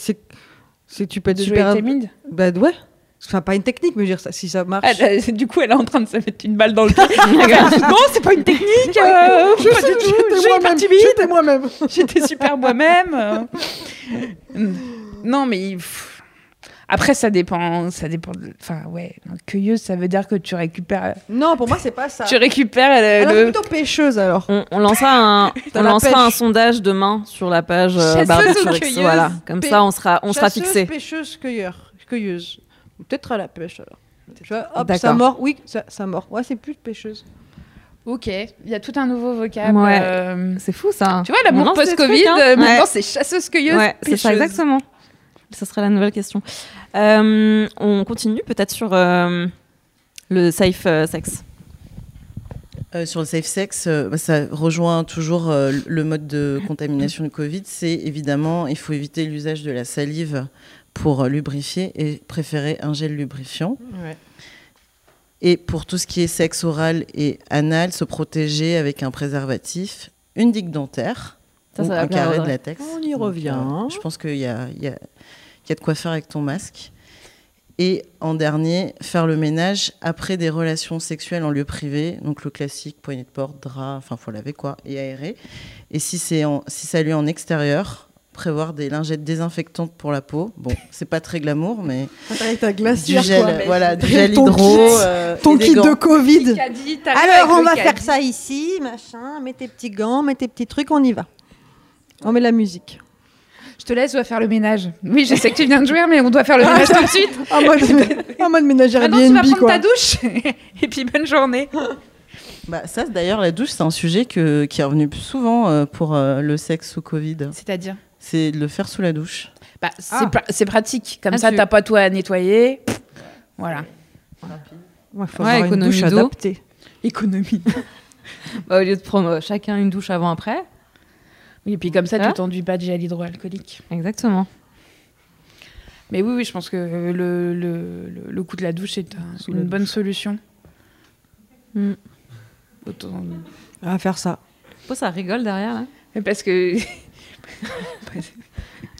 c'est, 0.86 1.06
tu 1.06 1.20
peux 1.20 1.30
être 1.30 1.38
De 1.38 1.42
jouer 1.44 1.56
super. 1.56 1.74
les 1.74 1.82
mides. 1.82 2.10
Bah 2.30 2.50
ouais. 2.50 2.72
Enfin, 3.26 3.40
pas 3.40 3.56
une 3.56 3.62
technique, 3.64 3.96
mais 3.96 4.04
je 4.04 4.10
veux 4.10 4.14
dire, 4.16 4.20
ça- 4.20 4.30
si 4.32 4.48
ça 4.48 4.64
marche. 4.64 4.86
Du 5.32 5.46
coup, 5.48 5.60
elle 5.60 5.70
est 5.72 5.74
en 5.74 5.84
train 5.84 6.00
de 6.00 6.06
se 6.08 6.16
mettre 6.16 6.44
une 6.44 6.54
balle 6.56 6.72
dans 6.72 6.84
le 6.84 6.90
cul. 6.92 7.00
non, 7.80 7.96
c'est 8.12 8.22
pas 8.22 8.32
une 8.34 8.44
technique. 8.44 8.96
euh, 8.96 9.54
Je 9.58 9.68
pas 9.68 9.80
sais, 9.80 9.88
du 9.88 9.98
tout. 10.04 10.14
j'étais 10.36 10.48
moi-même, 10.48 10.76
timide. 10.76 10.98
j'étais 11.02 11.26
moi-même. 11.26 11.62
J'étais 11.88 12.26
super 12.26 12.56
moi-même. 12.56 13.14
euh. 13.14 13.40
non, 15.24 15.46
mais 15.46 15.76
après, 16.88 17.14
ça 17.14 17.30
dépend. 17.30 17.90
Ça 17.90 18.08
dépend. 18.08 18.32
de- 18.32 18.54
Enfin, 18.60 18.84
ouais. 18.88 19.16
Cueilleuse, 19.46 19.80
ça 19.82 19.94
veut 19.96 20.08
dire 20.08 20.26
que 20.26 20.34
tu 20.36 20.54
récupères. 20.54 21.14
Non, 21.28 21.56
pour 21.56 21.68
moi, 21.68 21.76
c'est 21.78 21.90
pas 21.90 22.08
ça. 22.08 22.24
Tu 22.28 22.36
récupères 22.36 22.90
euh, 22.90 23.22
Alors, 23.22 23.34
le. 23.34 23.44
plutôt 23.52 23.68
pêcheuse 23.68 24.18
alors. 24.18 24.46
On, 24.48 24.64
on 24.70 24.78
lancera 24.78 25.10
un, 25.16 25.46
on 25.74 25.82
la 25.82 25.82
lancera 25.82 26.24
un 26.26 26.30
sondage 26.30 26.80
demain 26.82 27.22
sur 27.26 27.50
la 27.50 27.62
page 27.62 27.94
euh, 27.98 28.24
cueilleuse? 28.24 28.98
Voilà, 29.00 29.30
comme 29.46 29.62
ça 29.62 29.84
on 29.84 29.90
sera, 29.90 30.20
on 30.22 30.32
sera 30.32 30.50
fixé. 30.50 30.86
Pêcheuse, 30.86 31.36
cueilleur, 31.36 31.92
cueilleuse. 32.08 32.60
Peut-être 33.08 33.32
à 33.32 33.36
la 33.38 33.48
pêche 33.48 33.80
alors. 33.80 33.98
Tu 34.42 34.48
vois, 34.52 34.68
hop, 34.74 34.92
ça 34.96 35.12
mort. 35.14 35.36
Oui, 35.40 35.56
ça, 35.64 35.84
ça 35.88 36.06
mort. 36.06 36.26
Ouais, 36.30 36.42
c'est 36.42 36.56
plus 36.56 36.74
pêcheuse. 36.74 37.24
Ok, 38.06 38.26
il 38.28 38.48
y 38.70 38.74
a 38.74 38.80
tout 38.80 38.92
un 38.96 39.06
nouveau 39.06 39.34
vocable. 39.34 39.76
Ouais. 39.78 39.98
euh, 40.02 40.54
C'est 40.58 40.72
fou 40.72 40.88
ça. 40.92 41.22
Tu 41.26 41.32
vois, 41.32 41.40
l'amour 41.44 41.74
post-Covid, 41.74 42.26
hein. 42.26 42.36
euh, 42.40 42.56
maintenant 42.56 42.80
Ouais. 42.80 42.86
c'est 42.86 43.02
chasseuse-cueilleuse. 43.02 43.76
Ouais, 43.76 43.96
c'est 44.02 44.16
ça 44.16 44.32
exactement. 44.32 44.78
Ce 45.50 45.64
serait 45.64 45.80
la 45.82 45.88
nouvelle 45.90 46.12
question. 46.12 46.42
Euh, 46.94 47.68
on 47.76 48.04
continue 48.04 48.42
peut-être 48.46 48.70
sur 48.70 48.92
euh, 48.92 49.46
le 50.30 50.50
safe 50.50 50.86
euh, 50.86 51.06
sex. 51.06 51.44
Euh, 52.94 53.04
sur 53.04 53.20
le 53.20 53.26
safe 53.26 53.44
sex, 53.44 53.84
euh, 53.86 54.16
ça 54.16 54.46
rejoint 54.50 55.04
toujours 55.04 55.50
euh, 55.50 55.72
le 55.86 56.04
mode 56.04 56.26
de 56.26 56.60
contamination 56.66 57.22
du 57.24 57.30
Covid. 57.30 57.62
C'est 57.66 57.92
évidemment, 57.92 58.66
il 58.66 58.78
faut 58.78 58.94
éviter 58.94 59.26
l'usage 59.26 59.62
de 59.62 59.70
la 59.70 59.84
salive 59.84 60.46
pour 60.94 61.22
euh, 61.24 61.28
lubrifier 61.28 61.92
et 61.94 62.16
préférer 62.26 62.78
un 62.80 62.94
gel 62.94 63.14
lubrifiant. 63.14 63.76
Et 65.42 65.56
pour 65.56 65.84
tout 65.86 65.98
ce 65.98 66.06
qui 66.06 66.22
est 66.22 66.26
sexe 66.26 66.64
oral 66.64 67.04
et 67.14 67.38
anal, 67.50 67.92
se 67.92 68.04
protéger 68.04 68.76
avec 68.78 69.02
un 69.02 69.10
préservatif, 69.10 70.10
une 70.34 70.50
digue 70.50 70.70
dentaire 70.70 71.38
Ça, 71.76 71.82
ou 71.82 71.86
ça 71.88 72.00
un 72.00 72.08
carré 72.08 72.38
de 72.40 72.46
latex. 72.46 72.82
On 72.96 73.02
y 73.02 73.14
revient. 73.14 73.54
je 73.90 73.98
pense 73.98 74.16
qu'il 74.18 74.36
y 74.36 74.46
a, 74.46 74.66
il 74.74 74.82
y 74.82 74.88
a- 74.88 74.98
il 74.98 75.17
y 75.70 75.72
a 75.72 75.74
de 75.76 75.80
quoi 75.80 75.94
faire 75.94 76.12
avec 76.12 76.28
ton 76.28 76.40
masque. 76.40 76.92
Et 77.80 78.02
en 78.20 78.34
dernier, 78.34 78.94
faire 79.00 79.26
le 79.28 79.36
ménage 79.36 79.92
après 80.00 80.36
des 80.36 80.50
relations 80.50 80.98
sexuelles 80.98 81.44
en 81.44 81.50
lieu 81.50 81.64
privé, 81.64 82.18
donc 82.22 82.42
le 82.44 82.50
classique 82.50 82.96
poignée 83.00 83.22
de 83.22 83.28
porte, 83.28 83.62
drap, 83.62 83.96
enfin 83.98 84.16
faut 84.16 84.32
laver 84.32 84.52
quoi, 84.52 84.76
et 84.84 84.98
aérer. 84.98 85.36
Et 85.92 86.00
si 86.00 86.18
c'est 86.18 86.44
en, 86.44 86.64
si 86.66 86.88
ça 86.88 86.98
a 86.98 87.02
lieu 87.04 87.14
en 87.14 87.24
extérieur, 87.26 88.08
prévoir 88.32 88.72
des 88.72 88.88
lingettes 88.88 89.22
désinfectantes 89.22 89.92
pour 89.96 90.10
la 90.10 90.22
peau. 90.22 90.50
Bon, 90.56 90.72
c'est 90.90 91.04
pas 91.08 91.20
très 91.20 91.38
glamour, 91.38 91.82
mais 91.84 92.08
Avec 92.40 92.58
ta 92.58 92.72
du 92.72 92.82
glacière, 92.82 93.22
gel, 93.22 93.42
quoi. 93.44 93.52
voilà, 93.66 93.94
du 93.94 94.06
gel 94.08 94.32
Ton 94.34 94.46
hydro, 94.48 94.56
kit- 94.76 94.92
euh, 95.04 95.36
Ton 95.40 95.56
kit 95.58 95.74
de. 95.74 95.94
Covid. 95.94 96.56
Alors, 97.06 97.58
on 97.58 97.62
va 97.62 97.76
faire 97.76 97.98
ça 97.98 98.18
ici, 98.20 98.72
machin. 98.82 99.38
Mets 99.40 99.52
tes 99.52 99.68
petits 99.68 99.90
gants, 99.90 100.22
mets 100.24 100.34
tes 100.34 100.48
petits 100.48 100.66
trucs, 100.66 100.90
on 100.90 101.02
y 101.04 101.12
va. 101.12 101.26
On 102.24 102.32
met 102.32 102.40
la 102.40 102.52
musique. 102.52 102.98
Je 103.78 103.84
te 103.84 103.92
laisse, 103.92 104.12
on 104.14 104.18
doit 104.18 104.24
faire 104.24 104.40
le 104.40 104.48
ménage. 104.48 104.90
Oui, 105.04 105.24
je 105.24 105.34
sais 105.36 105.50
que 105.50 105.56
tu 105.56 105.64
viens 105.66 105.80
de 105.80 105.86
jouer, 105.86 106.04
mais 106.08 106.20
on 106.20 106.30
doit 106.30 106.42
faire 106.44 106.58
le 106.58 106.64
ménage 106.64 106.88
tout 106.88 107.00
de 107.02 107.06
suite. 107.08 107.30
En 107.50 107.62
mode, 107.62 107.80
en 108.40 108.50
mode 108.50 108.64
ménagère 108.64 109.02
Maintenant, 109.02 109.18
tu 109.26 109.32
vas 109.34 109.40
prendre 109.42 109.58
quoi. 109.58 109.68
ta 109.68 109.78
douche. 109.78 110.16
Et 110.82 110.88
puis, 110.88 111.04
bonne 111.04 111.26
journée. 111.26 111.68
Bah, 112.66 112.82
ça, 112.86 113.04
d'ailleurs, 113.06 113.40
la 113.40 113.50
douche, 113.52 113.70
c'est 113.70 113.82
un 113.82 113.90
sujet 113.90 114.24
que, 114.24 114.64
qui 114.64 114.80
est 114.80 114.84
revenu 114.84 115.08
plus 115.08 115.20
souvent 115.20 115.68
euh, 115.68 115.86
pour 115.86 116.14
euh, 116.14 116.40
le 116.42 116.56
sexe 116.56 116.90
sous 116.92 117.00
Covid. 117.02 117.36
C'est-à-dire? 117.52 117.96
C'est 118.18 118.50
de 118.50 118.58
le 118.58 118.66
faire 118.68 118.88
sous 118.88 119.00
la 119.00 119.12
douche. 119.12 119.52
bah, 119.80 119.90
C'est 119.98 120.16
Ah. 120.16 120.30
pra- 120.32 120.64
pratique. 120.66 121.20
Comme 121.22 121.34
Ah, 121.34 121.38
ça, 121.38 121.50
tu- 121.50 121.56
t'as 121.56 121.66
pas 121.66 121.80
toi 121.82 122.00
à 122.00 122.10
nettoyer. 122.10 122.80
Voilà. 123.56 123.84
Ouais, 125.14 125.26
faut 125.26 125.42
Ouais, 125.44 125.50
avoir 125.50 125.58
une 125.60 125.66
économie 125.66 126.00
douche 126.00 126.10
d'eau. 126.10 126.18
adaptée. 126.18 126.62
Économie. 127.04 127.62
Bah, 128.66 128.80
au 128.80 128.84
lieu 128.84 128.96
de 128.96 129.00
prendre 129.00 129.28
euh, 129.28 129.40
chacun 129.40 129.76
une 129.76 129.88
douche 129.88 130.10
avant 130.10 130.30
après. 130.30 130.58
Oui, 131.68 131.74
et 131.74 131.78
puis 131.78 131.90
comme 131.90 132.06
ça, 132.06 132.16
Hein 132.16 132.28
tu 132.28 132.34
t'enduis 132.34 132.62
pas 132.62 132.78
de 132.78 132.82
gel 132.82 133.02
hydroalcoolique. 133.02 133.82
Exactement. 133.90 134.46
Mais 136.10 136.22
oui, 136.22 136.32
oui, 136.36 136.44
je 136.44 136.52
pense 136.52 136.70
que 136.70 136.76
le, 136.76 137.52
le, 137.54 138.08
le, 138.08 138.30
le 138.30 138.42
coup 138.42 138.56
de 138.56 138.62
la 138.62 138.72
douche 138.72 138.96
est 138.96 139.14
un- 139.14 139.36
une 139.52 139.64
bonne 139.64 139.84
solution. 139.86 140.38
Mm. 141.74 141.92
Autant- 142.86 143.22
On 143.82 143.86
va 143.90 143.98
faire 143.98 144.16
ça. 144.16 144.38
Oh, 144.88 144.94
ça 144.94 145.10
rigole 145.10 145.44
derrière 145.44 145.74
là. 145.74 145.84
Mais 146.14 146.22
Parce 146.22 146.42
que 146.42 146.76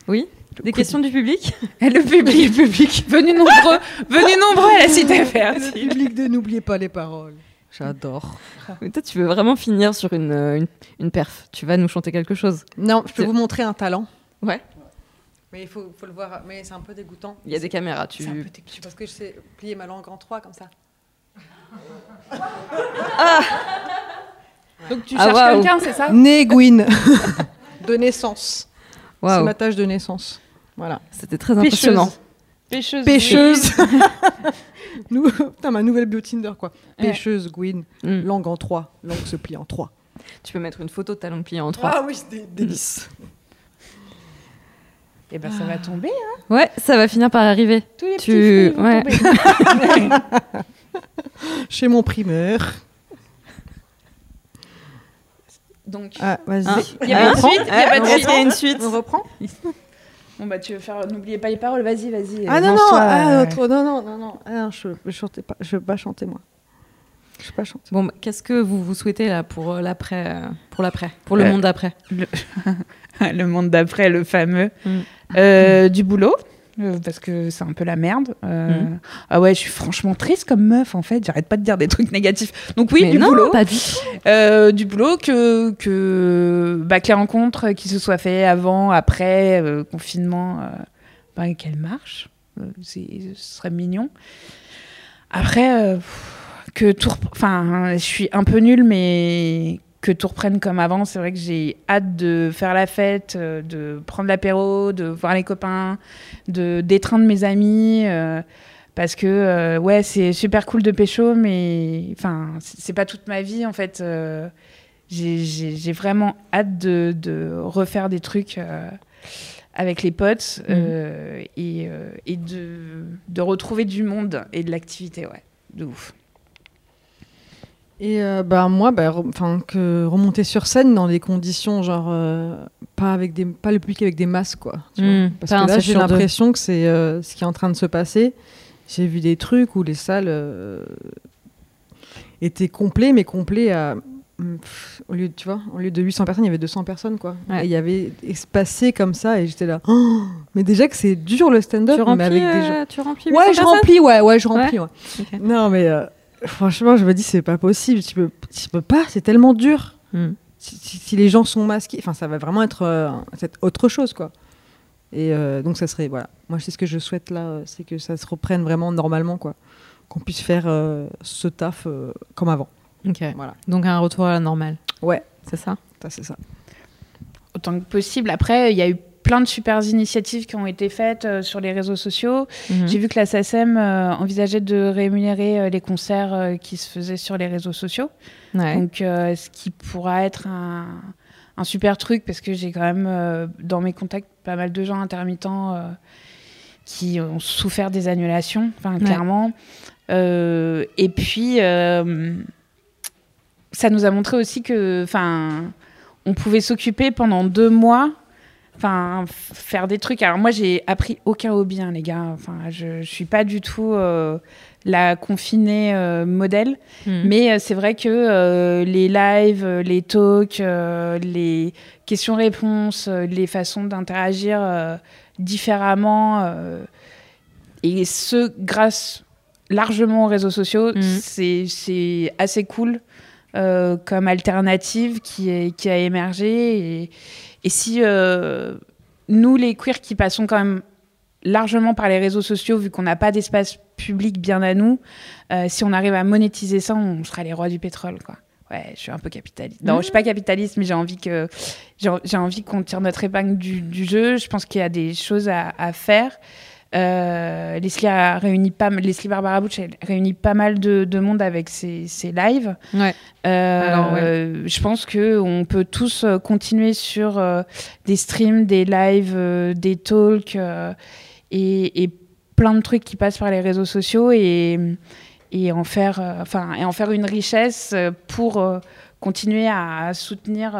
Oui. 0.07 0.27
Des 0.64 0.73
questions 0.73 0.99
du 0.99 1.11
public 1.11 1.55
le 1.81 2.03
public, 2.03 2.57
le 2.57 2.64
public, 2.64 3.05
venu 3.09 3.33
nombreux, 3.33 3.79
venu 4.11 4.41
nombreux 4.41 4.71
à 4.77 4.83
la 4.83 4.89
cité 4.89 5.23
verte. 5.23 5.73
public 5.73 6.14
de 6.14 6.27
N'oubliez 6.27 6.61
pas 6.61 6.77
les 6.79 6.89
paroles. 6.89 7.35
J'adore. 7.71 8.39
Mais 8.81 8.91
Toi, 8.91 9.03
tu 9.03 9.19
veux 9.19 9.27
vraiment 9.27 9.57
finir 9.57 9.95
sur 9.95 10.12
une, 10.12 10.33
euh, 10.33 10.57
une, 10.57 10.66
une 10.99 11.11
perf. 11.11 11.49
Tu 11.53 11.66
vas 11.66 11.77
nous 11.77 11.89
chanter 11.89 12.12
quelque 12.12 12.35
chose. 12.35 12.64
Non, 12.77 13.05
je 13.07 13.12
peux 13.12 13.25
vous 13.25 13.33
montrer 13.33 13.62
un 13.62 13.75
talent. 13.75 14.07
Ouais. 14.43 14.61
Mais 15.53 15.62
il 15.62 15.69
faut, 15.69 15.93
faut 15.97 16.07
le 16.07 16.12
voir. 16.12 16.43
Mais 16.47 16.64
c'est 16.64 16.75
un 16.75 16.81
peu 16.81 16.95
dégoûtant. 16.95 17.37
Il 17.47 17.53
y 17.53 17.57
a 17.57 17.59
des 17.59 17.69
caméras. 17.69 18.07
Tu... 18.07 18.23
C'est 18.23 18.29
un 18.31 18.33
peu 18.33 18.45
dégoûtant 18.45 18.81
parce 18.83 18.95
que 18.95 19.07
je 19.07 19.11
sais 19.11 19.37
plier 19.57 19.75
ma 19.75 19.87
langue 19.87 20.09
en 20.09 20.16
trois 20.16 20.41
comme 20.41 20.53
ça. 20.53 20.69
Ah. 22.31 23.41
Donc 24.89 25.05
tu 25.05 25.16
ah, 25.19 25.25
cherches 25.25 25.55
quelqu'un, 25.55 25.79
c'est 25.81 25.93
ça 25.93 26.09
Né 26.12 26.47
Gwyn. 26.47 26.87
de 27.87 27.95
naissance. 27.97 28.69
C'est 29.23 29.43
ma 29.43 29.55
tâche 29.55 29.77
de 29.77 29.85
naissance. 29.85 30.41
Voilà. 30.77 31.01
C'était 31.11 31.39
très 31.39 31.59
impressionnant. 31.59 32.11
Pêcheuse. 32.71 33.05
Pêcheuse. 33.05 33.73
Nous, 35.11 35.30
putain, 35.30 35.70
ma 35.70 35.82
nouvelle 35.82 36.07
bio 36.07 36.20
Tinder, 36.20 36.53
quoi. 36.59 36.72
Pêcheuse, 36.97 37.51
Gwyn, 37.51 37.84
mm. 38.03 38.22
langue 38.22 38.47
en 38.47 38.57
trois, 38.57 38.93
langue 39.03 39.24
se 39.24 39.36
plie 39.36 39.57
en 39.57 39.64
trois. 39.64 39.91
Tu 40.43 40.53
peux 40.53 40.59
mettre 40.59 40.80
une 40.80 40.89
photo 40.89 41.14
de 41.14 41.18
ta 41.18 41.30
langue 41.30 41.45
pliée 41.45 41.61
en 41.61 41.72
trois. 41.72 41.91
Ah 41.95 42.05
oui, 42.07 42.14
c'est 42.14 42.55
délice. 42.55 43.09
Et 45.30 45.34
eh 45.34 45.39
ben 45.39 45.53
ça 45.53 45.64
va 45.64 45.76
tomber, 45.76 46.09
hein 46.09 46.43
Ouais, 46.49 46.70
ça 46.78 46.97
va 46.97 47.07
finir 47.07 47.30
par 47.30 47.43
arriver. 47.43 47.82
Tous 47.99 48.07
les 48.07 48.16
tu... 48.16 48.72
petits 48.74 48.80
ouais. 48.80 49.03
tomber. 49.03 50.09
Chez 51.68 51.86
mon 51.86 52.03
primeur. 52.03 52.61
Donc, 55.86 56.14
ah, 56.20 56.39
vas-y. 56.47 56.66
Ah. 56.66 56.78
Il 57.03 57.09
y 57.11 57.14
a 57.14 57.30
une 57.30 57.36
suite. 57.36 57.61
Il 57.66 58.22
y 58.22 58.26
a 58.26 58.41
une 58.41 58.51
suite. 58.51 58.78
On 58.82 58.91
reprend 58.91 59.22
Bon 60.39 60.47
bah 60.47 60.59
tu 60.59 60.72
veux 60.72 60.78
faire, 60.78 61.07
n'oubliez 61.09 61.39
pas 61.39 61.51
les 61.51 61.57
paroles, 61.57 61.82
vas-y, 61.82 62.11
vas-y. 62.11 62.47
Ah 62.47 62.61
non 62.61 62.74
non, 62.74 62.78
ah, 62.93 63.47
trop, 63.47 63.66
non 63.66 63.82
non 63.82 64.03
non 64.03 64.18
non, 64.18 64.39
ah, 64.47 64.68
je 64.70 64.89
ne 65.05 65.11
chantais 65.11 65.43
pas, 65.43 65.57
je 65.61 65.76
veux 65.76 65.82
pas 65.82 65.97
chanter 65.97 66.26
moi. 66.26 66.41
Je 67.41 67.47
veux 67.47 67.53
pas 67.53 67.64
chanter. 67.64 67.89
Bon, 67.93 68.05
bah, 68.05 68.12
qu'est-ce 68.20 68.43
que 68.43 68.61
vous 68.61 68.82
vous 68.82 68.95
souhaitez 68.95 69.28
là 69.28 69.43
pour 69.43 69.72
euh, 69.72 69.80
l'après, 69.80 70.26
euh, 70.26 70.49
pour 70.70 70.82
l'après, 70.82 71.11
pour 71.24 71.36
le 71.36 71.45
euh, 71.45 71.51
monde 71.51 71.61
d'après? 71.61 71.95
le... 72.11 72.26
le, 73.32 73.45
monde 73.45 73.70
d'après, 73.70 74.09
le 74.09 74.24
fameux. 74.24 74.70
Mm. 74.84 74.99
Euh, 75.36 75.89
du 75.89 76.03
boulot. 76.03 76.34
Euh, 76.81 76.99
parce 77.05 77.18
que 77.18 77.51
c'est 77.51 77.64
un 77.64 77.72
peu 77.72 77.85
la 77.85 77.97
merde. 77.97 78.35
Euh, 78.45 78.68
mm. 78.68 79.01
Ah 79.31 79.41
ouais, 79.41 79.55
je 79.55 79.61
suis 79.61 79.70
franchement 79.70 80.14
triste 80.14 80.45
comme 80.45 80.62
meuf 80.62 80.95
en 80.95 81.03
fait. 81.03 81.24
J'arrête 81.24 81.47
pas 81.47 81.57
de 81.57 81.62
dire 81.62 81.76
des 81.76 81.89
trucs 81.89 82.12
négatifs. 82.12 82.72
Donc 82.76 82.93
oui, 82.93 83.11
du 83.11 83.18
boulot. 83.18 83.51
Pas 83.51 83.64
du 83.64 83.74
tout. 83.76 84.72
du 84.72 84.85
boulot 84.85 85.16
que 85.16 85.72
que 85.72 86.81
bah, 86.85 87.01
que 87.01 87.09
les 87.09 87.14
rencontres 87.14 87.70
qui 87.72 87.89
se 87.89 87.99
soient 87.99 88.18
fait 88.18 88.45
avant, 88.45 88.91
après 88.91 89.62
confinement, 89.91 90.61
bah, 91.37 91.53
qu'elles 91.55 91.79
marchent. 91.79 92.29
ce 92.81 93.01
serait 93.35 93.70
mignon. 93.70 94.11
Après, 95.31 95.99
que 96.74 96.93
tout, 96.93 97.11
enfin, 97.33 97.93
je 97.95 97.99
suis 97.99 98.29
un 98.33 98.45
peu 98.45 98.59
nulle, 98.59 98.85
mais 98.85 99.81
que 100.01 100.13
tout 100.13 100.29
reprenne 100.29 100.61
comme 100.61 100.79
avant. 100.79 101.05
C'est 101.05 101.19
vrai 101.19 101.33
que 101.33 101.39
j'ai 101.39 101.77
hâte 101.89 102.17
de 102.17 102.51
faire 102.53 102.75
la 102.75 102.87
fête, 102.87 103.35
euh, 103.37 103.63
de 103.63 104.01
prendre 104.07 104.29
l'apéro, 104.29 104.93
de 104.93 105.05
voir 105.05 105.35
les 105.35 105.43
copains, 105.43 105.99
de 106.47 106.81
d'étreindre 106.81 107.25
mes 107.25 107.45
amis. 107.45 108.05
Euh, 108.07 108.43
parce 108.95 109.15
que 109.15 109.27
euh, 109.27 109.79
ouais, 109.79 110.03
c'est 110.03 110.33
super 110.33 110.67
cool 110.67 110.83
de 110.83 110.91
pécho, 110.91 111.35
mais 111.35 112.07
enfin, 112.13 112.55
c'est 112.61 112.93
pas 112.93 113.07
toute 113.07 113.29
ma 113.29 113.43
vie 113.43 113.65
en 113.65 113.73
fait. 113.73 114.03
j'ai 115.09 115.93
vraiment 115.93 116.37
hâte 116.53 116.79
de, 116.79 117.15
de, 117.17 117.59
refaire 117.61 118.09
des 118.09 118.21
trucs 118.21 118.59
avec 119.75 120.03
les 120.03 120.11
potes 120.11 120.63
mmh. 120.69 120.73
et, 121.57 121.89
et 122.27 122.37
de, 122.37 123.05
de 123.29 123.41
retrouver 123.41 123.85
du 123.85 124.03
monde 124.03 124.45
et 124.53 124.65
de 124.65 124.71
l'activité, 124.73 125.27
ouais, 125.27 125.45
de 125.75 125.85
ouf. 125.85 126.13
Et 128.01 128.23
euh, 128.23 128.43
bah, 128.45 128.69
moi, 128.69 128.93
bah, 128.93 129.13
que 129.67 130.05
remonter 130.05 130.45
sur 130.45 130.67
scène 130.67 130.95
dans 130.95 131.09
des 131.09 131.19
conditions 131.19 131.83
genre 131.83 132.07
euh, 132.09 132.65
pas 132.95 133.13
avec 133.13 133.33
des 133.33 133.45
pas 133.45 133.73
le 133.73 133.81
public 133.81 134.03
avec 134.03 134.15
des 134.15 134.27
masques 134.27 134.61
quoi. 134.61 134.79
Hmm, 134.97 135.29
Parce 135.41 135.51
que 135.51 135.69
là 135.69 135.79
j'ai 135.81 135.95
l'impression 135.95 136.53
que 136.53 136.59
c'est 136.59 136.87
euh, 136.87 137.23
ce 137.23 137.35
qui 137.35 137.43
est 137.43 137.47
en 137.47 137.53
train 137.53 137.71
de 137.71 137.77
se 137.77 137.87
passer. 137.87 138.35
J'ai 138.87 139.07
vu 139.07 139.21
des 139.21 139.37
trucs 139.37 139.75
où 139.75 139.83
les 139.83 139.95
salles 139.95 140.33
étaient 142.41 142.69
complets 142.69 143.13
mais 143.13 143.25
complets 143.25 143.73
à 143.73 143.97
au 145.09 145.15
lieu 145.15 145.27
de, 145.27 145.33
tu 145.35 145.49
vois, 145.49 145.61
au 145.75 145.79
lieu 145.79 145.91
de 145.91 146.01
800 146.01 146.25
personnes, 146.25 146.45
il 146.45 146.47
y 146.47 146.51
avait 146.51 146.59
200 146.59 146.85
personnes 146.85 147.19
quoi. 147.19 147.35
Et 147.51 147.65
il 147.65 147.71
y 147.71 147.75
avait 147.75 148.13
espacé 148.23 148.93
comme 148.93 149.13
ça 149.13 149.41
et 149.41 149.49
j'étais 149.49 149.67
là. 149.67 149.81
Oh 149.89 150.23
mais 150.55 150.63
déjà 150.63 150.87
que 150.87 150.95
c'est 150.95 151.17
dur 151.17 151.51
le 151.51 151.61
stand-up. 151.61 151.97
Tu 151.97 152.03
remplis, 152.03 152.25
avec 152.25 152.43
des 152.43 152.63
gens... 152.63 152.85
tu 152.89 153.01
remplis 153.01 153.33
Ouais, 153.33 153.53
je 153.53 153.61
remplis, 153.61 153.99
ouais, 153.99 154.21
ouais, 154.21 154.39
je 154.39 154.47
remplis. 154.47 154.79
Ouais. 154.79 154.89
Non 155.41 155.69
mais 155.69 155.91
Franchement, 156.45 156.97
je 156.97 157.05
me 157.05 157.14
dis, 157.14 157.22
c'est 157.22 157.43
pas 157.43 157.59
possible. 157.59 158.03
Tu 158.03 158.14
peux, 158.14 158.30
tu 158.51 158.68
peux 158.68 158.82
pas, 158.82 159.05
c'est 159.09 159.20
tellement 159.20 159.55
dur. 159.55 159.95
Hmm. 160.12 160.32
Si, 160.59 161.16
les 161.16 161.28
gens 161.28 161.45
sont 161.45 161.64
masqués, 161.64 161.99
enfin, 162.01 162.14
ça 162.14 162.26
va 162.26 162.39
vraiment 162.39 162.62
être, 162.62 162.82
euh, 162.82 163.11
autre 163.62 163.89
chose, 163.89 164.12
quoi. 164.12 164.32
Et 165.12 165.32
euh, 165.32 165.62
donc, 165.62 165.76
ça 165.76 165.86
serait, 165.86 166.09
voilà. 166.09 166.28
Moi, 166.49 166.59
c'est 166.59 166.70
ce 166.70 166.78
que 166.78 166.86
je 166.86 166.99
souhaite 166.99 167.30
là, 167.30 167.41
euh, 167.41 167.62
c'est 167.64 167.84
que 167.84 167.99
ça 167.99 168.16
se 168.16 168.26
reprenne 168.26 168.62
vraiment 168.62 168.91
normalement, 168.91 169.39
quoi. 169.39 169.55
Qu'on 170.09 170.20
puisse 170.20 170.41
faire 170.41 170.64
ce 171.20 171.49
taf 171.49 171.86
comme 172.34 172.49
avant. 172.49 172.68
Ok. 173.07 173.22
Voilà. 173.36 173.55
Donc, 173.66 173.84
un 173.84 173.99
retour 173.99 174.24
à 174.24 174.30
la 174.30 174.41
normale. 174.41 174.78
Ouais. 175.03 175.22
C'est 175.49 175.57
ça 175.57 175.76
C'est 176.09 176.24
ça. 176.24 176.36
Autant 177.55 177.78
que 177.78 177.84
possible. 177.84 178.30
Après, 178.30 178.72
il 178.72 178.78
y 178.78 178.82
a 178.82 178.89
eu 178.89 178.97
plein 179.29 179.41
de 179.43 179.47
super 179.47 179.85
initiatives 179.85 180.47
qui 180.47 180.57
ont 180.57 180.66
été 180.66 180.89
faites 180.89 181.26
euh, 181.26 181.43
sur 181.43 181.61
les 181.61 181.72
réseaux 181.72 181.97
sociaux. 181.97 182.49
Mhm. 182.70 182.89
J'ai 182.89 182.99
vu 182.99 183.09
que 183.09 183.18
la 183.18 183.26
SACEM 183.26 183.76
euh, 183.76 184.14
envisageait 184.14 184.62
de 184.62 184.89
rémunérer 184.89 185.61
euh, 185.61 185.68
les 185.68 185.83
concerts 185.83 186.57
qui 186.61 186.79
se 186.79 186.89
faisaient 186.89 187.18
sur 187.18 187.37
les 187.37 187.47
réseaux 187.47 187.74
sociaux. 187.74 188.11
Donc, 188.55 188.95
ce 188.97 189.51
qui 189.51 189.70
pourra 189.70 190.24
être 190.24 190.47
un, 190.47 190.87
un, 191.59 191.64
super 191.64 191.99
truc 191.99 192.24
parce 192.24 192.41
que 192.41 192.55
j'ai 192.55 192.72
quand 192.72 192.81
même 192.81 193.53
dans 193.61 193.83
mes 193.83 193.93
contacts 193.93 194.29
pas 194.43 194.57
mal 194.57 194.72
de 194.72 194.85
gens 194.85 194.99
intermittents 195.01 195.79
qui 196.87 197.20
ont 197.20 197.39
souffert 197.39 197.91
des 197.91 198.09
annulations, 198.09 198.70
enfin, 198.79 198.99
clairement. 198.99 199.53
et 200.09 201.09
puis, 201.14 201.59
ça 203.72 203.91
nous 203.91 204.05
a 204.07 204.11
montré 204.11 204.39
aussi 204.39 204.62
que, 204.62 205.03
enfin, 205.05 205.70
on 206.24 206.33
pouvait 206.33 206.62
s'occuper 206.62 207.11
pendant 207.11 207.45
deux 207.45 207.68
mois 207.70 208.12
enfin 208.79 209.24
faire 209.29 209.89
des 209.89 209.99
trucs 209.99 210.22
alors 210.22 210.39
moi 210.39 210.53
j'ai 210.53 210.85
appris 210.87 211.18
aucun 211.24 211.53
hobby 211.53 211.83
hein, 211.83 211.91
les 211.91 212.03
gars 212.03 212.22
enfin 212.33 212.70
je, 212.70 213.03
je 213.03 213.11
suis 213.11 213.24
pas 213.24 213.43
du 213.43 213.61
tout 213.61 213.93
euh, 213.93 214.39
la 214.85 215.16
confinée 215.16 215.95
euh, 215.95 216.24
modèle 216.24 216.76
hmm. 217.05 217.22
mais 217.24 217.53
euh, 217.53 217.57
c'est 217.59 217.74
vrai 217.74 217.97
que 217.97 218.85
les 218.85 219.09
lives 219.09 219.66
les 219.81 220.03
talks 220.03 220.62
les 221.22 221.74
questions-réponses 222.07 223.09
les 223.09 223.49
façons 223.49 223.83
d'interagir 223.85 224.61
différemment 225.41 226.55
et 227.83 228.05
ce 228.05 228.53
grâce 228.61 229.24
largement 229.70 230.26
aux 230.26 230.29
réseaux 230.29 230.51
sociaux 230.51 230.93
hmm. 230.95 231.03
c'est 231.03 232.33
assez 232.39 232.62
cool 232.62 233.01
comme 233.53 234.29
alternative 234.29 235.20
qui, 235.20 235.51
est, 235.51 235.76
qui 235.76 235.91
a 235.91 235.97
émergé 235.97 237.03
et 237.03 237.11
et 237.65 237.69
si 237.69 238.01
euh, 238.03 238.75
nous, 239.29 239.57
les 239.57 239.75
queers 239.75 240.01
qui 240.01 240.15
passons 240.15 240.47
quand 240.47 240.59
même 240.59 240.83
largement 241.43 241.95
par 241.95 242.09
les 242.09 242.19
réseaux 242.19 242.43
sociaux, 242.43 242.79
vu 242.79 242.91
qu'on 242.91 243.03
n'a 243.03 243.17
pas 243.17 243.33
d'espace 243.33 243.79
public 243.97 244.41
bien 244.41 244.63
à 244.63 244.75
nous, 244.75 245.01
euh, 245.53 245.67
si 245.69 245.85
on 245.85 245.93
arrive 245.93 246.15
à 246.15 246.25
monétiser 246.25 246.81
ça, 246.81 246.95
on 246.95 247.25
sera 247.25 247.43
les 247.43 247.53
rois 247.53 247.69
du 247.69 247.79
pétrole, 247.79 248.19
quoi. 248.23 248.37
Ouais, 248.71 248.93
je 248.95 249.01
suis 249.01 249.11
un 249.11 249.19
peu 249.19 249.31
capitaliste. 249.31 249.81
Non, 249.83 249.99
je 249.99 250.03
suis 250.03 250.13
pas 250.13 250.23
capitaliste, 250.23 250.77
mais 250.77 250.85
j'ai 250.85 250.93
envie 250.93 251.17
que 251.17 251.49
j'ai 251.97 252.37
envie 252.37 252.63
qu'on 252.63 252.83
tire 252.83 253.01
notre 253.01 253.25
épingle 253.25 253.57
du, 253.57 254.05
jeu. 254.05 254.37
Je 254.37 254.47
pense 254.47 254.67
qu'il 254.67 254.81
y 254.81 254.85
a 254.85 254.91
des 254.91 255.15
choses 255.15 255.49
à, 255.49 255.73
à 255.79 255.95
faire. 255.95 256.39
Euh, 256.95 257.78
Leslie 257.80 258.07
a 258.07 258.39
réuni 258.39 258.70
pas 258.70 258.89
Leslie 258.89 259.28
Barbara 259.28 259.61
Butch 259.61 259.78
a 259.78 259.82
réuni 260.07 260.32
pas 260.32 260.55
mal 260.55 260.80
de, 260.80 261.20
monde 261.20 261.43
avec 261.43 261.68
ses, 261.68 262.07
lives. 262.22 262.76
Ouais. 262.95 263.14
Euh, 263.47 264.62
je 264.66 264.80
pense 264.80 265.05
que 265.05 265.39
on 265.39 265.64
peut 265.66 265.84
tous 265.84 266.24
euh, 266.24 266.39
continuer 266.39 266.95
sur 266.95 267.43
des 268.07 268.16
streams, 268.16 268.64
des 268.64 268.84
lives, 268.84 269.36
des 269.76 269.97
talks 269.97 270.59
et, 271.51 272.11
plein 272.57 272.74
de 272.74 272.80
trucs 272.80 273.05
qui 273.05 273.14
passent 273.14 273.39
par 273.39 273.53
les 273.53 273.61
réseaux 273.61 273.84
sociaux 273.84 274.32
et, 274.32 274.97
et 275.53 275.70
en 275.70 275.84
faire, 275.84 276.20
enfin, 276.41 276.74
et 276.74 276.84
en 276.84 276.91
faire 276.91 277.12
une 277.12 277.24
richesse 277.24 277.95
pour 278.26 278.80
continuer 279.20 279.68
à 279.68 280.12
soutenir 280.12 280.72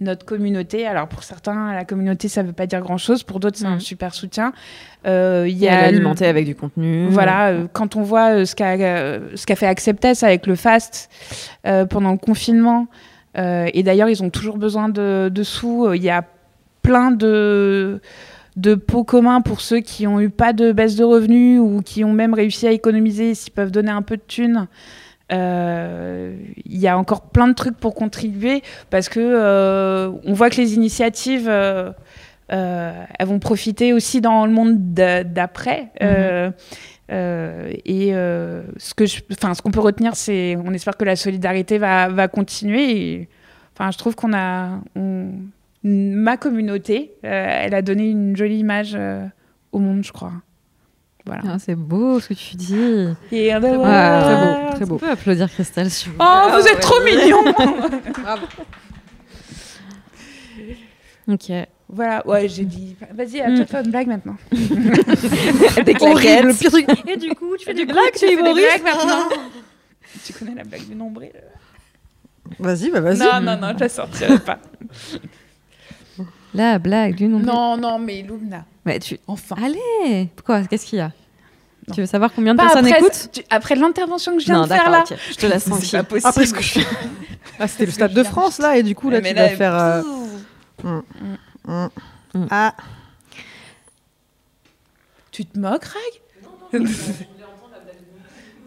notre 0.00 0.24
communauté. 0.24 0.86
Alors 0.86 1.08
pour 1.08 1.22
certains, 1.22 1.72
la 1.72 1.84
communauté, 1.84 2.28
ça 2.28 2.42
ne 2.42 2.48
veut 2.48 2.52
pas 2.52 2.66
dire 2.66 2.80
grand-chose. 2.80 3.22
Pour 3.22 3.40
d'autres, 3.40 3.58
c'est 3.58 3.66
un 3.66 3.76
mm. 3.76 3.80
super 3.80 4.14
soutien. 4.14 4.52
Euh, 5.06 5.46
il 5.48 5.56
y 5.56 5.68
a 5.68 5.78
alimenté 5.84 6.26
avec 6.26 6.46
du 6.46 6.54
contenu. 6.54 7.08
Voilà, 7.08 7.48
euh, 7.48 7.66
quand 7.72 7.96
on 7.96 8.02
voit 8.02 8.34
euh, 8.34 8.44
ce 8.44 8.54
qu'a 8.54 8.76
ce 9.34 9.46
qu'a 9.46 9.56
fait 9.56 9.66
Acceptess 9.66 10.22
avec 10.22 10.46
le 10.46 10.54
fast 10.54 11.10
pendant 11.90 12.12
le 12.12 12.18
confinement. 12.18 12.86
et 13.36 13.82
d'ailleurs, 13.82 14.08
ils 14.08 14.22
ont 14.22 14.30
toujours 14.30 14.58
besoin 14.58 14.88
de, 14.88 15.30
de 15.32 15.42
sous. 15.42 15.92
Il 15.94 16.02
y 16.02 16.10
a 16.10 16.24
plein 16.82 17.10
de 17.10 18.00
de 18.56 18.74
pots 18.74 19.04
communs 19.04 19.40
pour 19.40 19.60
ceux 19.60 19.78
qui 19.78 20.08
ont 20.08 20.20
eu 20.20 20.30
pas 20.30 20.52
de 20.52 20.72
baisse 20.72 20.96
de 20.96 21.04
revenus 21.04 21.60
ou 21.60 21.80
qui 21.80 22.02
ont 22.02 22.12
même 22.12 22.34
réussi 22.34 22.66
à 22.66 22.72
économiser, 22.72 23.34
s'ils 23.36 23.52
peuvent 23.52 23.70
donner 23.70 23.92
un 23.92 24.02
peu 24.02 24.16
de 24.16 24.22
thunes. 24.26 24.66
Euh, 25.32 26.36
il 26.64 26.78
y 26.78 26.88
a 26.88 26.96
encore 26.96 27.22
plein 27.22 27.48
de 27.48 27.52
trucs 27.52 27.76
pour 27.76 27.94
contribuer 27.94 28.62
parce 28.90 29.08
que 29.08 29.20
euh, 29.20 30.10
on 30.24 30.32
voit 30.32 30.48
que 30.48 30.56
les 30.56 30.74
initiatives 30.74 31.48
euh, 31.48 31.92
elles 32.48 33.26
vont 33.26 33.38
profiter 33.38 33.92
aussi 33.92 34.20
dans 34.20 34.46
le 34.46 34.52
monde 34.52 34.94
d'après. 34.94 35.90
Mhm. 36.00 36.52
et 37.84 38.10
ce 38.12 38.94
que 38.94 39.04
enfin, 39.32 39.54
ce 39.54 39.62
qu'on 39.62 39.70
peut 39.70 39.80
retenir, 39.80 40.16
c'est, 40.16 40.56
on 40.56 40.72
espère 40.72 40.96
que 40.96 41.04
la 41.04 41.16
solidarité 41.16 41.78
va, 41.78 42.08
va 42.08 42.28
continuer. 42.28 43.28
enfin, 43.74 43.90
je 43.90 43.98
trouve 43.98 44.14
qu'on 44.14 44.32
a, 44.32 44.80
ma 45.82 46.36
communauté, 46.38 47.12
elle 47.22 47.74
a 47.74 47.82
donné 47.82 48.08
une 48.08 48.34
jolie 48.34 48.58
image 48.58 48.96
au 49.72 49.78
monde, 49.78 50.04
je 50.04 50.12
crois. 50.12 50.32
Voilà. 51.28 51.42
Ah, 51.46 51.58
c'est 51.58 51.74
beau 51.74 52.18
ce 52.20 52.28
que 52.28 52.34
tu 52.34 52.56
dis. 52.56 53.06
Et 53.30 53.50
très 53.50 53.60
beau, 53.60 53.82
très 53.82 54.86
beau. 54.86 54.96
Tu 54.96 55.04
peux 55.04 55.10
applaudir 55.10 55.50
Christelle. 55.50 55.88
oh, 56.18 56.48
vous 56.52 56.66
êtes 56.66 56.80
trop 56.80 57.04
mignon. 57.04 57.42
Bravo. 58.22 58.46
Ok. 61.28 61.52
Voilà, 61.90 62.26
ouais, 62.26 62.48
j'ai 62.48 62.64
dit. 62.64 62.96
Vas-y, 63.14 63.40
à 63.40 63.46
toi 63.46 63.58
de 63.58 63.64
faire 63.64 63.84
une 63.84 63.90
blague 63.90 64.06
maintenant. 64.06 64.36
Des 64.50 65.94
claquettes. 65.94 66.44
le 66.44 66.54
pire 66.54 66.70
truc. 66.70 66.86
Et 67.06 67.16
du 67.18 67.28
coup, 67.34 67.56
tu 67.58 67.66
fais 67.66 67.74
des 67.74 67.84
blagues, 67.84 68.12
tu 68.18 68.26
des 68.26 68.36
blagues 68.36 68.82
maintenant. 68.82 69.28
tu 70.24 70.32
connais 70.32 70.54
la 70.54 70.64
blague 70.64 70.86
du 70.86 70.94
nombril 70.94 71.32
Vas-y, 72.58 72.90
bah 72.90 73.00
vas-y. 73.00 73.18
Non, 73.18 73.40
non, 73.42 73.58
non, 73.58 73.74
je 73.74 73.80
la 73.80 73.88
sortirai 73.90 74.38
pas. 74.38 74.58
La 76.54 76.78
blague 76.78 77.16
du 77.16 77.28
nombril. 77.28 77.46
Non, 77.46 77.76
non, 77.76 77.98
mais 77.98 78.22
Lumna. 78.22 78.64
Mais 78.86 78.98
tu... 78.98 79.18
Enfin. 79.26 79.56
Allez 79.62 80.28
Pourquoi? 80.34 80.64
Qu'est-ce 80.64 80.86
qu'il 80.86 80.98
y 80.98 81.02
a? 81.02 81.12
Tu 81.92 82.00
veux 82.00 82.06
savoir 82.06 82.32
combien 82.34 82.54
de 82.54 82.60
personnes 82.60 82.86
après, 82.86 82.98
écoutent 82.98 83.44
Après 83.50 83.74
l'intervention 83.74 84.34
que 84.34 84.40
je 84.40 84.46
viens 84.46 84.62
de 84.62 84.68
faire 84.68 84.90
là. 84.90 85.04
Je 85.30 85.34
te 85.36 85.46
laisse 85.46 85.64
tranquille. 85.66 85.88
C'est 85.88 85.98
pas 85.98 86.04
possible. 86.04 86.28
Après 86.28 86.46
ce 86.46 86.54
que 86.54 86.62
je... 86.62 86.80
ah, 87.58 87.68
c'était 87.68 87.86
le 87.86 87.92
Stade 87.92 88.12
de 88.12 88.22
France 88.24 88.58
là, 88.58 88.76
et 88.76 88.82
du 88.82 88.94
coup 88.94 89.10
là, 89.10 89.20
tu 89.20 89.34
vas 89.34 89.48
faire. 89.48 89.74
Euh... 89.74 90.02
Mm. 90.82 91.02
Mm. 91.66 91.88
Mm. 92.34 92.46
Ah. 92.50 92.74
Tu 95.30 95.44
te 95.44 95.58
moques, 95.58 95.84
Rag 95.84 96.82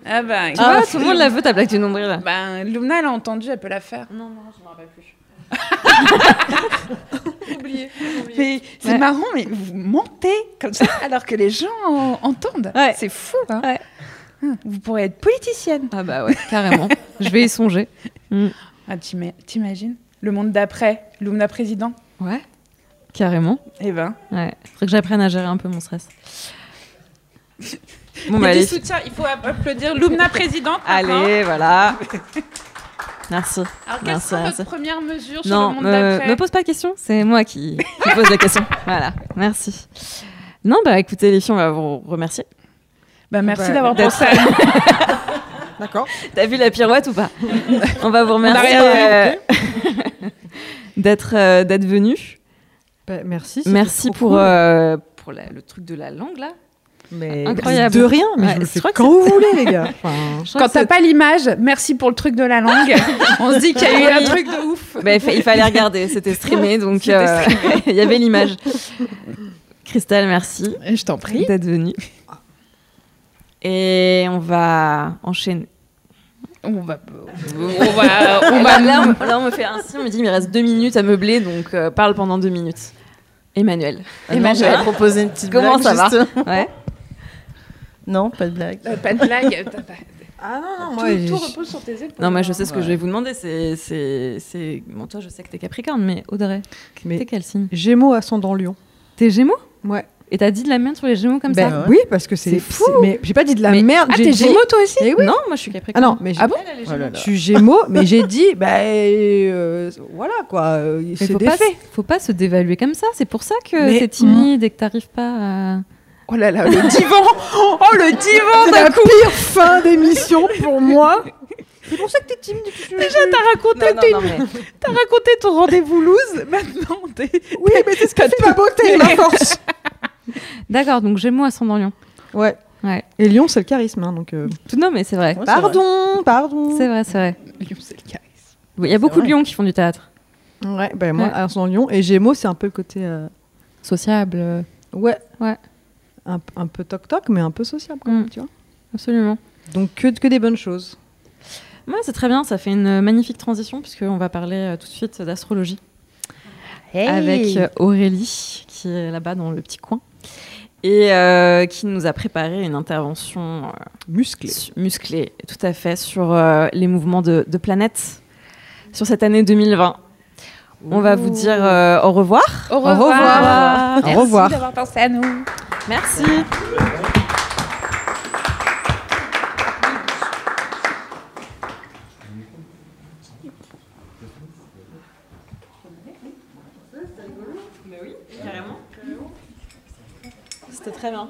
Ah 0.04 0.24
ben, 0.24 0.54
tu 0.54 0.64
vois, 0.64 0.82
tout 0.82 0.98
le 0.98 1.06
monde 1.06 1.18
la 1.18 1.30
veut 1.30 1.44
ta 1.44 1.54
blague 1.54 1.70
du 1.70 1.78
nombril. 1.78 2.20
Ben, 2.26 2.64
Lumna, 2.64 3.00
elle 3.00 3.06
a 3.06 3.12
entendu, 3.12 3.50
elle 3.50 3.60
peut 3.60 3.68
la 3.68 3.80
faire. 3.80 4.08
Non, 4.12 4.30
non, 4.30 4.42
je 4.58 4.64
m'en 4.64 4.72
rappelle 4.72 4.88
plus. 4.88 5.16
oublié. 7.52 7.90
C'est 8.80 8.98
marrant, 8.98 9.24
mais 9.36 9.46
vous 9.50 9.74
mentez 9.74 10.30
comme 10.60 10.74
ça 10.74 10.86
alors 11.04 11.26
que 11.26 11.36
les 11.36 11.50
gens 11.50 12.20
entendent. 12.22 12.72
C'est 12.96 13.10
fou. 13.10 13.38
Hein. 13.50 13.62
Hum, 14.44 14.58
vous 14.66 14.80
pourrez 14.80 15.04
être 15.04 15.20
politicienne. 15.20 15.88
Ah 15.92 16.04
bah 16.04 16.26
ouais, 16.26 16.36
carrément. 16.50 16.88
Je 17.20 17.30
vais 17.30 17.44
y 17.44 17.50
songer. 17.50 17.88
Mm. 18.30 18.48
Ah, 18.88 18.98
t'imagines? 18.98 19.96
Le 20.20 20.32
monde 20.34 20.52
d'après, 20.52 21.04
Lumna 21.22 21.48
président 21.48 21.94
Ouais, 22.20 22.42
carrément. 23.14 23.60
Eh 23.80 23.94
ben. 23.94 24.16
Ouais, 24.32 24.54
faudrait 24.66 24.86
que 24.88 24.92
j'apprenne 24.92 25.22
à 25.22 25.30
gérer 25.30 25.46
un 25.46 25.56
peu 25.56 25.70
mon 25.70 25.80
stress. 25.80 26.10
Bon, 28.30 28.40
bah, 28.40 28.60
soutien, 28.64 28.98
il 29.06 29.12
faut 29.12 29.24
applaudir 29.24 29.96
Lumna 29.96 30.28
présidente. 30.28 30.82
Allez, 30.86 31.44
voilà. 31.44 31.96
Merci. 33.32 33.62
Alors, 33.88 34.02
quelle 34.04 34.20
sera 34.20 34.44
votre 34.44 34.66
première 34.66 35.02
mesure 35.02 35.42
sur 35.44 35.56
le 35.56 35.76
monde 35.76 35.84
d'après 35.86 36.28
me 36.28 36.36
pose 36.36 36.52
pas 36.52 36.62
de 36.62 36.66
questions, 36.66 36.94
c'est 36.98 37.24
moi 37.24 37.46
qui, 37.46 37.78
pose 38.14 38.30
la 38.30 38.38
question. 38.38 38.64
Voilà, 38.86 39.14
merci. 39.38 39.88
Non, 40.66 40.78
bah 40.84 41.00
écoutez, 41.00 41.32
les 41.32 41.40
filles, 41.40 41.54
on 41.54 41.58
va 41.58 41.72
vous 41.72 42.00
remercier. 42.00 42.46
Bah, 43.32 43.42
merci 43.42 43.68
bah, 43.70 43.74
d'avoir 43.74 43.96
pensé 43.96 44.26
D'accord. 45.80 46.06
T'as 46.36 46.46
vu 46.46 46.58
la 46.58 46.70
pirouette 46.70 47.08
ou 47.08 47.14
pas? 47.14 47.30
On 48.04 48.12
va 48.12 48.24
vous 48.24 48.36
remercier 48.36 48.78
euh, 48.78 49.32
d'être 50.96 51.34
euh, 51.36 51.64
d'être 51.64 51.86
venu. 51.86 52.38
Bah, 53.08 53.24
merci. 53.26 53.64
Merci 53.66 54.12
pour, 54.12 54.38
euh, 54.38 54.98
pour 55.16 55.32
le 55.32 55.62
truc 55.62 55.86
de 55.86 55.96
la 55.96 56.12
langue 56.12 56.38
là. 56.38 56.52
Mais 57.12 57.46
incroyable. 57.46 57.94
De 57.94 58.04
rien, 58.04 58.26
mais 58.38 58.56
je 58.56 58.60
le 58.60 58.66
fais 58.66 58.80
quand 58.94 59.10
vous 59.10 59.24
voulez, 59.24 59.48
les 59.56 59.66
gars. 59.66 59.90
Enfin, 60.04 60.60
quand 60.60 60.70
t'as 60.70 60.86
pas 60.86 61.00
l'image, 61.00 61.50
merci 61.60 61.96
pour 61.96 62.10
le 62.10 62.16
truc 62.16 62.36
de 62.36 62.44
la 62.44 62.62
langue. 62.62 62.96
On 63.40 63.54
se 63.54 63.60
dit 63.60 63.74
qu'il 63.74 63.84
y 63.84 63.92
a 63.92 64.00
eu 64.00 64.24
un 64.24 64.24
truc 64.24 64.48
de 64.48 64.66
ouf. 64.66 64.98
Bah, 65.04 65.16
il 65.16 65.44
fallait 65.44 65.64
regarder, 65.64 66.08
c'était 66.08 66.34
streamé, 66.34 66.78
donc 66.78 67.08
euh, 67.08 67.44
il 67.88 67.94
y 67.94 68.02
avait 68.02 68.18
l'image. 68.18 68.56
Christelle, 69.84 70.28
merci. 70.28 70.76
Je 70.86 71.04
t'en 71.04 71.18
prie. 71.18 71.46
D'être 71.46 71.66
venue. 71.66 71.94
Et 73.62 74.26
on 74.30 74.40
va 74.40 75.16
enchaîner. 75.24 75.68
On 76.64 76.82
va, 76.82 77.00
on 77.58 77.66
va, 77.66 78.52
on 78.52 78.62
va... 78.62 78.80
Là, 78.80 79.40
on, 79.40 79.42
me 79.42 79.52
fait 79.52 79.64
ainsi, 79.64 79.98
on 79.98 80.04
me 80.04 80.10
dit 80.10 80.20
il 80.20 80.24
me 80.24 80.30
reste 80.30 80.52
deux 80.52 80.62
minutes 80.62 80.96
à 80.96 81.02
meubler, 81.02 81.40
donc 81.40 81.74
euh, 81.74 81.90
parle 81.90 82.14
pendant 82.14 82.38
deux 82.38 82.50
minutes. 82.50 82.94
Emmanuel. 83.56 84.04
Emmanuel. 84.30 84.80
proposer 84.84 85.24
une 85.24 85.30
petite 85.30 85.52
Comment 85.52 85.80
ça 85.80 85.94
va 85.94 86.10
ouais. 86.48 86.70
Non, 88.12 88.30
pas 88.30 88.46
de 88.48 88.52
blague. 88.52 88.80
Euh, 88.86 88.98
pas 88.98 89.14
de 89.14 89.26
blague. 89.26 89.66
ah 90.40 90.62
non, 90.62 90.86
non, 90.86 90.96
moi. 90.96 91.10
Tout, 91.28 91.38
repose 91.38 91.70
sur 91.70 91.82
tes 91.82 91.94
épaules. 91.94 92.12
Non, 92.20 92.30
moi 92.30 92.42
je 92.42 92.52
sais 92.52 92.66
ce 92.66 92.74
que 92.74 92.82
je 92.82 92.88
vais 92.88 92.98
vous 92.98 93.08
demander. 93.08 93.34
C'est. 93.34 93.76
c'est, 93.76 94.84
Bon, 94.88 95.08
toi, 95.08 95.22
je 95.22 95.30
sais 95.30 95.44
que 95.44 95.50
t'es 95.50 95.58
Capricorne, 95.58 96.04
mais 96.04 96.24
Audrey, 96.28 96.62
mais 97.06 97.18
t'es 97.20 97.26
quel 97.26 97.44
signe? 97.44 97.68
Gémeaux 97.72 98.14
ascendant 98.14 98.54
Lion. 98.54 98.76
T'es 99.16 99.30
Gémeaux? 99.30 99.58
Ouais. 99.84 100.06
Et 100.34 100.38
t'as 100.38 100.50
dit 100.50 100.64
de 100.64 100.70
la 100.70 100.80
merde 100.80 100.96
sur 100.96 101.08
les 101.08 101.18
Gémeaux 101.18 101.40
comme 101.40 101.52
ben 101.52 101.70
ça? 101.70 101.86
Oui, 101.90 101.98
parce 102.10 102.26
que 102.26 102.38
c'est 102.38 102.60
fou. 102.60 102.86
Mais 103.02 103.20
j'ai 103.22 103.34
pas 103.34 103.44
dit 103.44 103.54
de 103.54 103.62
la 103.62 103.72
merde. 103.72 104.10
Ah, 104.12 104.16
t'es 104.16 104.32
Gémeaux 104.32 104.66
toi 104.68 104.80
aussi? 104.82 104.98
Eh 105.02 105.14
oui. 105.14 105.26
Non, 105.26 105.36
moi 105.48 105.56
je 105.56 105.62
suis 105.62 105.72
Capricorne. 105.72 106.04
Ah 106.04 106.08
non, 106.08 106.18
mais 106.22 106.34
ah 106.38 106.48
bon 106.48 106.56
oh 106.58 106.92
Je 107.14 107.20
suis 107.20 107.38
Gémeaux, 107.38 107.84
mais 107.90 108.06
j'ai 108.06 108.24
dit, 108.24 108.56
bah 108.56 108.80
euh, 108.80 109.92
voilà 110.14 110.34
quoi, 110.50 110.64
euh, 110.64 111.04
c'est 111.18 111.36
des 111.36 111.46
pas, 111.46 111.58
Faut 111.92 112.04
pas 112.04 112.20
se 112.20 112.32
dévaluer 112.32 112.78
comme 112.78 112.94
ça. 112.94 113.08
C'est 113.14 113.26
pour 113.26 113.44
ça 113.44 113.56
que 113.70 114.00
t'es 114.00 114.08
timide 114.08 114.64
et 114.64 114.70
que 114.70 114.78
t'arrives 114.78 115.10
pas 115.10 115.36
à. 115.76 115.80
Oh 116.32 116.36
là 116.36 116.50
là, 116.52 116.66
le 116.66 116.90
divan 116.90 117.24
Oh 117.56 117.78
le 117.94 118.12
divan 118.14 118.72
la 118.72 118.90
pire 118.90 119.32
fin 119.32 119.82
d'émission 119.82 120.48
pour 120.62 120.80
moi 120.80 121.24
c'est 121.92 121.98
pour 121.98 122.10
ça 122.10 122.20
que 122.20 122.28
t'es 122.28 122.38
timide. 122.38 122.64
Déjà, 122.90 123.20
t'as 123.30 123.54
raconté, 123.54 123.86
as 124.88 124.92
raconté 124.92 125.32
ton 125.42 125.54
rendez-vous 125.54 126.00
loose. 126.00 126.46
Maintenant, 126.50 127.00
t'es. 127.14 127.30
Oui, 127.60 127.72
mais 127.86 127.96
c'est 127.98 128.08
ce 128.08 128.16
que 128.16 128.24
fait 128.24 128.42
ma 128.42 128.54
beauté, 128.54 128.96
ma 128.96 129.10
force. 129.10 129.60
D'accord, 130.70 131.02
donc 131.02 131.18
Gémeaux 131.18 131.44
ascendant 131.44 131.78
Lion. 131.78 131.92
Ouais. 132.34 132.56
ouais. 132.86 133.04
Et 133.20 133.28
Lion, 133.28 133.50
c'est 133.50 133.60
le 133.60 133.66
charisme. 133.66 134.06
Hein, 134.06 134.14
donc, 134.14 134.34
euh... 134.34 134.48
Non, 134.78 134.90
mais 134.90 135.04
c'est 135.04 135.18
vrai. 135.18 135.38
pardon, 135.46 136.24
pardon. 136.24 136.78
C'est 136.78 136.88
vrai, 136.88 137.04
c'est 137.04 137.18
vrai. 137.18 137.36
Lion, 137.60 137.78
c'est 137.82 137.98
le 137.98 138.10
charisme. 138.10 138.58
Il 138.78 138.90
y 138.90 138.96
a 138.96 139.00
beaucoup 139.00 139.22
de 139.22 139.28
lions 139.28 139.44
qui 139.44 139.54
font 139.54 139.64
du 139.64 139.74
théâtre. 139.74 140.12
Ouais, 140.66 140.92
ben 140.96 141.12
moi, 141.12 141.28
ascendant 141.34 141.66
Lion. 141.66 141.90
Et 141.90 142.02
Gémeaux, 142.02 142.36
c'est 142.36 142.48
un 142.48 142.56
peu 142.56 142.68
le 142.68 142.72
côté. 142.72 143.02
Euh... 143.04 143.28
Sociable. 143.82 144.64
Ouais. 144.94 145.18
Ouais 145.42 145.58
un, 146.26 146.68
peu 146.68 146.84
toc-toc, 146.84 147.30
mais 147.30 147.42
un 147.42 147.52
peu 147.52 147.64
sociable 147.64 148.02
quand 148.04 148.12
même, 148.12 148.26
mm. 148.26 148.30
tu 148.30 148.40
vois. 148.40 148.50
Absolument. 148.94 149.38
Donc 149.74 149.94
que, 149.96 150.08
que 150.08 150.28
des 150.28 150.40
bonnes 150.40 150.58
choses. 150.58 150.98
Ouais, 151.88 152.00
c'est 152.04 152.14
très 152.14 152.28
bien, 152.28 152.44
ça 152.44 152.58
fait 152.58 152.72
une 152.72 153.02
magnifique 153.02 153.38
transition 153.38 153.82
puisqu'on 153.82 154.18
va 154.18 154.30
parler 154.30 154.56
euh, 154.56 154.78
tout 154.78 154.86
de 154.86 154.92
suite 154.92 155.22
d'astrologie. 155.22 155.80
Avec 156.94 157.56
euh, 157.56 157.70
Aurélie, 157.78 158.66
qui 158.68 158.90
est 158.90 159.12
là-bas 159.12 159.34
dans 159.36 159.52
le 159.52 159.62
petit 159.62 159.78
coin, 159.78 160.02
et 160.84 161.14
euh, 161.14 161.66
qui 161.66 161.86
nous 161.86 162.06
a 162.06 162.12
préparé 162.12 162.64
une 162.64 162.76
intervention 162.76 163.72
musclée. 164.10 164.52
musclée, 164.76 165.32
tout 165.48 165.66
à 165.66 165.72
fait, 165.72 165.96
sur 165.96 166.36
les 166.74 166.88
mouvements 166.88 167.22
de, 167.22 167.46
de 167.48 167.58
planètes 167.58 168.22
sur 168.92 169.06
cette 169.06 169.24
année 169.24 169.44
2020. 169.44 169.96
On 170.90 171.00
va 171.00 171.16
vous 171.16 171.30
dire 171.30 171.60
au 172.04 172.12
revoir. 172.12 172.68
Au 172.72 172.80
revoir. 172.80 173.00
Au 173.00 173.04
revoir. 173.06 174.18
Au 174.18 174.20
revoir. 174.20 174.50
Merci 174.50 174.52
d'avoir 174.52 174.74
pensé 174.74 175.00
à 175.00 175.08
nous. 175.08 175.46
Merci. 175.88 176.24
C'était 190.70 190.92
très 190.92 191.12
bien. 191.12 191.30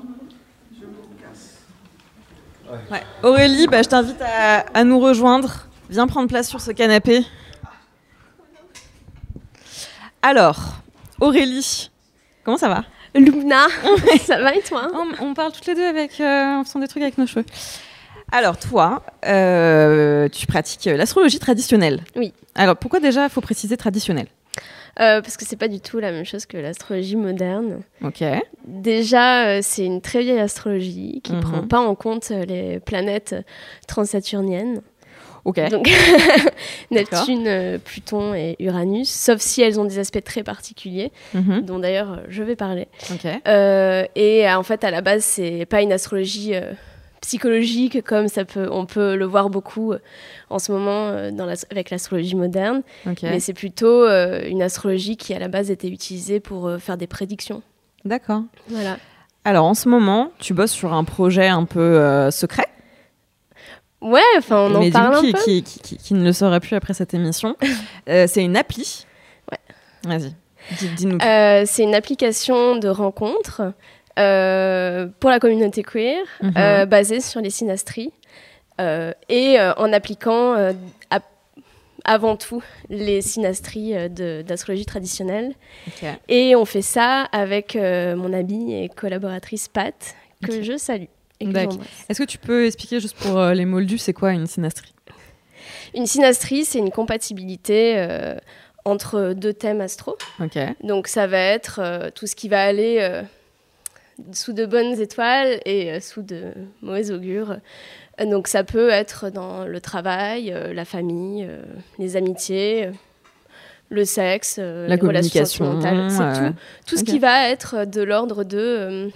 Ouais. 2.89 3.03
Aurélie, 3.23 3.67
bah, 3.67 3.81
je 3.81 3.89
t'invite 3.89 4.21
à, 4.21 4.59
à, 4.73 4.83
nous 4.83 4.99
rejoindre. 4.99 5.67
Viens 5.89 6.07
prendre 6.07 6.29
place 6.29 6.47
sur 6.47 6.61
ce 6.61 6.71
canapé. 6.71 7.25
Alors, 10.21 10.75
Aurélie, 11.19 11.91
comment 12.45 12.57
ça 12.57 12.69
va? 12.69 12.85
Lumna, 13.15 13.67
ça 14.21 14.41
va 14.41 14.55
et 14.55 14.61
toi 14.61 14.89
on, 15.19 15.33
parle 15.33 15.51
toutes 15.51 15.67
les 15.67 15.75
deux 15.75 15.85
avec, 15.85 16.19
euh, 16.19 16.59
en 16.59 16.63
faisant 16.63 16.79
des 16.79 16.87
trucs 16.87 17.03
avec 17.03 17.17
nos 17.17 17.27
cheveux. 17.27 17.45
Alors 18.31 18.57
toi, 18.57 19.03
euh, 19.25 20.29
tu 20.29 20.47
pratiques 20.47 20.85
l'astrologie 20.85 21.39
traditionnelle. 21.39 22.03
Oui. 22.15 22.33
Alors 22.55 22.77
pourquoi 22.77 22.99
déjà 22.99 23.25
il 23.25 23.29
faut 23.29 23.41
préciser 23.41 23.77
traditionnelle 23.77 24.27
euh, 24.99 25.21
parce 25.21 25.37
que 25.37 25.45
c'est 25.45 25.55
pas 25.55 25.69
du 25.69 25.79
tout 25.79 25.99
la 25.99 26.11
même 26.11 26.25
chose 26.25 26.45
que 26.45 26.57
l'astrologie 26.57 27.15
moderne. 27.15 27.79
Ok. 28.03 28.25
Déjà, 28.65 29.61
c'est 29.61 29.85
une 29.85 30.01
très 30.01 30.21
vieille 30.21 30.39
astrologie 30.39 31.21
qui 31.23 31.31
ne 31.31 31.37
mhm. 31.37 31.43
prend 31.43 31.61
pas 31.65 31.79
en 31.79 31.95
compte 31.95 32.29
les 32.29 32.81
planètes 32.81 33.33
transsaturniennes. 33.87 34.81
Donc 35.45 35.89
Neptune, 36.91 37.47
euh, 37.47 37.77
Pluton 37.83 38.33
et 38.33 38.55
Uranus, 38.59 39.09
sauf 39.09 39.39
si 39.39 39.61
elles 39.61 39.79
ont 39.79 39.85
des 39.85 39.99
aspects 39.99 40.23
très 40.23 40.43
particuliers, 40.43 41.11
mhm. 41.33 41.61
dont 41.61 41.79
d'ailleurs 41.79 42.11
euh, 42.11 42.17
je 42.29 42.43
vais 42.43 42.55
parler. 42.55 42.87
Euh, 43.47 44.05
et 44.15 44.49
en 44.51 44.63
fait, 44.63 44.83
à 44.83 44.91
la 44.91 45.01
base, 45.01 45.23
c'est 45.23 45.65
pas 45.65 45.81
une 45.81 45.91
astrologie 45.91 46.53
psychologique, 47.21 48.03
comme 48.03 48.27
ça 48.27 48.45
peut, 48.45 48.67
on 48.71 48.85
peut 48.85 49.15
le 49.15 49.25
voir 49.25 49.49
beaucoup 49.49 49.93
en 50.49 50.59
ce 50.59 50.71
moment 50.71 51.31
dans 51.31 51.47
avec 51.69 51.89
l'astrologie 51.89 52.35
moderne. 52.35 52.81
Mais 53.23 53.39
c'est 53.39 53.53
plutôt 53.53 54.07
une 54.07 54.61
astrologie 54.61 55.17
qui, 55.17 55.33
à 55.33 55.39
la 55.39 55.47
base, 55.47 55.71
était 55.71 55.89
utilisée 55.89 56.39
pour 56.39 56.71
faire 56.79 56.97
des 56.97 57.07
prédictions. 57.07 57.61
D'accord. 58.05 58.43
Voilà. 58.69 58.97
Alors, 59.43 59.65
en 59.65 59.73
ce 59.73 59.89
moment, 59.89 60.31
tu 60.39 60.53
bosses 60.53 60.71
sur 60.71 60.93
un 60.93 61.03
projet 61.03 61.47
un 61.47 61.65
peu 61.65 62.29
secret 62.31 62.67
Ouais, 64.01 64.21
enfin, 64.37 64.67
on 64.69 64.75
en 64.75 64.89
parle 64.89 65.15
un 65.15 65.21
peu. 65.21 65.37
Qui, 65.43 65.61
qui, 65.61 65.97
qui, 65.97 66.13
ne 66.15 66.23
le 66.23 66.33
saurait 66.33 66.59
plus 66.59 66.75
après 66.75 66.93
cette 66.93 67.13
émission. 67.13 67.55
Euh, 68.09 68.25
c'est 68.27 68.43
une 68.43 68.57
appli. 68.57 69.05
Ouais. 69.51 69.59
Vas-y, 70.03 70.33
dis-nous. 70.95 71.19
Euh, 71.21 71.63
c'est 71.67 71.83
une 71.83 71.93
application 71.93 72.75
de 72.77 72.89
rencontre 72.89 73.73
euh, 74.17 75.07
pour 75.19 75.29
la 75.29 75.39
communauté 75.39 75.83
queer, 75.83 76.23
mhm. 76.41 76.85
basée 76.85 77.21
sur 77.21 77.41
les 77.41 77.51
synastries 77.51 78.11
et 79.29 79.57
en 79.77 79.93
appliquant 79.93 80.55
avant 82.03 82.35
tout 82.35 82.63
les 82.89 83.21
synastries 83.21 83.93
d'astrologie 84.09 84.87
traditionnelle. 84.87 85.53
Et 86.27 86.55
on 86.55 86.65
fait 86.65 86.81
ça 86.81 87.25
avec 87.31 87.75
mon 87.75 88.33
amie 88.33 88.73
et 88.73 88.89
collaboratrice 88.89 89.67
Pat, 89.67 90.15
que 90.43 90.63
je 90.63 90.75
salue. 90.75 91.05
Est-ce 92.09 92.19
que 92.19 92.27
tu 92.27 92.37
peux 92.37 92.65
expliquer 92.65 92.99
juste 92.99 93.17
pour 93.17 93.37
euh, 93.37 93.53
les 93.53 93.65
moldus, 93.65 93.97
c'est 93.97 94.13
quoi 94.13 94.31
une 94.31 94.47
synastrie? 94.47 94.93
Une 95.93 96.05
synastrie, 96.05 96.65
c'est 96.65 96.79
une 96.79 96.91
compatibilité 96.91 97.95
euh, 97.97 98.35
entre 98.85 99.33
deux 99.33 99.53
thèmes 99.53 99.81
astro. 99.81 100.17
Donc 100.83 101.07
ça 101.07 101.27
va 101.27 101.39
être 101.39 101.79
euh, 101.81 102.09
tout 102.13 102.27
ce 102.27 102.35
qui 102.35 102.49
va 102.49 102.63
aller 102.63 103.21
sous 104.31 104.53
de 104.53 104.65
bonnes 104.65 104.99
étoiles 104.99 105.59
et 105.65 105.99
sous 105.99 106.21
de 106.21 106.53
mauvais 106.81 107.11
augures. 107.11 107.57
Donc 108.19 108.47
ça 108.47 108.63
peut 108.63 108.89
être 108.89 109.29
dans 109.29 109.65
le 109.65 109.81
travail, 109.81 110.53
la 110.73 110.85
famille, 110.85 111.49
les 111.97 112.15
amitiés, 112.17 112.91
le 113.89 114.05
sexe, 114.05 114.57
la 114.57 114.87
les 114.87 114.97
communication, 114.97 115.65
relations 115.65 116.09
sentimentales. 116.09 116.53
C'est 116.85 116.89
tout, 116.89 116.97
ce 116.97 117.03
qui 117.03 117.19
va 117.19 117.49
être 117.49 117.85
de 117.85 118.01
l'ordre 118.01 118.43
de 118.43 119.11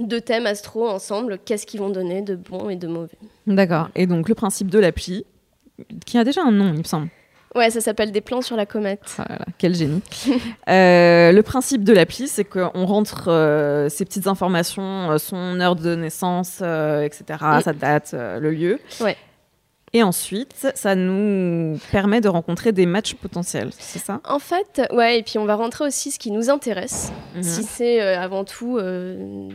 deux 0.00 0.20
thèmes 0.20 0.46
astro 0.46 0.88
ensemble, 0.88 1.38
qu'est-ce 1.44 1.66
qu'ils 1.66 1.80
vont 1.80 1.90
donner 1.90 2.22
de 2.22 2.36
bon 2.36 2.68
et 2.68 2.76
de 2.76 2.86
mauvais. 2.86 3.18
D'accord. 3.46 3.88
Et 3.94 4.06
donc 4.06 4.28
le 4.28 4.34
principe 4.34 4.68
de 4.70 4.78
l'appli, 4.78 5.24
qui 6.04 6.18
a 6.18 6.24
déjà 6.24 6.42
un 6.42 6.52
nom, 6.52 6.72
il 6.72 6.78
me 6.78 6.84
semble. 6.84 7.08
Ouais, 7.54 7.70
ça 7.70 7.80
s'appelle 7.80 8.12
des 8.12 8.20
plans 8.20 8.42
sur 8.42 8.54
la 8.54 8.66
comète. 8.66 9.00
Voilà, 9.16 9.38
ah 9.40 9.52
quel 9.58 9.74
génie. 9.74 10.02
Euh, 10.68 11.30
le 11.30 11.42
principe 11.42 11.84
de 11.84 11.92
l'appli, 11.92 12.26
c'est 12.26 12.44
qu'on 12.44 12.84
rentre 12.86 13.28
euh, 13.28 13.88
ces 13.88 14.04
petites 14.04 14.26
informations, 14.26 15.12
euh, 15.12 15.18
son 15.18 15.60
heure 15.60 15.76
de 15.76 15.94
naissance, 15.94 16.56
etc., 16.56 17.24
sa 17.62 17.72
date, 17.72 18.14
le 18.14 18.50
lieu. 18.50 18.80
Ouais. 19.00 19.16
Et 19.96 20.02
ensuite, 20.02 20.68
ça 20.74 20.94
nous 20.94 21.80
permet 21.90 22.20
de 22.20 22.28
rencontrer 22.28 22.70
des 22.70 22.84
matchs 22.84 23.14
potentiels, 23.14 23.70
c'est 23.78 23.98
ça? 23.98 24.20
En 24.28 24.38
fait, 24.38 24.82
ouais, 24.92 25.20
et 25.20 25.22
puis 25.22 25.38
on 25.38 25.46
va 25.46 25.54
rentrer 25.54 25.86
aussi 25.86 26.10
ce 26.10 26.18
qui 26.18 26.30
nous 26.30 26.50
intéresse. 26.50 27.10
Mhm. 27.34 27.42
Si 27.42 27.62
c'est 27.62 28.02
euh, 28.02 28.20
avant 28.20 28.44
tout 28.44 28.76
euh, 28.76 29.48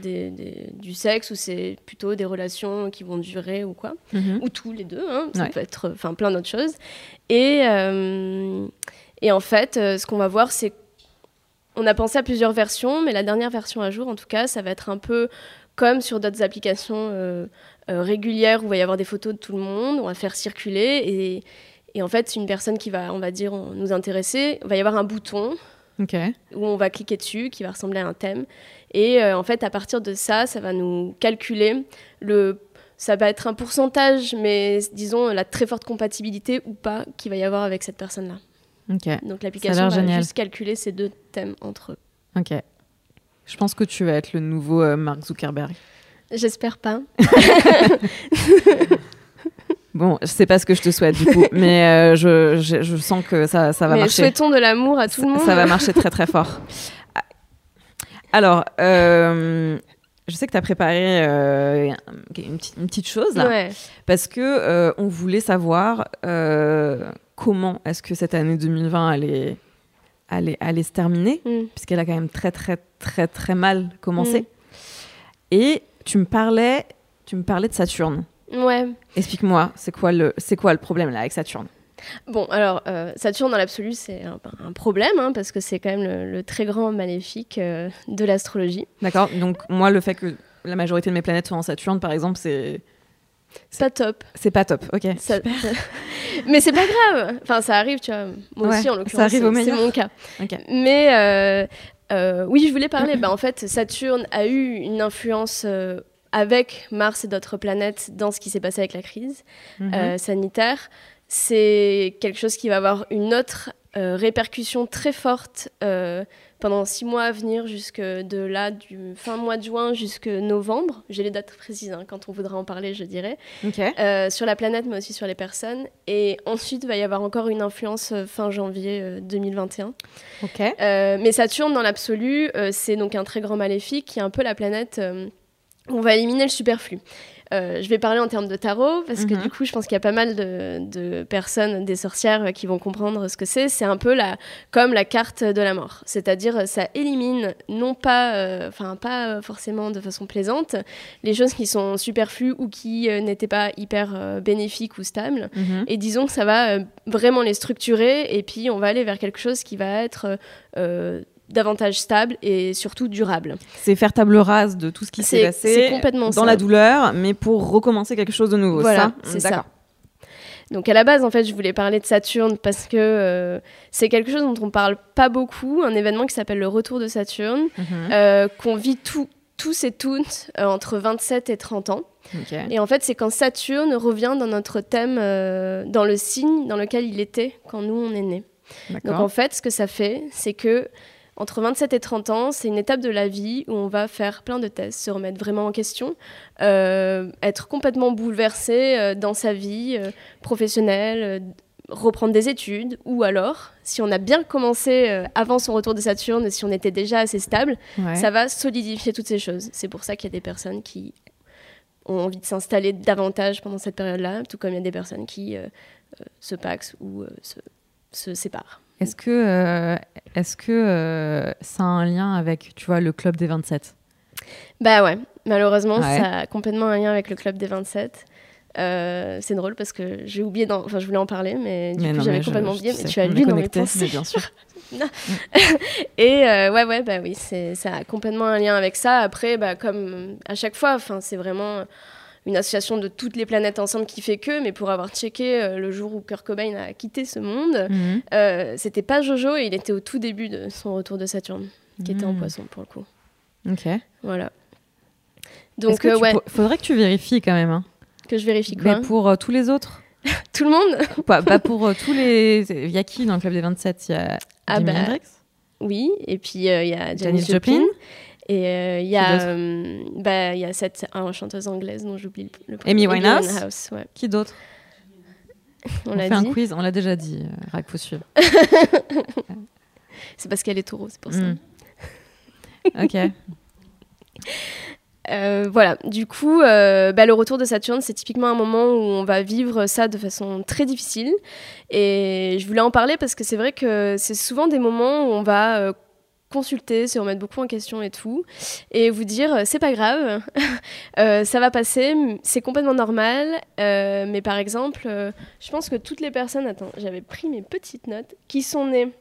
du 0.74 0.96
sexe 0.96 1.30
ou 1.30 1.36
c'est 1.36 1.78
plutôt 1.86 2.16
des 2.16 2.26
relations 2.26 2.90
qui 2.90 3.04
vont 3.04 3.20
durer 3.20 3.64
ou 3.64 3.74
quoi, 3.74 3.94
mhm. 4.14 4.40
ou 4.42 4.50
tous 4.50 4.72
les 4.72 4.84
deux, 4.84 5.06
hein, 5.12 5.30
ça 5.36 5.46
peut 5.46 5.60
être 5.60 5.92
enfin 5.94 6.16
plein 6.16 6.32
d'autres 6.32 6.50
choses. 6.50 6.74
Et, 7.30 7.62
euh, 7.68 8.66
et 9.22 9.32
en 9.32 9.42
fait, 9.42 9.76
ce 9.76 10.04
qu'on 10.08 10.18
va 10.18 10.28
voir, 10.28 10.52
c'est 10.52 10.74
on 11.76 11.86
a 11.86 11.94
pensé 11.94 12.18
à 12.18 12.24
plusieurs 12.24 12.52
versions, 12.52 13.04
mais 13.04 13.12
la 13.12 13.22
dernière 13.22 13.52
version 13.52 13.80
à 13.82 13.92
jour, 13.92 14.08
en 14.08 14.16
tout 14.16 14.26
cas, 14.28 14.48
ça 14.48 14.64
va 14.64 14.72
être 14.72 14.90
un 14.90 14.98
peu 14.98 15.30
comme 15.76 16.02
sur 16.02 16.20
d'autres 16.20 16.42
applications 16.42 17.48
régulière 18.00 18.62
où 18.62 18.68
il 18.68 18.70
va 18.70 18.78
y 18.78 18.82
avoir 18.82 18.98
des 18.98 19.04
photos 19.04 19.34
de 19.34 19.40
tout 19.40 19.54
le 19.54 19.62
monde, 19.62 20.00
on 20.00 20.06
va 20.06 20.14
faire 20.14 20.36
circuler 20.36 21.02
et, 21.06 21.44
et 21.94 22.02
en 22.02 22.08
fait, 22.08 22.36
une 22.36 22.46
personne 22.46 22.78
qui 22.78 22.90
va, 22.90 23.14
on 23.14 23.20
va 23.20 23.32
dire, 23.32 23.54
nous 23.54 23.92
intéresser. 23.92 24.60
Il 24.64 24.68
va 24.68 24.76
y 24.76 24.80
avoir 24.80 24.96
un 24.96 25.04
bouton 25.04 25.56
où 26.54 26.66
on 26.66 26.78
va 26.78 26.90
cliquer 26.90 27.18
dessus 27.18 27.50
qui 27.50 27.64
va 27.64 27.72
ressembler 27.72 28.00
à 28.00 28.08
un 28.08 28.14
thème. 28.14 28.46
Et 28.94 29.22
euh, 29.22 29.38
en 29.38 29.44
fait, 29.44 29.64
à 29.64 29.70
partir 29.70 30.02
de 30.02 30.14
ça, 30.14 30.48
ça 30.48 30.60
va 30.60 30.74
nous 30.74 31.16
calculer 31.20 31.86
le. 32.20 32.60
Ça 32.98 33.16
va 33.16 33.30
être 33.30 33.48
un 33.48 33.56
pourcentage, 33.56 34.36
mais 34.36 34.80
disons 34.94 35.30
la 35.30 35.44
très 35.44 35.66
forte 35.66 35.86
compatibilité 35.86 36.62
ou 36.66 36.74
pas 36.76 37.06
qu'il 37.18 37.32
va 37.32 37.36
y 37.36 37.44
avoir 37.44 37.64
avec 37.64 37.82
cette 37.82 37.98
personne-là. 37.98 38.38
Donc 39.24 39.42
l'application 39.42 39.88
va 39.88 40.08
juste 40.18 40.34
calculer 40.34 40.76
ces 40.76 40.92
deux 40.92 41.10
thèmes 41.32 41.56
entre 41.62 41.94
eux. 41.94 41.98
Ok. 42.38 42.54
Je 43.46 43.58
pense 43.58 43.74
que 43.74 43.84
tu 43.84 44.06
vas 44.06 44.14
être 44.14 44.34
le 44.34 44.40
nouveau 44.40 44.84
euh, 44.84 44.98
Mark 44.98 45.26
Zuckerberg. 45.26 45.72
J'espère 46.32 46.78
pas. 46.78 47.02
Bon, 49.94 50.18
c'est 50.24 50.46
pas 50.46 50.58
ce 50.58 50.66
que 50.66 50.74
je 50.74 50.82
te 50.82 50.90
souhaite 50.90 51.18
du 51.18 51.26
coup, 51.26 51.46
mais 51.52 51.84
euh, 51.84 52.16
je, 52.16 52.82
je, 52.82 52.96
sens 52.96 53.26
que 53.26 53.46
ça, 53.46 53.74
ça 53.74 53.88
va 53.88 53.96
mais 53.96 54.02
marcher. 54.02 54.22
Souhaitons 54.22 54.50
de 54.50 54.58
l'amour 54.58 54.98
à 54.98 55.10
tout 55.10 55.22
le 55.22 55.30
monde. 55.30 55.42
Ça 55.42 55.54
va 55.54 55.66
marcher 55.66 55.92
très 55.92 56.10
très 56.10 56.26
fort. 56.26 56.62
Alors, 58.32 58.64
euh, 58.80 59.78
je 60.30 60.36
sais 60.36 60.48
que 60.48 60.52
tu 60.52 60.58
as 60.58 60.62
préparé 60.62 61.28
euh, 61.28 61.94
une, 62.38 62.58
une, 62.78 62.88
petite 62.88 63.10
chose 63.10 63.36
là, 63.36 63.68
parce 64.06 64.28
que 64.28 64.94
on 64.98 65.08
voulait 65.10 65.42
savoir 65.42 66.08
comment 67.36 67.82
est-ce 67.84 68.02
que 68.02 68.16
cette 68.16 68.34
année 68.34 68.56
2020 68.56 69.10
allait, 69.10 69.58
allait, 70.30 70.58
allait 70.62 70.84
se 70.84 70.94
terminer, 70.94 71.42
mm. 71.44 71.66
puisqu'elle 71.76 72.00
a 72.00 72.06
quand 72.06 72.16
même 72.16 72.30
très 72.30 72.52
très 72.52 72.78
très 73.00 73.28
très 73.28 73.56
mal 73.56 73.90
commencé. 74.00 74.42
Mm. 74.42 74.46
Et 75.52 75.84
tu 76.06 76.18
me 76.18 76.26
parlais, 76.26 76.86
tu 77.26 77.36
me 77.36 77.44
parlais 77.44 77.68
de 77.68 77.74
Saturne. 77.74 78.26
Ouais. 78.52 78.88
Explique-moi, 79.16 79.72
c'est 79.76 79.92
quoi 79.92 80.12
le, 80.12 80.34
c'est 80.38 80.56
quoi 80.56 80.74
le 80.74 80.80
problème 80.80 81.10
là 81.10 81.20
avec 81.20 81.32
Saturne? 81.32 81.68
Bon, 82.28 82.46
alors 82.46 82.82
euh, 82.88 83.14
Saturne 83.16 83.52
dans 83.52 83.58
l'absolu, 83.58 83.94
c'est 83.94 84.24
un, 84.24 84.72
problème 84.74 85.20
hein, 85.20 85.32
parce 85.34 85.52
que 85.52 85.60
c'est 85.60 85.80
quand 85.80 85.90
même 85.90 86.32
le, 86.32 86.44
très 86.44 86.66
grand 86.66 86.92
maléfique 86.92 87.58
euh, 87.58 87.90
de 88.08 88.26
l'astrologie. 88.26 88.88
D'accord. 89.02 89.30
Donc 89.40 89.58
moi, 89.70 89.92
le 89.92 90.02
fait 90.02 90.16
que 90.16 90.36
la 90.66 90.76
majorité 90.76 91.10
de 91.10 91.14
mes 91.14 91.22
planètes 91.22 91.48
soient 91.48 91.58
en 91.58 91.62
Saturne, 91.62 92.00
par 92.00 92.12
exemple, 92.12 92.38
c'est 92.38 92.82
c'est 93.70 93.80
pas 93.80 93.90
top. 93.90 94.24
C'est 94.36 94.52
pas 94.52 94.66
top, 94.66 94.86
ok. 94.94 95.04
Mais 96.48 96.62
c'est 96.62 96.72
pas 96.72 96.86
grave. 96.86 97.38
Enfin, 97.42 97.62
ça 97.62 97.76
arrive, 97.78 98.00
tu 98.00 98.12
vois. 98.12 98.28
Moi 98.56 98.70
aussi, 98.70 98.90
en 98.90 98.96
l'occurrence, 98.96 99.32
c'est 99.32 99.72
mon 99.72 99.92
cas. 99.92 100.10
Mais 100.70 101.14
euh, 101.14 101.68
euh, 102.12 102.46
oui, 102.46 102.66
je 102.68 102.72
voulais 102.72 102.90
parler. 102.90 103.16
bah, 103.16 103.32
en 103.32 103.38
fait, 103.38 103.68
Saturne 103.68 104.26
a 104.32 104.46
eu 104.46 104.76
une 104.76 105.02
influence 105.02 105.64
euh, 105.66 106.02
avec 106.32 106.88
Mars 106.92 107.24
et 107.26 107.28
d'autres 107.28 107.58
planètes 107.58 108.12
dans 108.16 108.32
ce 108.32 108.40
qui 108.40 108.50
s'est 108.50 108.60
passé 108.60 108.82
avec 108.82 108.94
la 108.94 109.02
crise 109.02 109.44
mhm. 109.80 109.94
euh, 109.94 110.18
sanitaire. 110.18 110.90
C'est 111.28 112.18
quelque 112.20 112.38
chose 112.38 112.58
qui 112.58 112.70
va 112.70 112.78
avoir 112.78 113.06
une 113.10 113.34
autre 113.34 113.72
répercussion 113.94 114.86
très 114.86 115.12
forte 115.12 115.70
pendant 116.62 116.86
six 116.86 117.04
mois 117.04 117.24
à 117.24 117.32
venir, 117.32 117.68
jusque 117.68 118.00
de 118.00 118.38
là, 118.38 118.72
du 118.72 119.14
fin 119.16 119.36
mois 119.36 119.58
de 119.58 119.64
juin 119.64 119.94
jusque 119.94 120.28
novembre. 120.28 121.04
J'ai 121.10 121.24
les 121.24 121.32
dates 121.32 121.54
précises, 121.58 121.92
hein, 121.92 122.06
quand 122.08 122.30
on 122.30 122.32
voudra 122.32 122.56
en 122.58 122.64
parler, 122.64 122.94
je 122.94 123.04
dirais. 123.04 123.38
Euh, 124.00 124.30
sur 124.30 124.46
la 124.46 124.56
planète, 124.56 124.86
mais 124.88 124.98
aussi 124.98 125.12
sur 125.12 125.28
les 125.28 125.36
personnes. 125.36 125.88
Et 126.08 126.38
ensuite, 126.46 126.84
il 126.84 126.88
va 126.88 126.96
y 126.96 127.02
avoir 127.02 127.22
encore 127.22 127.50
une 127.50 127.62
influence 127.62 128.12
euh, 128.12 128.26
fin 128.26 128.52
janvier 128.52 129.20
2021. 129.22 129.94
Euh, 130.80 131.18
mais 131.20 131.32
Saturne, 131.32 131.74
dans 131.74 131.82
l'absolu, 131.82 132.50
c'est 132.72 132.96
donc 132.96 133.16
un 133.16 133.24
très 133.24 133.42
grand 133.42 133.58
maléfique 133.58 134.06
qui 134.06 134.20
est 134.20 134.22
un 134.22 134.30
peu 134.30 134.44
la 134.44 134.56
planète. 134.56 135.02
on 135.90 136.02
va 136.02 136.16
éliminer 136.16 136.44
le 136.44 136.50
superflu. 136.50 137.00
Euh, 137.54 137.82
je 137.82 137.90
vais 137.90 138.00
parler 138.00 138.20
en 138.20 138.28
termes 138.28 138.48
de 138.48 138.56
tarot 138.56 139.04
parce 139.06 139.26
que 139.26 139.34
mhm. 139.34 139.42
du 139.42 139.50
coup, 139.50 139.66
je 139.66 139.72
pense 139.72 139.86
qu'il 139.86 139.96
y 139.96 139.98
a 139.98 140.02
pas 140.02 140.12
mal 140.12 140.36
de, 140.36 141.24
personnes, 141.24 141.86
des 141.86 141.96
sorcières, 141.96 142.46
euh, 142.46 142.52
qui 142.52 142.66
vont 142.66 142.80
comprendre 142.80 143.28
ce 143.28 143.38
que 143.38 143.46
c'est. 143.46 143.68
C'est 143.70 143.86
un 143.86 143.98
peu 143.98 144.14
la, 144.14 144.38
comme 144.72 144.94
la 144.94 145.06
carte 145.06 145.44
de 145.44 145.62
la 145.62 145.74
mort, 145.74 146.02
c'est-à-dire 146.06 146.68
ça 146.68 146.88
élimine 146.96 147.54
non 147.68 147.94
pas, 147.94 148.36
euh, 148.36 148.70
enfin 148.70 148.96
pas 148.96 149.42
forcément 149.42 149.92
de 149.92 150.00
façon 150.00 150.26
plaisante, 150.26 150.76
les 151.24 151.34
choses 151.34 151.54
qui 151.54 151.66
sont 151.66 151.98
superflues 151.98 152.56
ou 152.58 152.68
qui 152.70 153.10
n'étaient 153.22 153.48
pas 153.48 153.72
hyper 153.78 154.42
bénéfiques 154.42 154.98
ou 154.98 155.04
stables. 155.04 155.50
Mhm. 155.56 155.86
Et 155.88 155.98
disons 155.98 156.26
que 156.26 156.32
ça 156.32 156.46
va 156.46 156.80
vraiment 157.06 157.42
les 157.42 157.54
structurer 157.54 158.36
et 158.36 158.44
puis 158.44 158.70
on 158.70 158.80
va 158.80 158.88
aller 158.88 159.04
vers 159.04 159.20
quelque 159.20 159.40
chose 159.40 159.64
qui 159.64 159.78
va 159.78 160.04
être 160.04 160.38
davantage 161.54 162.00
stable 162.00 162.38
et 162.42 162.74
surtout 162.74 163.08
durable. 163.08 163.58
C'est 163.76 163.96
faire 163.96 164.14
table 164.14 164.38
rase 164.38 164.78
de 164.78 164.90
tout 164.90 165.06
ce 165.06 165.12
qui 165.12 165.24
s'est 165.24 165.44
passé 165.44 165.90
complètement 165.92 166.30
dans 166.30 166.46
la 166.46 166.56
douleur, 166.56 167.14
mais 167.14 167.34
pour 167.34 167.70
recommencer 167.70 168.16
quelque 168.16 168.34
chose 168.34 168.50
de 168.50 168.58
nouveau. 168.58 168.82
Voilà, 168.82 169.14
c'est 169.24 169.40
ça. 169.40 169.66
Donc 170.72 170.88
à 170.88 170.94
la 170.94 171.04
base, 171.04 171.24
en 171.24 171.30
fait, 171.30 171.44
je 171.44 171.54
voulais 171.54 171.74
parler 171.74 172.00
de 172.00 172.06
Saturne 172.06 172.58
parce 172.58 172.88
que 172.88 172.96
euh, 172.98 173.60
c'est 173.92 174.08
quelque 174.08 174.32
chose 174.32 174.42
dont 174.42 174.66
on 174.66 174.72
parle 174.72 174.96
pas 175.16 175.28
beaucoup, 175.28 175.82
un 175.84 175.94
événement 175.94 176.26
qui 176.26 176.34
s'appelle 176.34 176.60
le 176.60 176.68
retour 176.68 177.00
de 177.00 177.08
Saturne, 177.08 177.68
mhm. 177.78 177.86
euh, 178.12 178.48
qu'on 178.48 178.76
vit 178.76 178.98
tous 178.98 179.28
et 179.84 179.92
toutes 179.92 180.50
euh, 180.58 180.66
entre 180.66 180.98
27 180.98 181.50
et 181.50 181.58
30 181.58 181.90
ans. 181.90 182.04
Et 182.70 182.80
en 182.80 182.88
fait, 182.88 183.04
c'est 183.04 183.16
quand 183.16 183.30
Saturne 183.30 183.94
revient 183.94 184.36
dans 184.40 184.48
notre 184.48 184.80
thème, 184.80 185.16
dans 185.16 186.06
le 186.06 186.16
signe 186.16 186.68
dans 186.68 186.78
lequel 186.78 187.04
il 187.04 187.20
était 187.20 187.60
quand 187.68 187.82
nous, 187.82 187.96
on 187.96 188.14
est 188.14 188.22
nés. 188.22 188.44
Donc 189.04 189.20
en 189.20 189.28
fait, 189.28 189.54
ce 189.54 189.62
que 189.62 189.70
ça 189.70 189.88
fait, 189.88 190.24
c'est 190.32 190.54
que 190.54 190.88
entre 191.42 191.60
27 191.60 191.94
et 191.94 192.00
30 192.00 192.30
ans, 192.30 192.52
c'est 192.52 192.68
une 192.68 192.78
étape 192.78 193.00
de 193.00 193.10
la 193.10 193.28
vie 193.28 193.66
où 193.68 193.74
on 193.74 193.88
va 193.88 194.08
faire 194.08 194.44
plein 194.44 194.60
de 194.60 194.68
tests, 194.68 195.00
se 195.00 195.10
remettre 195.10 195.40
vraiment 195.40 195.66
en 195.66 195.72
question, 195.72 196.16
euh, 196.62 197.32
être 197.42 197.68
complètement 197.68 198.12
bouleversé 198.12 198.96
euh, 199.00 199.16
dans 199.16 199.34
sa 199.34 199.52
vie 199.52 199.98
euh, 200.00 200.12
professionnelle, 200.44 201.42
reprendre 201.90 202.32
des 202.32 202.48
études, 202.48 203.00
ou 203.06 203.24
alors, 203.24 203.72
si 203.82 204.04
on 204.04 204.12
a 204.12 204.20
bien 204.20 204.44
commencé 204.44 205.26
avant 205.34 205.58
son 205.58 205.74
retour 205.74 205.96
de 205.96 206.00
Saturne, 206.00 206.48
si 206.52 206.64
on 206.64 206.72
était 206.72 206.92
déjà 206.92 207.20
assez 207.20 207.40
stable, 207.40 207.76
ça 208.16 208.30
va 208.30 208.48
solidifier 208.48 209.12
toutes 209.12 209.28
ces 209.28 209.40
choses. 209.40 209.70
C'est 209.74 209.90
pour 209.90 210.04
ça 210.04 210.16
qu'il 210.16 210.30
y 210.30 210.32
a 210.32 210.38
des 210.38 210.42
personnes 210.42 210.84
qui 210.84 211.14
ont 212.06 212.20
envie 212.20 212.38
de 212.38 212.46
s'installer 212.46 212.94
davantage 212.94 213.62
pendant 213.62 213.80
cette 213.80 213.96
période-là, 213.96 214.44
tout 214.44 214.58
comme 214.58 214.70
il 214.70 214.76
y 214.76 214.78
a 214.78 214.82
des 214.82 214.92
personnes 214.92 215.26
qui 215.26 215.58
se 216.40 216.56
paxent 216.56 216.96
ou 217.02 217.26
se, 217.42 217.60
se 218.14 218.34
séparent. 218.36 218.81
Est-ce 219.02 219.16
que, 219.16 219.32
euh, 219.32 219.96
est-ce 220.36 220.56
que 220.56 220.72
euh, 220.72 221.52
ça 221.60 221.82
a 221.82 221.88
un 221.88 222.06
lien 222.06 222.36
avec, 222.36 222.74
tu 222.76 222.86
vois, 222.86 223.02
le 223.02 223.12
club 223.12 223.36
des 223.36 223.48
27 223.48 223.96
Bah 224.80 225.04
ouais, 225.04 225.18
malheureusement, 225.48 226.00
ça 226.02 226.38
a 226.38 226.46
complètement 226.46 226.86
un 226.86 227.00
lien 227.00 227.12
avec 227.12 227.32
le 227.32 227.36
club 227.36 227.58
des 227.58 227.66
27. 227.66 228.26
Euh, 228.78 229.40
c'est 229.42 229.56
drôle 229.56 229.74
parce 229.74 229.92
que 229.92 230.20
j'ai 230.26 230.44
oublié, 230.44 230.66
enfin 230.72 231.00
je 231.00 231.06
voulais 231.06 231.18
en 231.18 231.26
parler, 231.26 231.56
mais 231.56 231.94
du 231.96 232.14
coup 232.14 232.22
j'avais 232.22 232.42
complètement 232.42 232.74
oublié. 232.74 232.94
Mais 232.96 233.04
tu 233.04 233.20
as 233.20 233.28
lu 233.28 233.42
dans 233.42 233.56
mes 233.56 233.68
pensées. 233.68 234.06
bien 234.06 234.24
sûr. 234.24 234.42
et 236.18 236.44
ouais, 236.44 236.84
ouais, 236.84 237.02
bah 237.02 237.20
oui, 237.24 237.34
ça 237.34 237.96
a 237.96 238.04
complètement 238.04 238.46
un 238.46 238.60
lien 238.60 238.76
avec 238.76 238.96
ça. 238.96 239.18
Après, 239.18 239.58
bah, 239.58 239.76
comme 239.76 240.38
à 240.48 240.54
chaque 240.54 240.76
fois, 240.76 240.94
enfin 240.94 241.22
c'est 241.22 241.38
vraiment 241.38 241.86
une 242.46 242.58
association 242.58 242.98
de 242.98 243.08
toutes 243.08 243.36
les 243.36 243.46
planètes 243.46 243.80
ensemble 243.80 244.06
qui 244.06 244.22
fait 244.22 244.38
que, 244.38 244.62
mais 244.62 244.72
pour 244.72 244.90
avoir 244.90 245.10
checké 245.10 245.62
euh, 245.62 245.78
le 245.78 245.92
jour 245.92 246.16
où 246.16 246.22
Kurt 246.22 246.46
Cobain 246.46 246.74
a 246.76 246.94
quitté 246.94 247.26
ce 247.26 247.40
monde, 247.40 247.88
mhm. 247.90 248.22
euh, 248.34 248.74
c'était 248.78 249.04
pas 249.04 249.22
Jojo 249.22 249.56
et 249.56 249.66
il 249.66 249.74
était 249.74 249.94
au 249.94 250.00
tout 250.00 250.20
début 250.20 250.50
de 250.50 250.70
son 250.70 250.96
retour 250.96 251.18
de 251.18 251.26
Saturne, 251.26 251.68
qui 252.04 252.12
était 252.12 252.26
en 252.26 252.34
mhm. 252.34 252.40
poisson 252.40 252.64
pour 252.70 252.82
le 252.82 252.88
coup. 252.88 253.06
Ok. 253.70 253.88
Voilà. 254.24 254.52
Donc, 255.78 256.04
euh, 256.06 256.18
ouais. 256.18 256.34
Faudrait 256.48 256.78
que 256.78 256.84
tu 256.84 256.96
vérifies 256.96 257.42
quand 257.42 257.54
même. 257.54 257.70
Hein. 257.70 257.84
Que 258.28 258.38
je 258.38 258.46
vérifie 258.46 258.76
quoi? 258.76 258.96
Mais 258.96 259.02
pour 259.02 259.38
tous 259.38 259.52
les 259.52 259.70
autres? 259.70 260.02
Tout 260.54 260.66
le 260.66 260.70
monde? 260.72 261.24
Pas, 261.26 261.42
pas, 261.42 261.58
pour 261.58 261.96
tous 261.96 262.14
les. 262.14 262.64
Il 262.70 262.92
y 262.92 262.98
a 263.00 263.04
qui 263.04 263.26
dans 263.26 263.34
le 263.34 263.40
club 263.40 263.54
des 263.54 263.62
27 263.62 264.10
Il 264.10 264.12
y 264.12 264.16
a 264.16 264.38
ah 264.68 264.78
Jimi 264.78 264.92
bah, 264.92 265.00
Hendrix? 265.00 265.22
Oui, 265.80 266.12
et 266.28 266.38
puis 266.38 266.60
il 266.60 266.64
y 266.64 266.94
a 266.94 267.16
Janis 267.16 267.46
Joplin. 267.46 267.82
Et 268.48 268.68
euh, 268.68 269.00
il 269.00 269.08
y, 269.08 269.18
euh, 269.18 270.04
bah, 270.16 270.56
y 270.56 270.66
a 270.66 270.74
cette 270.74 271.06
chanteuse 271.34 271.68
anglaise 271.68 272.04
dont 272.04 272.18
j'oublie 272.18 272.50
le, 272.68 272.76
nom. 272.76 272.82
Amy 272.86 273.08
Winehouse. 273.08 273.90
Qui 274.14 274.30
d'autre 274.30 274.54
On, 276.06 276.14
l'a 276.16 276.28
fait 276.28 276.34
un 276.34 276.44
quiz, 276.44 276.74
on 276.74 276.82
l'a 276.82 276.92
déjà 276.92 277.16
dit, 277.16 277.40
euh, 277.74 277.82
faut 277.88 277.98
suivre. 277.98 278.24
c'est 280.38 280.48
parce 280.48 280.62
qu'elle 280.62 280.78
est 280.78 280.88
taureau, 280.88 281.08
c'est 281.10 281.20
pour 281.20 281.34
ça. 281.34 281.42
Hmm. 281.42 281.58
ok. 283.04 283.18
Euh, 285.30 285.70
voilà, 285.72 285.98
du 286.04 286.26
coup, 286.26 286.62
bah, 286.62 287.26
le 287.26 287.32
retour 287.32 287.60
de 287.60 287.64
Saturne, 287.64 288.02
c'est 288.02 288.16
typiquement 288.16 288.48
un 288.48 288.56
moment 288.56 288.88
où 288.88 288.98
on 288.98 289.24
va 289.24 289.44
vivre 289.44 289.86
ça 289.86 290.08
de 290.08 290.18
façon 290.18 290.64
très 290.64 290.86
difficile. 290.86 291.32
Et 291.92 292.58
je 292.60 292.68
voulais 292.68 292.82
en 292.82 292.90
parler 292.92 293.16
parce 293.18 293.36
que 293.36 293.44
c'est 293.44 293.56
vrai 293.56 293.72
que 293.72 294.16
c'est 294.18 294.34
souvent 294.34 294.68
des 294.68 294.80
moments 294.80 295.30
où 295.30 295.32
on 295.32 295.44
va 295.44 295.94
consulter, 296.52 297.08
se 297.08 297.18
remettre 297.18 297.40
beaucoup 297.40 297.62
en 297.62 297.68
question 297.68 298.02
et 298.04 298.12
tout, 298.12 298.44
et 298.92 299.10
vous 299.10 299.24
dire 299.24 299.54
euh, 299.56 299.62
c'est 299.66 299.80
pas 299.80 299.94
grave, 299.94 300.42
euh, 301.20 301.44
ça 301.44 301.60
va 301.60 301.72
passer, 301.72 302.16
c'est 302.44 302.62
complètement 302.62 302.94
normal. 302.94 303.62
Euh, 303.80 304.26
mais 304.28 304.42
par 304.42 304.58
exemple, 304.58 305.08
je 305.60 305.72
pense 305.72 305.90
que 305.90 305.96
toutes 305.96 306.22
les 306.22 306.30
personnes, 306.32 306.68
attends, 306.68 306.92
j'avais 306.98 307.22
pris 307.22 307.50
mes 307.50 307.62
petites 307.62 308.08
notes, 308.08 308.36
qui 308.48 308.62
sont 308.62 308.86
nées 308.86 309.12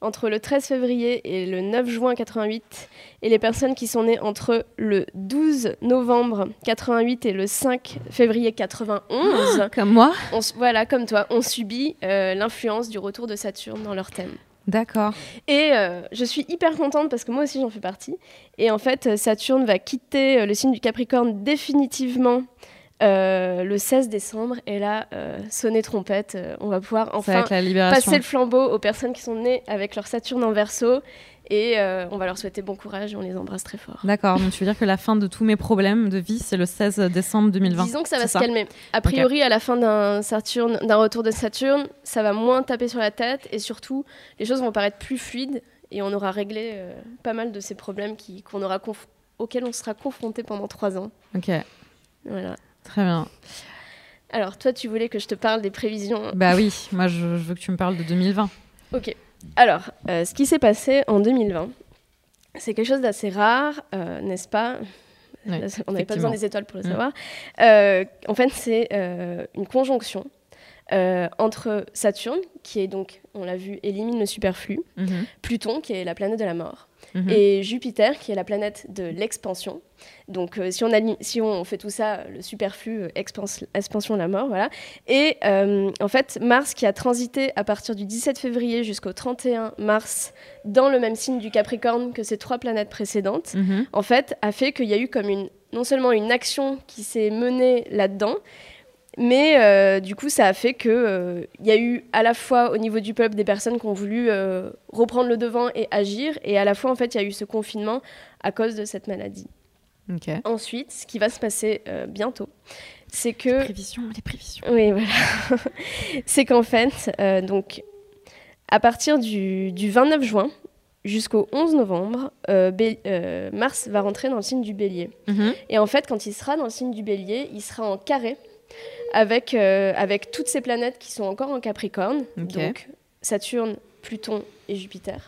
entre 0.00 0.28
le 0.28 0.38
13 0.38 0.64
février 0.64 1.20
et 1.24 1.46
le 1.46 1.60
9 1.60 1.88
juin 1.88 2.14
88, 2.14 2.88
et 3.22 3.28
les 3.28 3.38
personnes 3.38 3.74
qui 3.74 3.86
sont 3.86 4.04
nées 4.04 4.20
entre 4.20 4.64
le 4.76 5.06
12 5.14 5.74
novembre 5.82 6.48
88 6.64 7.26
et 7.26 7.32
le 7.32 7.46
5 7.46 7.98
février 8.10 8.52
91, 8.52 9.68
comme 9.74 9.90
moi, 9.90 10.12
voilà, 10.56 10.86
comme 10.86 11.06
toi, 11.06 11.26
ont 11.30 11.42
subi 11.42 11.96
l'influence 12.02 12.88
du 12.88 12.98
retour 12.98 13.26
de 13.26 13.36
Saturne 13.36 13.82
dans 13.82 13.94
leur 13.94 14.10
thème. 14.10 14.36
D'accord. 14.68 15.14
Et 15.48 15.70
euh, 15.72 16.02
je 16.12 16.24
suis 16.26 16.44
hyper 16.48 16.76
contente 16.76 17.08
parce 17.08 17.24
que 17.24 17.32
moi 17.32 17.44
aussi 17.44 17.58
j'en 17.60 17.70
fais 17.70 17.80
partie. 17.80 18.16
Et 18.58 18.70
en 18.70 18.76
fait, 18.76 19.16
Saturne 19.16 19.64
va 19.64 19.78
quitter 19.78 20.42
euh, 20.42 20.46
le 20.46 20.52
signe 20.52 20.72
du 20.72 20.80
Capricorne 20.80 21.42
définitivement 21.42 22.42
euh, 23.02 23.64
le 23.64 23.78
16 23.78 24.10
décembre. 24.10 24.56
Et 24.66 24.78
là, 24.78 25.06
sonner 25.50 25.80
trompette, 25.80 26.36
on 26.60 26.68
va 26.68 26.80
pouvoir 26.80 27.10
enfin 27.14 27.44
passer 27.44 28.16
le 28.16 28.22
flambeau 28.22 28.62
aux 28.62 28.78
personnes 28.78 29.14
qui 29.14 29.22
sont 29.22 29.36
nées 29.36 29.62
avec 29.68 29.96
leur 29.96 30.06
Saturne 30.06 30.44
en 30.44 30.52
verso 30.52 31.00
et 31.48 31.78
euh, 31.78 32.06
on 32.10 32.18
va 32.18 32.26
leur 32.26 32.36
souhaiter 32.36 32.62
bon 32.62 32.76
courage 32.76 33.14
et 33.14 33.16
on 33.16 33.20
les 33.20 33.36
embrasse 33.36 33.64
très 33.64 33.78
fort. 33.78 34.00
D'accord, 34.04 34.38
donc 34.38 34.52
tu 34.52 34.64
veux 34.64 34.70
dire 34.70 34.78
que 34.78 34.84
la 34.84 34.96
fin 34.96 35.16
de 35.16 35.26
tous 35.26 35.44
mes 35.44 35.56
problèmes 35.56 36.08
de 36.08 36.18
vie, 36.18 36.38
c'est 36.38 36.56
le 36.56 36.66
16 36.66 36.98
décembre 37.12 37.50
2020 37.50 37.84
Disons 37.84 38.02
que 38.02 38.08
ça 38.08 38.18
va 38.18 38.28
se 38.28 38.38
calmer. 38.38 38.66
A 38.92 39.00
priori, 39.00 39.42
à 39.42 39.48
la 39.48 39.58
fin 39.60 39.76
d'un 39.76 40.22
Saturne, 40.22 40.78
d'un 40.86 40.96
retour 40.96 41.22
de 41.22 41.30
Saturne, 41.30 41.86
ça 42.04 42.22
va 42.22 42.32
moins 42.32 42.62
taper 42.62 42.88
sur 42.88 42.98
la 42.98 43.10
tête 43.10 43.48
et 43.50 43.58
surtout, 43.58 44.04
les 44.38 44.44
choses 44.44 44.60
vont 44.60 44.72
paraître 44.72 44.98
plus 44.98 45.18
fluides 45.18 45.62
et 45.90 46.02
on 46.02 46.12
aura 46.12 46.30
réglé 46.30 46.72
euh, 46.74 46.92
pas 47.22 47.32
mal 47.32 47.50
de 47.50 47.60
ces 47.60 47.74
problèmes 47.74 48.16
qui, 48.16 48.42
qu'on 48.42 48.62
aura 48.62 48.80
auxquels 49.38 49.64
on 49.64 49.72
sera 49.72 49.94
confronté 49.94 50.42
pendant 50.42 50.68
trois 50.68 50.98
ans. 50.98 51.10
Ok. 51.34 51.50
Voilà. 52.24 52.56
Très 52.84 53.02
bien. 53.02 53.26
Alors, 54.30 54.58
toi, 54.58 54.74
tu 54.74 54.88
voulais 54.88 55.08
que 55.08 55.18
je 55.18 55.26
te 55.26 55.34
parle 55.34 55.62
des 55.62 55.70
prévisions 55.70 56.32
Bah 56.34 56.54
oui, 56.54 56.88
moi, 56.92 57.08
je, 57.08 57.18
je 57.18 57.42
veux 57.44 57.54
que 57.54 57.60
tu 57.60 57.70
me 57.70 57.78
parles 57.78 57.96
de 57.96 58.02
2020. 58.02 58.50
Ok. 58.92 59.16
Alors, 59.56 59.90
euh, 60.08 60.24
ce 60.24 60.34
qui 60.34 60.46
s'est 60.46 60.58
passé 60.58 61.02
en 61.06 61.20
2020, 61.20 61.68
c'est 62.56 62.74
quelque 62.74 62.86
chose 62.86 63.00
d'assez 63.00 63.28
rare, 63.28 63.82
euh, 63.94 64.20
n'est-ce 64.20 64.48
pas? 64.48 64.78
On 65.46 65.92
n'avait 65.92 66.04
pas 66.04 66.14
besoin 66.14 66.30
des 66.30 66.44
étoiles 66.44 66.64
pour 66.66 66.78
le 66.78 66.84
mm. 66.84 66.90
savoir. 66.90 67.12
Euh, 67.60 68.04
en 68.26 68.34
fait, 68.34 68.50
c'est 68.52 68.88
une 69.54 69.66
conjonction 69.66 70.26
entre 70.90 71.86
Saturne, 71.92 72.40
qui 72.62 72.80
est 72.80 72.88
donc, 72.88 73.22
on 73.34 73.44
l'a 73.44 73.56
vu, 73.56 73.78
élimine 73.82 74.18
le 74.18 74.26
superflu, 74.26 74.80
mm-hmm. 74.98 75.24
Pluton, 75.42 75.80
qui 75.80 75.92
est 75.92 76.04
la 76.04 76.14
planète 76.14 76.38
de 76.38 76.44
la 76.44 76.54
mort, 76.54 76.87
Mhm. 77.14 77.30
et 77.30 77.62
Jupiter, 77.62 78.18
qui 78.18 78.32
est 78.32 78.34
la 78.34 78.44
planète 78.44 78.86
de 78.88 79.04
l'expansion. 79.04 79.80
Donc, 80.28 80.58
euh, 80.58 80.70
si, 80.70 80.84
on 80.84 80.90
si 81.20 81.40
on 81.40 81.64
fait 81.64 81.78
tout 81.78 81.90
ça, 81.90 82.24
le 82.28 82.42
superflu, 82.42 83.02
euh, 83.02 83.08
expansion, 83.14 84.16
la 84.16 84.28
mort, 84.28 84.48
voilà. 84.48 84.70
Et 85.06 85.36
euh, 85.44 85.90
en 86.00 86.08
fait, 86.08 86.38
Mars, 86.40 86.74
qui 86.74 86.86
a 86.86 86.92
transité 86.92 87.50
à 87.56 87.64
partir 87.64 87.94
du 87.94 88.04
17 88.04 88.38
février 88.38 88.84
jusqu'au 88.84 89.12
31 89.12 89.72
mars 89.78 90.32
dans 90.64 90.88
le 90.88 91.00
même 91.00 91.14
signe 91.14 91.38
du 91.38 91.50
Capricorne 91.50 92.12
que 92.12 92.22
ces 92.22 92.38
trois 92.38 92.58
planètes 92.58 92.90
précédentes, 92.90 93.54
mhm. 93.54 93.86
en 93.92 94.02
fait, 94.02 94.36
a 94.42 94.52
fait 94.52 94.72
qu'il 94.72 94.86
y 94.86 94.94
a 94.94 94.98
eu 94.98 95.08
comme 95.08 95.28
une, 95.28 95.48
non 95.72 95.84
seulement 95.84 96.12
une 96.12 96.30
action 96.30 96.78
qui 96.86 97.02
s'est 97.02 97.30
menée 97.30 97.86
là-dedans, 97.90 98.36
mais 99.18 99.58
euh, 99.58 99.98
du 99.98 100.14
coup, 100.14 100.28
ça 100.28 100.46
a 100.46 100.52
fait 100.52 100.74
qu'il 100.74 100.92
euh, 100.92 101.42
y 101.60 101.72
a 101.72 101.76
eu 101.76 102.04
à 102.12 102.22
la 102.22 102.34
fois 102.34 102.70
au 102.70 102.76
niveau 102.76 103.00
du 103.00 103.14
peuple 103.14 103.34
des 103.34 103.44
personnes 103.44 103.78
qui 103.78 103.86
ont 103.86 103.92
voulu 103.92 104.30
euh, 104.30 104.70
reprendre 104.92 105.28
le 105.28 105.36
devant 105.36 105.70
et 105.74 105.88
agir, 105.90 106.38
et 106.44 106.56
à 106.56 106.64
la 106.64 106.74
fois, 106.74 106.92
en 106.92 106.94
fait, 106.94 107.14
il 107.14 107.20
y 107.20 107.24
a 107.24 107.26
eu 107.26 107.32
ce 107.32 107.44
confinement 107.44 108.00
à 108.42 108.52
cause 108.52 108.76
de 108.76 108.84
cette 108.84 109.08
maladie. 109.08 109.48
Ensuite, 110.44 110.90
ce 110.90 111.04
qui 111.04 111.18
va 111.18 111.28
se 111.28 111.38
passer 111.38 111.82
bientôt, 112.08 112.48
c'est 113.08 113.34
que... 113.34 113.50
Les 113.50 113.64
prévisions, 113.64 114.02
les 114.16 114.22
prévisions. 114.22 114.66
Oui, 114.70 114.90
voilà. 114.90 115.06
c'est 116.24 116.46
qu'en 116.46 116.62
fait, 116.62 117.10
donc, 117.46 117.82
à 118.68 118.80
partir 118.80 119.18
du, 119.18 119.70
29 119.76 120.22
juin, 120.22 120.50
jusqu'au 121.04 121.46
11 121.52 121.74
novembre, 121.74 122.32
Mars 123.52 123.88
va 123.88 124.00
rentrer 124.00 124.30
dans 124.30 124.36
le 124.36 124.42
signe 124.42 124.62
du 124.62 124.72
bélier. 124.72 125.10
Mhm. 125.26 125.52
Et 125.68 125.78
en 125.78 125.86
fait, 125.86 126.06
quand 126.06 126.24
il 126.24 126.32
sera 126.32 126.56
dans 126.56 126.64
le 126.64 126.70
signe 126.70 126.92
du 126.92 127.02
bélier, 127.02 127.50
il 127.52 127.60
sera 127.60 127.90
en 127.90 127.98
carré 127.98 128.38
avec, 129.12 129.54
euh, 129.54 129.92
avec 129.96 130.30
toutes 130.30 130.48
ces 130.48 130.60
planètes 130.60 130.98
qui 130.98 131.12
sont 131.12 131.24
encore 131.24 131.50
en 131.50 131.60
Capricorne, 131.60 132.24
donc 132.36 132.88
Saturne, 133.22 133.76
Pluton 134.02 134.44
et 134.68 134.76
Jupiter. 134.76 135.20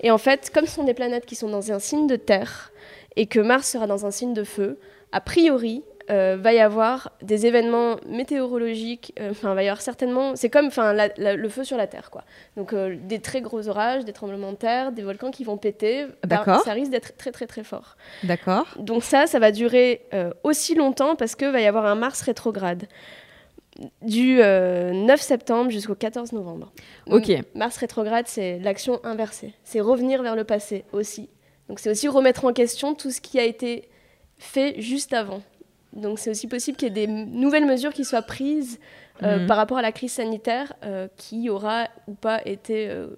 Et 0.00 0.10
en 0.10 0.18
fait, 0.18 0.50
comme 0.52 0.66
ce 0.66 0.72
sont 0.74 0.84
des 0.84 0.94
planètes 0.94 1.26
qui 1.26 1.36
sont 1.36 1.48
dans 1.48 1.72
un 1.72 1.78
signe 1.78 2.06
de 2.06 2.16
terre 2.16 2.72
et 3.16 3.26
que 3.26 3.40
Mars 3.40 3.70
sera 3.70 3.86
dans 3.86 4.04
un 4.04 4.10
signe 4.10 4.34
de 4.34 4.44
feu, 4.44 4.78
a 5.12 5.20
priori, 5.20 5.82
euh, 6.08 6.36
va 6.40 6.52
y 6.52 6.60
avoir 6.60 7.10
des 7.20 7.46
événements 7.46 7.96
météorologiques, 8.08 9.12
euh, 9.18 9.30
enfin, 9.30 9.54
va 9.54 9.62
y 9.64 9.68
avoir 9.68 9.80
certainement, 9.80 10.36
c'est 10.36 10.50
comme 10.50 10.66
enfin, 10.66 10.94
le 11.16 11.48
feu 11.48 11.64
sur 11.64 11.76
la 11.76 11.86
Terre, 11.86 12.10
quoi. 12.10 12.22
Donc, 12.56 12.72
euh, 12.72 12.96
des 12.96 13.18
très 13.18 13.40
gros 13.40 13.68
orages, 13.68 14.04
des 14.04 14.12
tremblements 14.12 14.52
de 14.52 14.56
terre, 14.56 14.92
des 14.92 15.02
volcans 15.02 15.32
qui 15.32 15.42
vont 15.42 15.56
péter, 15.56 16.06
bah, 16.26 16.44
ça 16.64 16.72
risque 16.72 16.92
d'être 16.92 17.16
très, 17.16 17.32
très, 17.32 17.46
très 17.46 17.64
fort. 17.64 17.96
D'accord. 18.22 18.66
Donc, 18.78 19.02
ça, 19.02 19.26
ça 19.26 19.38
va 19.38 19.50
durer 19.50 20.02
aussi 20.44 20.74
longtemps 20.74 21.16
parce 21.16 21.34
qu'il 21.34 21.50
va 21.50 21.60
y 21.60 21.66
avoir 21.66 21.86
un 21.86 21.96
Mars 21.96 22.22
rétrograde 22.22 22.86
du 24.02 24.36
9 24.38 25.20
septembre 25.20 25.70
jusqu'au 25.70 25.94
14 25.94 26.32
novembre. 26.32 26.72
Ok. 27.10 27.32
Mars 27.54 27.76
rétrograde, 27.78 28.26
c'est 28.28 28.58
l'action 28.60 29.00
inversée. 29.04 29.54
C'est 29.64 29.80
revenir 29.80 30.22
vers 30.22 30.36
le 30.36 30.44
passé 30.44 30.84
aussi. 30.92 31.28
Donc 31.68 31.80
c'est 31.80 31.90
aussi 31.90 32.08
remettre 32.08 32.44
en 32.44 32.52
question 32.52 32.94
tout 32.94 33.10
ce 33.10 33.20
qui 33.20 33.38
a 33.38 33.44
été 33.44 33.88
fait 34.38 34.80
juste 34.80 35.12
avant. 35.12 35.42
Donc 35.96 36.18
c'est 36.18 36.30
aussi 36.30 36.46
possible 36.46 36.76
qu'il 36.76 36.88
y 36.88 36.90
ait 36.90 37.06
des 37.06 37.12
nouvelles 37.12 37.66
mesures 37.66 37.92
qui 37.92 38.04
soient 38.04 38.22
prises 38.22 38.78
euh, 39.22 39.40
mhm. 39.40 39.46
par 39.46 39.56
rapport 39.56 39.78
à 39.78 39.82
la 39.82 39.92
crise 39.92 40.12
sanitaire 40.12 40.74
euh, 40.84 41.08
qui 41.16 41.48
aura 41.48 41.88
ou 42.06 42.14
pas 42.14 42.46
été 42.46 42.88
euh, 42.88 43.08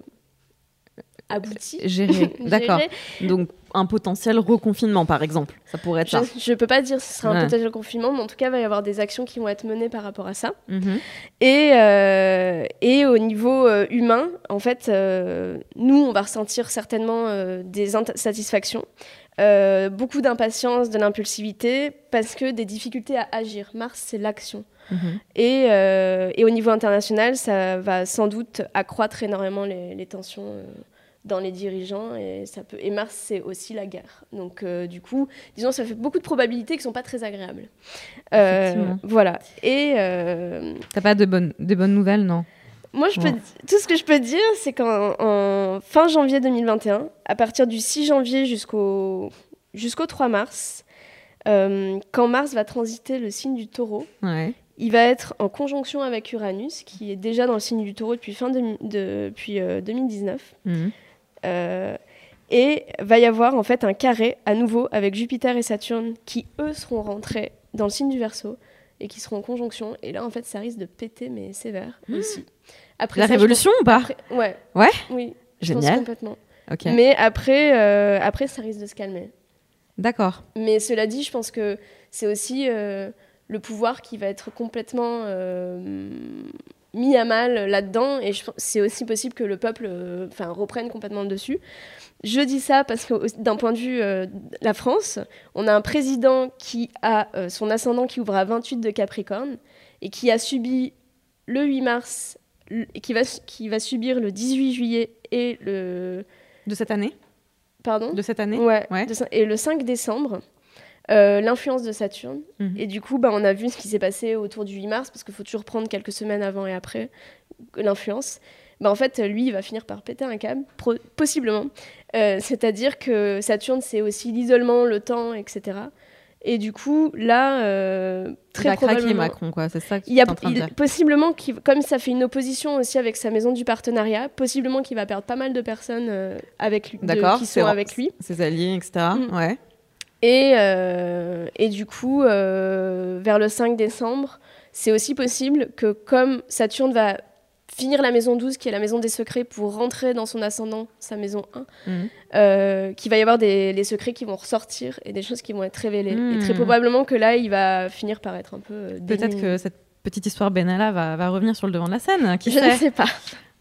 abouti. 1.29 1.79
Géré, 1.85 2.33
d'accord. 2.39 2.81
Donc 3.21 3.49
un 3.73 3.85
potentiel 3.85 4.39
reconfinement, 4.39 5.05
par 5.05 5.23
exemple. 5.23 5.55
Ça 5.65 5.77
pourrait 5.77 6.01
être 6.01 6.09
je, 6.09 6.17
ça. 6.17 6.23
Je 6.37 6.53
peux 6.53 6.67
pas 6.67 6.81
dire 6.81 6.99
si 7.01 7.13
ce 7.13 7.19
sera 7.19 7.33
un 7.33 7.43
potentiel 7.43 7.71
confinement, 7.71 8.11
mais 8.11 8.21
en 8.21 8.27
tout 8.27 8.35
cas, 8.35 8.47
il 8.47 8.51
va 8.51 8.59
y 8.59 8.63
avoir 8.63 8.83
des 8.83 8.99
actions 8.99 9.25
qui 9.25 9.39
vont 9.39 9.47
être 9.47 9.63
menées 9.63 9.89
par 9.89 10.03
rapport 10.03 10.27
à 10.27 10.33
ça. 10.33 10.53
Mhm. 10.67 10.99
Et, 11.41 11.71
euh, 11.73 12.65
et 12.81 13.05
au 13.05 13.17
niveau 13.17 13.67
euh, 13.67 13.85
humain, 13.89 14.29
en 14.49 14.59
fait, 14.59 14.89
euh, 14.89 15.57
nous, 15.75 15.97
on 15.97 16.11
va 16.11 16.23
ressentir 16.23 16.69
certainement 16.69 17.27
des 17.63 17.95
insatisfactions. 17.95 18.85
beaucoup 19.91 20.21
d'impatience, 20.21 20.89
de 20.89 20.97
l'impulsivité, 20.97 21.91
parce 22.11 22.35
que 22.35 22.51
des 22.51 22.65
difficultés 22.65 23.17
à 23.17 23.27
agir. 23.31 23.71
Mars, 23.73 24.03
c'est 24.05 24.17
l'action. 24.17 24.63
Mhm. 24.91 25.19
Et, 25.35 25.65
et, 26.37 26.43
au 26.43 26.49
niveau 26.49 26.71
international, 26.71 27.35
ça 27.35 27.77
va 27.77 28.05
sans 28.05 28.27
doute 28.27 28.61
accroître 28.73 29.21
énormément 29.23 29.65
les, 29.65 29.93
les 29.95 30.05
tensions 30.07 30.55
dans 31.25 31.39
les 31.39 31.51
dirigeants 31.51 32.15
et 32.15 32.45
ça 32.45 32.63
peut 32.63 32.77
et 32.79 32.91
Mars 32.91 33.13
c'est 33.13 33.41
aussi 33.41 33.73
la 33.73 33.85
guerre. 33.85 34.23
Donc 34.31 34.63
euh, 34.63 34.87
du 34.87 35.01
coup 35.01 35.27
disons 35.55 35.71
ça 35.71 35.83
fait 35.83 35.93
beaucoup 35.93 36.17
de 36.17 36.23
probabilités 36.23 36.77
qui 36.77 36.83
sont 36.83 36.93
pas 36.93 37.03
très 37.03 37.23
agréables. 37.23 37.67
Euh, 38.33 38.93
voilà. 39.03 39.39
Et 39.61 39.95
euh, 39.97 40.75
t'as 40.93 41.01
pas 41.01 41.15
de 41.15 41.25
bonnes 41.25 41.53
de 41.59 41.75
bonnes 41.75 41.93
nouvelles 41.93 42.25
non? 42.25 42.45
Moi 42.93 43.09
je 43.09 43.19
peux 43.19 43.31
tout 43.31 43.79
ce 43.79 43.87
que 43.87 43.95
je 43.95 44.03
peux 44.03 44.19
dire 44.19 44.39
c'est 44.55 44.73
qu'en 44.73 45.79
fin 45.81 46.07
janvier 46.07 46.39
2021 46.39 47.09
à 47.25 47.35
partir 47.35 47.67
du 47.67 47.79
6 47.79 48.07
janvier 48.07 48.45
jusqu'au 48.45 49.29
jusqu'au 49.73 50.05
3 50.05 50.29
mars 50.29 50.85
quand 51.45 52.27
Mars 52.27 52.53
va 52.53 52.63
transiter 52.63 53.17
le 53.17 53.31
signe 53.31 53.55
du 53.55 53.67
Taureau 53.67 54.05
il 54.79 54.93
va 54.93 55.03
être 55.03 55.35
en 55.39 55.49
conjonction 55.49 56.01
avec 56.01 56.31
Uranus, 56.31 56.83
qui 56.83 57.11
est 57.11 57.17
déjà 57.17 57.45
dans 57.45 57.53
le 57.53 57.59
signe 57.59 57.83
du 57.83 57.93
taureau 57.93 58.15
depuis, 58.15 58.33
fin 58.33 58.49
de, 58.49 58.77
depuis 58.81 59.59
2019. 59.59 60.55
Euh, 60.67 60.87
et 61.43 62.85
va 62.99 63.19
y 63.19 63.25
avoir 63.25 63.55
en 63.55 63.63
fait 63.63 63.83
un 63.83 63.93
carré 63.93 64.37
à 64.45 64.55
nouveau 64.55 64.87
avec 64.91 65.15
Jupiter 65.15 65.55
et 65.55 65.61
Saturne 65.61 66.13
qui 66.25 66.45
eux 66.59 66.73
seront 66.73 67.01
rentrés 67.01 67.51
dans 67.73 67.85
le 67.85 67.91
signe 67.91 68.09
du 68.09 68.19
Verseau 68.19 68.57
et 68.99 69.07
qui 69.07 69.19
seront 69.19 69.37
en 69.37 69.41
conjonction. 69.41 69.95
Et 70.01 70.11
là 70.11 70.25
en 70.25 70.29
fait 70.29 70.45
ça 70.45 70.59
risque 70.59 70.77
de 70.77 70.85
péter 70.85 71.29
mais 71.29 71.53
sévère 71.53 71.99
mmh. 72.07 72.15
aussi. 72.15 72.45
Après 72.97 73.21
la 73.21 73.27
révolution 73.27 73.71
ou 73.81 73.83
pas 73.83 74.03
Ouais. 74.31 74.55
Ouais. 74.75 74.91
Oui. 75.09 75.33
Génial. 75.61 75.99
complètement. 75.99 76.37
Mais 76.85 77.15
après, 77.15 77.77
euh, 77.77 78.19
après 78.21 78.47
ça 78.47 78.61
risque 78.61 78.79
de 78.79 78.85
se 78.85 78.95
calmer. 78.95 79.31
D'accord. 79.97 80.43
Mais 80.55 80.79
cela 80.79 81.07
dit, 81.07 81.23
je 81.23 81.31
pense 81.31 81.51
que 81.51 81.77
c'est 82.11 82.27
aussi 82.27 82.69
euh, 82.69 83.09
le 83.47 83.59
pouvoir 83.59 84.01
qui 84.01 84.17
va 84.17 84.27
être 84.27 84.53
complètement 84.53 85.23
mis 86.93 87.15
à 87.15 87.25
mal 87.25 87.69
là-dedans 87.69 88.19
et 88.19 88.31
c'est 88.57 88.81
aussi 88.81 89.05
possible 89.05 89.33
que 89.33 89.43
le 89.43 89.57
peuple 89.57 89.85
euh, 89.87 90.27
reprenne 90.39 90.89
complètement 90.89 91.21
le 91.21 91.27
dessus. 91.27 91.59
Je 92.23 92.41
dis 92.41 92.59
ça 92.59 92.83
parce 92.83 93.05
que 93.05 93.39
d'un 93.39 93.55
point 93.55 93.71
de 93.71 93.77
vue 93.77 94.01
euh, 94.01 94.25
la 94.61 94.73
France, 94.73 95.19
on 95.55 95.67
a 95.67 95.73
un 95.73 95.81
président 95.81 96.51
qui 96.57 96.89
a 97.01 97.27
euh, 97.35 97.49
son 97.49 97.69
ascendant 97.69 98.07
qui 98.07 98.19
ouvre 98.19 98.35
à 98.35 98.43
28 98.43 98.77
de 98.77 98.89
Capricorne 98.89 99.57
et 100.01 100.09
qui 100.09 100.31
a 100.31 100.37
subi 100.37 100.93
le 101.45 101.63
8 101.63 101.81
mars 101.81 102.37
et 102.71 103.01
qui 103.01 103.13
va, 103.13 103.21
qui 103.23 103.69
va 103.69 103.79
subir 103.79 104.19
le 104.19 104.31
18 104.31 104.73
juillet 104.73 105.15
et 105.31 105.57
le... 105.61 106.25
De 106.67 106.75
cette 106.75 106.91
année? 106.91 107.15
Pardon? 107.83 108.13
De 108.13 108.21
cette 108.21 108.39
année? 108.39 108.59
Ouais. 108.59 108.85
et 109.31 109.45
le 109.45 109.57
5 109.57 109.83
décembre. 109.83 110.41
Euh, 111.09 111.41
l'influence 111.41 111.81
de 111.81 111.91
Saturne. 111.91 112.41
Mhm. 112.59 112.75
Et 112.77 112.85
du 112.85 113.01
coup, 113.01 113.17
bah, 113.17 113.29
on 113.33 113.43
a 113.43 113.53
vu 113.53 113.69
ce 113.69 113.77
qui 113.77 113.87
s'est 113.87 113.99
passé 113.99 114.35
autour 114.35 114.63
du 114.63 114.75
8 114.75 114.87
mars, 114.87 115.09
parce 115.09 115.23
qu'il 115.23 115.33
faut 115.33 115.43
toujours 115.43 115.63
prendre 115.63 115.87
quelques 115.87 116.11
semaines 116.11 116.43
avant 116.43 116.67
et 116.67 116.73
après 116.73 117.09
l'influence. 117.75 118.39
Bah, 118.79 118.91
en 118.91 118.95
fait, 118.95 119.17
lui, 119.17 119.47
il 119.47 119.51
va 119.51 119.61
finir 119.61 119.85
par 119.85 120.03
péter 120.03 120.23
un 120.23 120.37
câble, 120.37 120.63
possiblement. 121.15 121.65
Euh, 122.15 122.37
c'est-à-dire 122.39 122.99
que 122.99 123.39
Saturne, 123.41 123.81
c'est 123.81 124.01
aussi 124.01 124.31
l'isolement, 124.31 124.85
le 124.85 124.99
temps, 124.99 125.33
etc. 125.33 125.79
Et 126.43 126.57
du 126.57 126.71
coup, 126.71 127.11
là, 127.15 127.63
euh, 127.63 128.31
très 128.53 128.69
il 128.69 128.75
probablement, 128.75 129.13
Macron, 129.15 129.51
quoi. 129.51 129.67
C'est 129.67 129.81
ça. 129.81 129.97
il 130.05 130.13
y 130.13 130.21
a 130.21 130.25
possiblement, 130.77 131.33
comme 131.63 131.81
ça 131.81 131.97
fait 131.97 132.11
une 132.11 132.23
opposition 132.23 132.75
aussi 132.75 132.97
avec 132.99 133.17
sa 133.17 133.31
maison 133.31 133.51
du 133.51 133.65
partenariat, 133.65 134.29
possiblement 134.29 134.81
qu'il 134.83 134.95
va 134.95 135.05
perdre 135.05 135.25
pas 135.25 135.35
mal 135.35 135.53
de 135.53 135.61
personnes 135.61 136.37
avec 136.59 136.91
lui, 136.91 136.99
qui 137.39 137.45
sont 137.47 137.65
avec 137.65 137.95
lui, 137.97 138.11
ses 138.19 138.41
alliés, 138.41 138.75
etc. 138.75 139.07
Mm. 139.17 139.35
Ouais. 139.35 139.57
Et, 140.21 140.53
euh, 140.55 141.47
et 141.55 141.69
du 141.69 141.85
coup, 141.85 142.23
euh, 142.23 143.19
vers 143.21 143.39
le 143.39 143.47
5 143.47 143.77
décembre, 143.77 144.39
c'est 144.71 144.91
aussi 144.91 145.15
possible 145.15 145.69
que 145.75 145.91
comme 145.91 146.41
Saturne 146.47 146.93
va 146.93 147.17
finir 147.73 148.01
la 148.01 148.11
maison 148.11 148.35
12, 148.35 148.57
qui 148.57 148.67
est 148.67 148.71
la 148.71 148.79
maison 148.79 148.99
des 148.99 149.09
secrets, 149.09 149.43
pour 149.43 149.75
rentrer 149.75 150.13
dans 150.13 150.25
son 150.25 150.41
ascendant, 150.41 150.87
sa 150.99 151.15
maison 151.15 151.45
1, 151.53 151.65
mhm. 151.87 152.09
euh, 152.35 152.93
qu'il 152.93 153.09
va 153.09 153.17
y 153.17 153.21
avoir 153.21 153.37
des 153.37 153.71
les 153.71 153.83
secrets 153.83 154.11
qui 154.11 154.25
vont 154.25 154.35
ressortir 154.35 154.99
et 155.05 155.13
des 155.13 155.21
choses 155.21 155.41
qui 155.41 155.53
vont 155.53 155.63
être 155.63 155.77
révélées. 155.77 156.11
Et 156.11 156.39
très 156.39 156.53
mhm. 156.53 156.59
probablement 156.59 157.05
que 157.05 157.15
là, 157.15 157.35
il 157.35 157.49
va 157.49 157.87
finir 157.89 158.19
par 158.19 158.35
être 158.35 158.55
un 158.55 158.59
peu... 158.59 158.99
Peut-être 159.07 159.39
que 159.39 159.57
cette 159.57 159.88
petite 160.03 160.25
histoire 160.25 160.51
Benalla 160.51 160.91
va, 160.91 161.15
va, 161.15 161.29
revenir 161.29 161.55
sur 161.55 161.67
le 161.67 161.73
devant 161.73 161.85
de 161.85 161.91
la 161.91 161.99
scène. 161.99 162.37
Qui 162.37 162.51
Je 162.51 162.59
ne 162.59 162.71
sais 162.71 162.91
pas. 162.91 163.05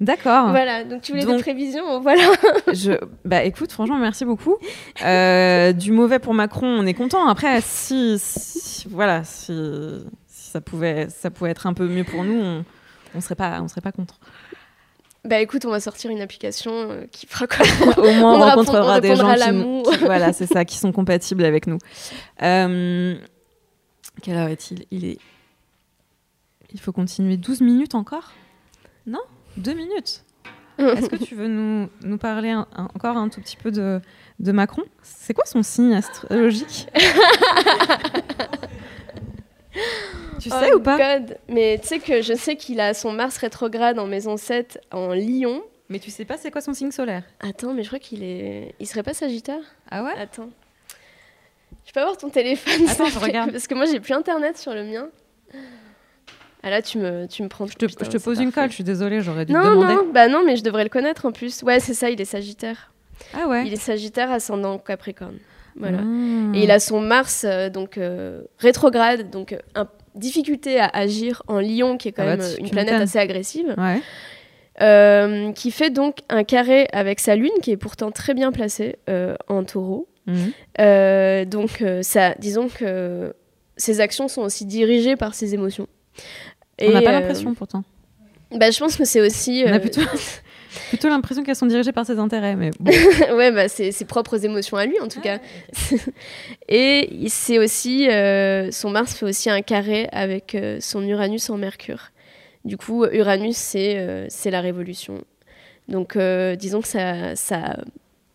D'accord. 0.01 0.51
Voilà, 0.51 0.85
donc 0.85 1.03
tu 1.03 1.11
voulais 1.11 1.25
des 1.25 1.43
prévisions, 1.43 2.01
voilà. 2.01 2.23
je, 2.73 2.93
bah 3.25 3.43
écoute, 3.43 3.73
franchement, 3.73 3.99
merci 3.99 4.25
beaucoup. 4.25 4.57
Euh, 5.05 5.73
du 5.73 5.91
mauvais 5.91 6.21
pour 6.21 6.35
Macron, 6.35 6.69
on 6.69 6.87
est 6.87 6.95
content. 6.95 7.27
Après, 7.27 7.61
si, 7.61 8.17
voilà, 8.89 9.25
si, 9.25 9.53
ça 10.29 10.61
pouvait, 10.61 11.09
ça 11.09 11.31
pouvait 11.31 11.51
être 11.51 11.67
un 11.67 11.75
peu 11.75 11.89
mieux 11.89 12.05
pour 12.05 12.23
nous, 12.23 12.41
on, 12.41 12.65
on 13.17 13.21
serait 13.21 13.35
pas, 13.35 13.61
on 13.61 13.67
serait 13.67 13.81
pas 13.81 13.91
contre. 13.91 14.21
Bah 15.25 15.41
écoute, 15.41 15.65
on 15.65 15.71
va 15.71 15.81
sortir 15.81 16.11
une 16.11 16.21
application 16.21 16.73
euh, 16.73 17.07
qui 17.11 17.27
fera 17.27 17.47
quoi 17.49 17.67
Au 17.99 18.13
moins, 18.13 18.35
on, 18.35 18.39
rencontrera 18.39 19.01
des 19.01 19.17
gens 19.17 19.35
qui, 19.35 20.05
voilà, 20.05 20.33
c'est 20.33 20.47
ça, 20.47 20.65
qui 20.65 20.79
sont 20.79 20.93
compatibles 20.93 21.45
avec 21.45 21.67
nous. 21.67 21.79
Euh, 22.43 23.17
quelle 24.23 24.37
heure 24.37 24.49
est-il? 24.49 24.85
Il 24.93 25.05
est, 25.05 25.19
il 26.73 26.81
faut 26.81 26.93
continuer 26.93 27.37
12 27.37 27.61
minutes 27.61 27.95
encore? 27.95 28.33
Non? 29.07 29.23
Deux 29.57 29.75
minutes? 29.75 30.25
Est-ce 30.79 31.09
que 31.09 31.17
tu 31.17 31.35
veux 31.35 31.49
nous, 31.49 31.89
nous 32.03 32.19
parler 32.19 32.55
encore 32.55 33.17
un 33.17 33.29
tout 33.29 33.41
petit 33.41 33.57
peu 33.57 33.73
de, 33.73 34.01
de 34.39 34.53
Macron? 34.53 34.85
C'est 35.03 35.35
quoi 35.35 35.45
son 35.45 35.63
signe 35.63 35.95
astrologique? 35.95 36.89
Tu 40.41 40.51
sais 40.51 40.71
oh 40.73 40.77
ou 40.77 40.81
pas? 40.81 41.19
Mais 41.49 41.79
tu 41.81 41.89
sais 41.89 41.99
que 41.99 42.23
je 42.23 42.35
sais 42.35 42.57
qu'il 42.57 42.81
a 42.81 42.95
son 42.95 43.13
Mars 43.13 43.37
rétrograde 43.39 43.99
en 43.99 44.07
maison 44.07 44.37
7 44.37 44.81
en 44.93 45.13
Lion. 45.13 45.63
Mais 45.89 45.99
tu 45.99 46.11
sais 46.11 46.25
pas 46.25 46.37
c'est 46.37 46.51
quoi 46.51 46.61
son 46.61 46.75
signe 46.75 46.91
solaire? 46.91 47.25
Attends, 47.41 47.75
mais 47.75 47.83
je 47.83 47.89
crois 47.89 47.99
qu'il 47.99 48.23
est. 48.23 48.75
Il 48.79 48.87
serait 48.87 49.03
pas 49.03 49.15
Sagittaire? 49.15 49.63
Ah 49.91 50.05
ouais? 50.05 50.13
Attends. 50.17 50.51
Je 51.87 51.93
peux 51.93 52.01
avoir 52.01 52.17
ton 52.17 52.29
téléphone 52.29 52.87
Attends, 52.89 53.07
je 53.13 53.19
regarde. 53.19 53.53
Parce 53.53 53.67
que 53.67 53.75
moi 53.75 53.87
j'ai 53.87 54.01
plus 54.01 54.13
internet 54.13 54.59
sur 54.59 54.75
le 54.75 54.85
mien. 54.85 55.09
Ah 56.69 56.71
là, 56.71 56.83
tu 56.83 56.99
me, 56.99 57.27
tu 57.27 57.43
me 57.43 57.49
prends. 57.49 57.67
Je 57.67 57.73
te, 57.73 57.89
je 57.89 57.95
te 57.95 58.19
pose 58.19 58.41
une 58.41 58.53
colle, 58.53 58.69
je 58.69 58.75
suis 58.75 58.85
désolée, 58.85 59.23
j'aurais 59.23 59.47
dû 59.47 59.55
non, 59.55 59.63
te 59.63 59.69
demander. 59.69 59.95
Non, 59.95 60.07
bah 60.13 60.29
non, 60.29 60.43
mais 60.45 60.57
je 60.57 60.63
devrais 60.63 60.83
le 60.83 60.91
connaître 60.91 61.25
en 61.25 61.33
plus. 61.33 61.63
Ouais, 61.63 61.81
c'est 61.81 61.95
ça, 61.95 62.11
il 62.11 62.21
est 62.21 62.27
Sagittaire. 62.27 62.93
Ah 63.33 63.49
ouais 63.49 63.67
Il 63.67 63.73
est 63.73 63.77
Sagittaire 63.77 64.31
ascendant 64.31 64.77
Capricorne. 64.77 65.39
Voilà. 65.77 66.01
Ah. 66.03 66.57
Et 66.57 66.65
il 66.65 66.71
a 66.71 66.79
son 66.79 67.01
Mars, 67.01 67.47
euh, 67.49 67.71
donc 67.71 67.97
euh, 67.97 68.43
rétrograde, 68.59 69.31
donc 69.31 69.55
euh, 69.55 69.85
difficulté 70.15 70.79
à 70.79 70.91
agir 70.93 71.43
en 71.49 71.59
Lion, 71.59 71.97
qui 71.97 72.09
est 72.09 72.13
quand 72.13 72.25
ah 72.27 72.37
bah, 72.37 72.45
même 72.45 72.57
une 72.59 72.69
planète 72.69 73.01
assez 73.01 73.19
agressive. 73.19 73.75
Ouais. 73.79 75.53
qui 75.55 75.71
fait 75.71 75.89
donc 75.89 76.19
un 76.29 76.45
carré 76.45 76.87
avec 76.93 77.19
sa 77.19 77.35
lune, 77.35 77.49
qui 77.63 77.71
est 77.71 77.79
pourtant 77.79 78.11
très 78.11 78.35
bien 78.35 78.53
placée 78.53 78.97
en 79.49 79.65
taureau. 79.65 80.07
Mhm. 80.27 81.47
donc, 81.47 81.83
ça, 82.03 82.35
disons 82.39 82.69
que 82.69 83.33
ses 83.79 84.03
actions 84.03 84.29
sont 84.29 84.43
aussi 84.43 84.67
dirigées 84.67 85.17
par 85.17 85.35
ses 85.35 85.55
émotions. 85.55 85.89
On 86.81 86.91
n'a 86.91 87.03
pas 87.03 87.11
euh, 87.11 87.21
l'impression 87.21 87.55
pourtant. 87.55 87.85
Bah, 88.53 88.71
je 88.71 88.79
pense 88.79 88.97
que 88.97 89.05
c'est 89.05 89.21
aussi. 89.21 89.65
On 89.67 89.71
a 89.71 89.77
euh, 89.77 89.79
plutôt, 89.79 90.01
plutôt 90.89 91.09
l'impression 91.09 91.43
qu'elles 91.43 91.57
sont 91.57 91.67
dirigées 91.67 91.93
par 91.93 92.07
ses 92.07 92.19
intérêts. 92.19 92.57
Mais 92.57 92.71
ouais, 93.33 93.53
bah, 93.53 93.69
c'est 93.69 93.93
ses 93.93 94.05
propres 94.05 94.45
émotions 94.45 94.77
à 94.77 94.87
lui 94.87 94.99
en 95.01 95.09
tout 95.09 95.21
cas. 95.21 95.39
Et 96.69 97.27
c'est 97.29 97.59
aussi. 97.59 98.09
Euh, 98.09 98.71
son 98.71 98.91
Mars 98.91 99.15
fait 99.15 99.27
aussi 99.27 99.51
un 99.51 99.63
carré 99.63 100.09
avec 100.13 100.57
son 100.81 101.07
Uranus 101.07 101.51
en 101.51 101.59
Mercure. 101.59 102.11
Du 102.65 102.77
coup, 102.77 103.05
Uranus, 103.07 103.57
c'est 103.57 104.27
c'est 104.29 104.51
la 104.51 104.61
révolution. 104.61 105.23
Donc, 105.89 106.19
disons 106.59 106.83
que 106.83 106.89
ça, 106.89 107.35
ça, 107.35 107.79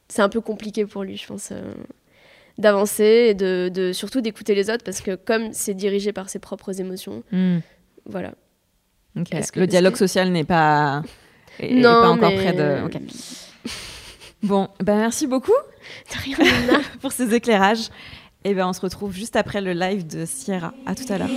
c'est 0.07 0.21
un 0.21 0.29
peu 0.29 0.41
compliqué 0.41 0.85
pour 0.85 1.03
lui, 1.03 1.17
je 1.17 1.27
pense 1.27 1.53
d'avancer 2.57 3.27
et 3.29 3.33
de, 3.33 3.69
de 3.73 3.93
surtout 3.93 4.21
d'écouter 4.21 4.53
les 4.55 4.69
autres 4.69 4.83
parce 4.83 5.01
que 5.01 5.15
comme 5.15 5.53
c'est 5.53 5.73
dirigé 5.73 6.13
par 6.13 6.29
ses 6.29 6.39
propres 6.39 6.79
émotions, 6.79 7.23
hmm. 7.31 7.59
Voilà. 8.05 8.33
Que, 9.15 9.59
le 9.59 9.67
dialogue 9.67 9.95
social 9.95 10.31
n'est 10.31 10.43
pas, 10.43 11.03
non, 11.61 11.83
pas 11.83 12.09
encore 12.09 12.33
près 12.33 12.53
de. 12.53 12.77
bon, 14.41 14.67
ben 14.79 14.97
merci 14.97 15.27
beaucoup 15.27 15.51
pour 17.01 17.11
ces 17.11 17.33
éclairages. 17.33 17.89
Et 18.43 18.53
ben 18.53 18.67
on 18.67 18.73
se 18.73 18.81
retrouve 18.81 19.13
juste 19.13 19.35
après 19.35 19.61
le 19.61 19.73
live 19.73 20.05
de 20.07 20.25
Sierra. 20.25 20.73
À 20.85 20.95
tout 20.95 21.05
à 21.09 21.17
l'heure. 21.17 21.29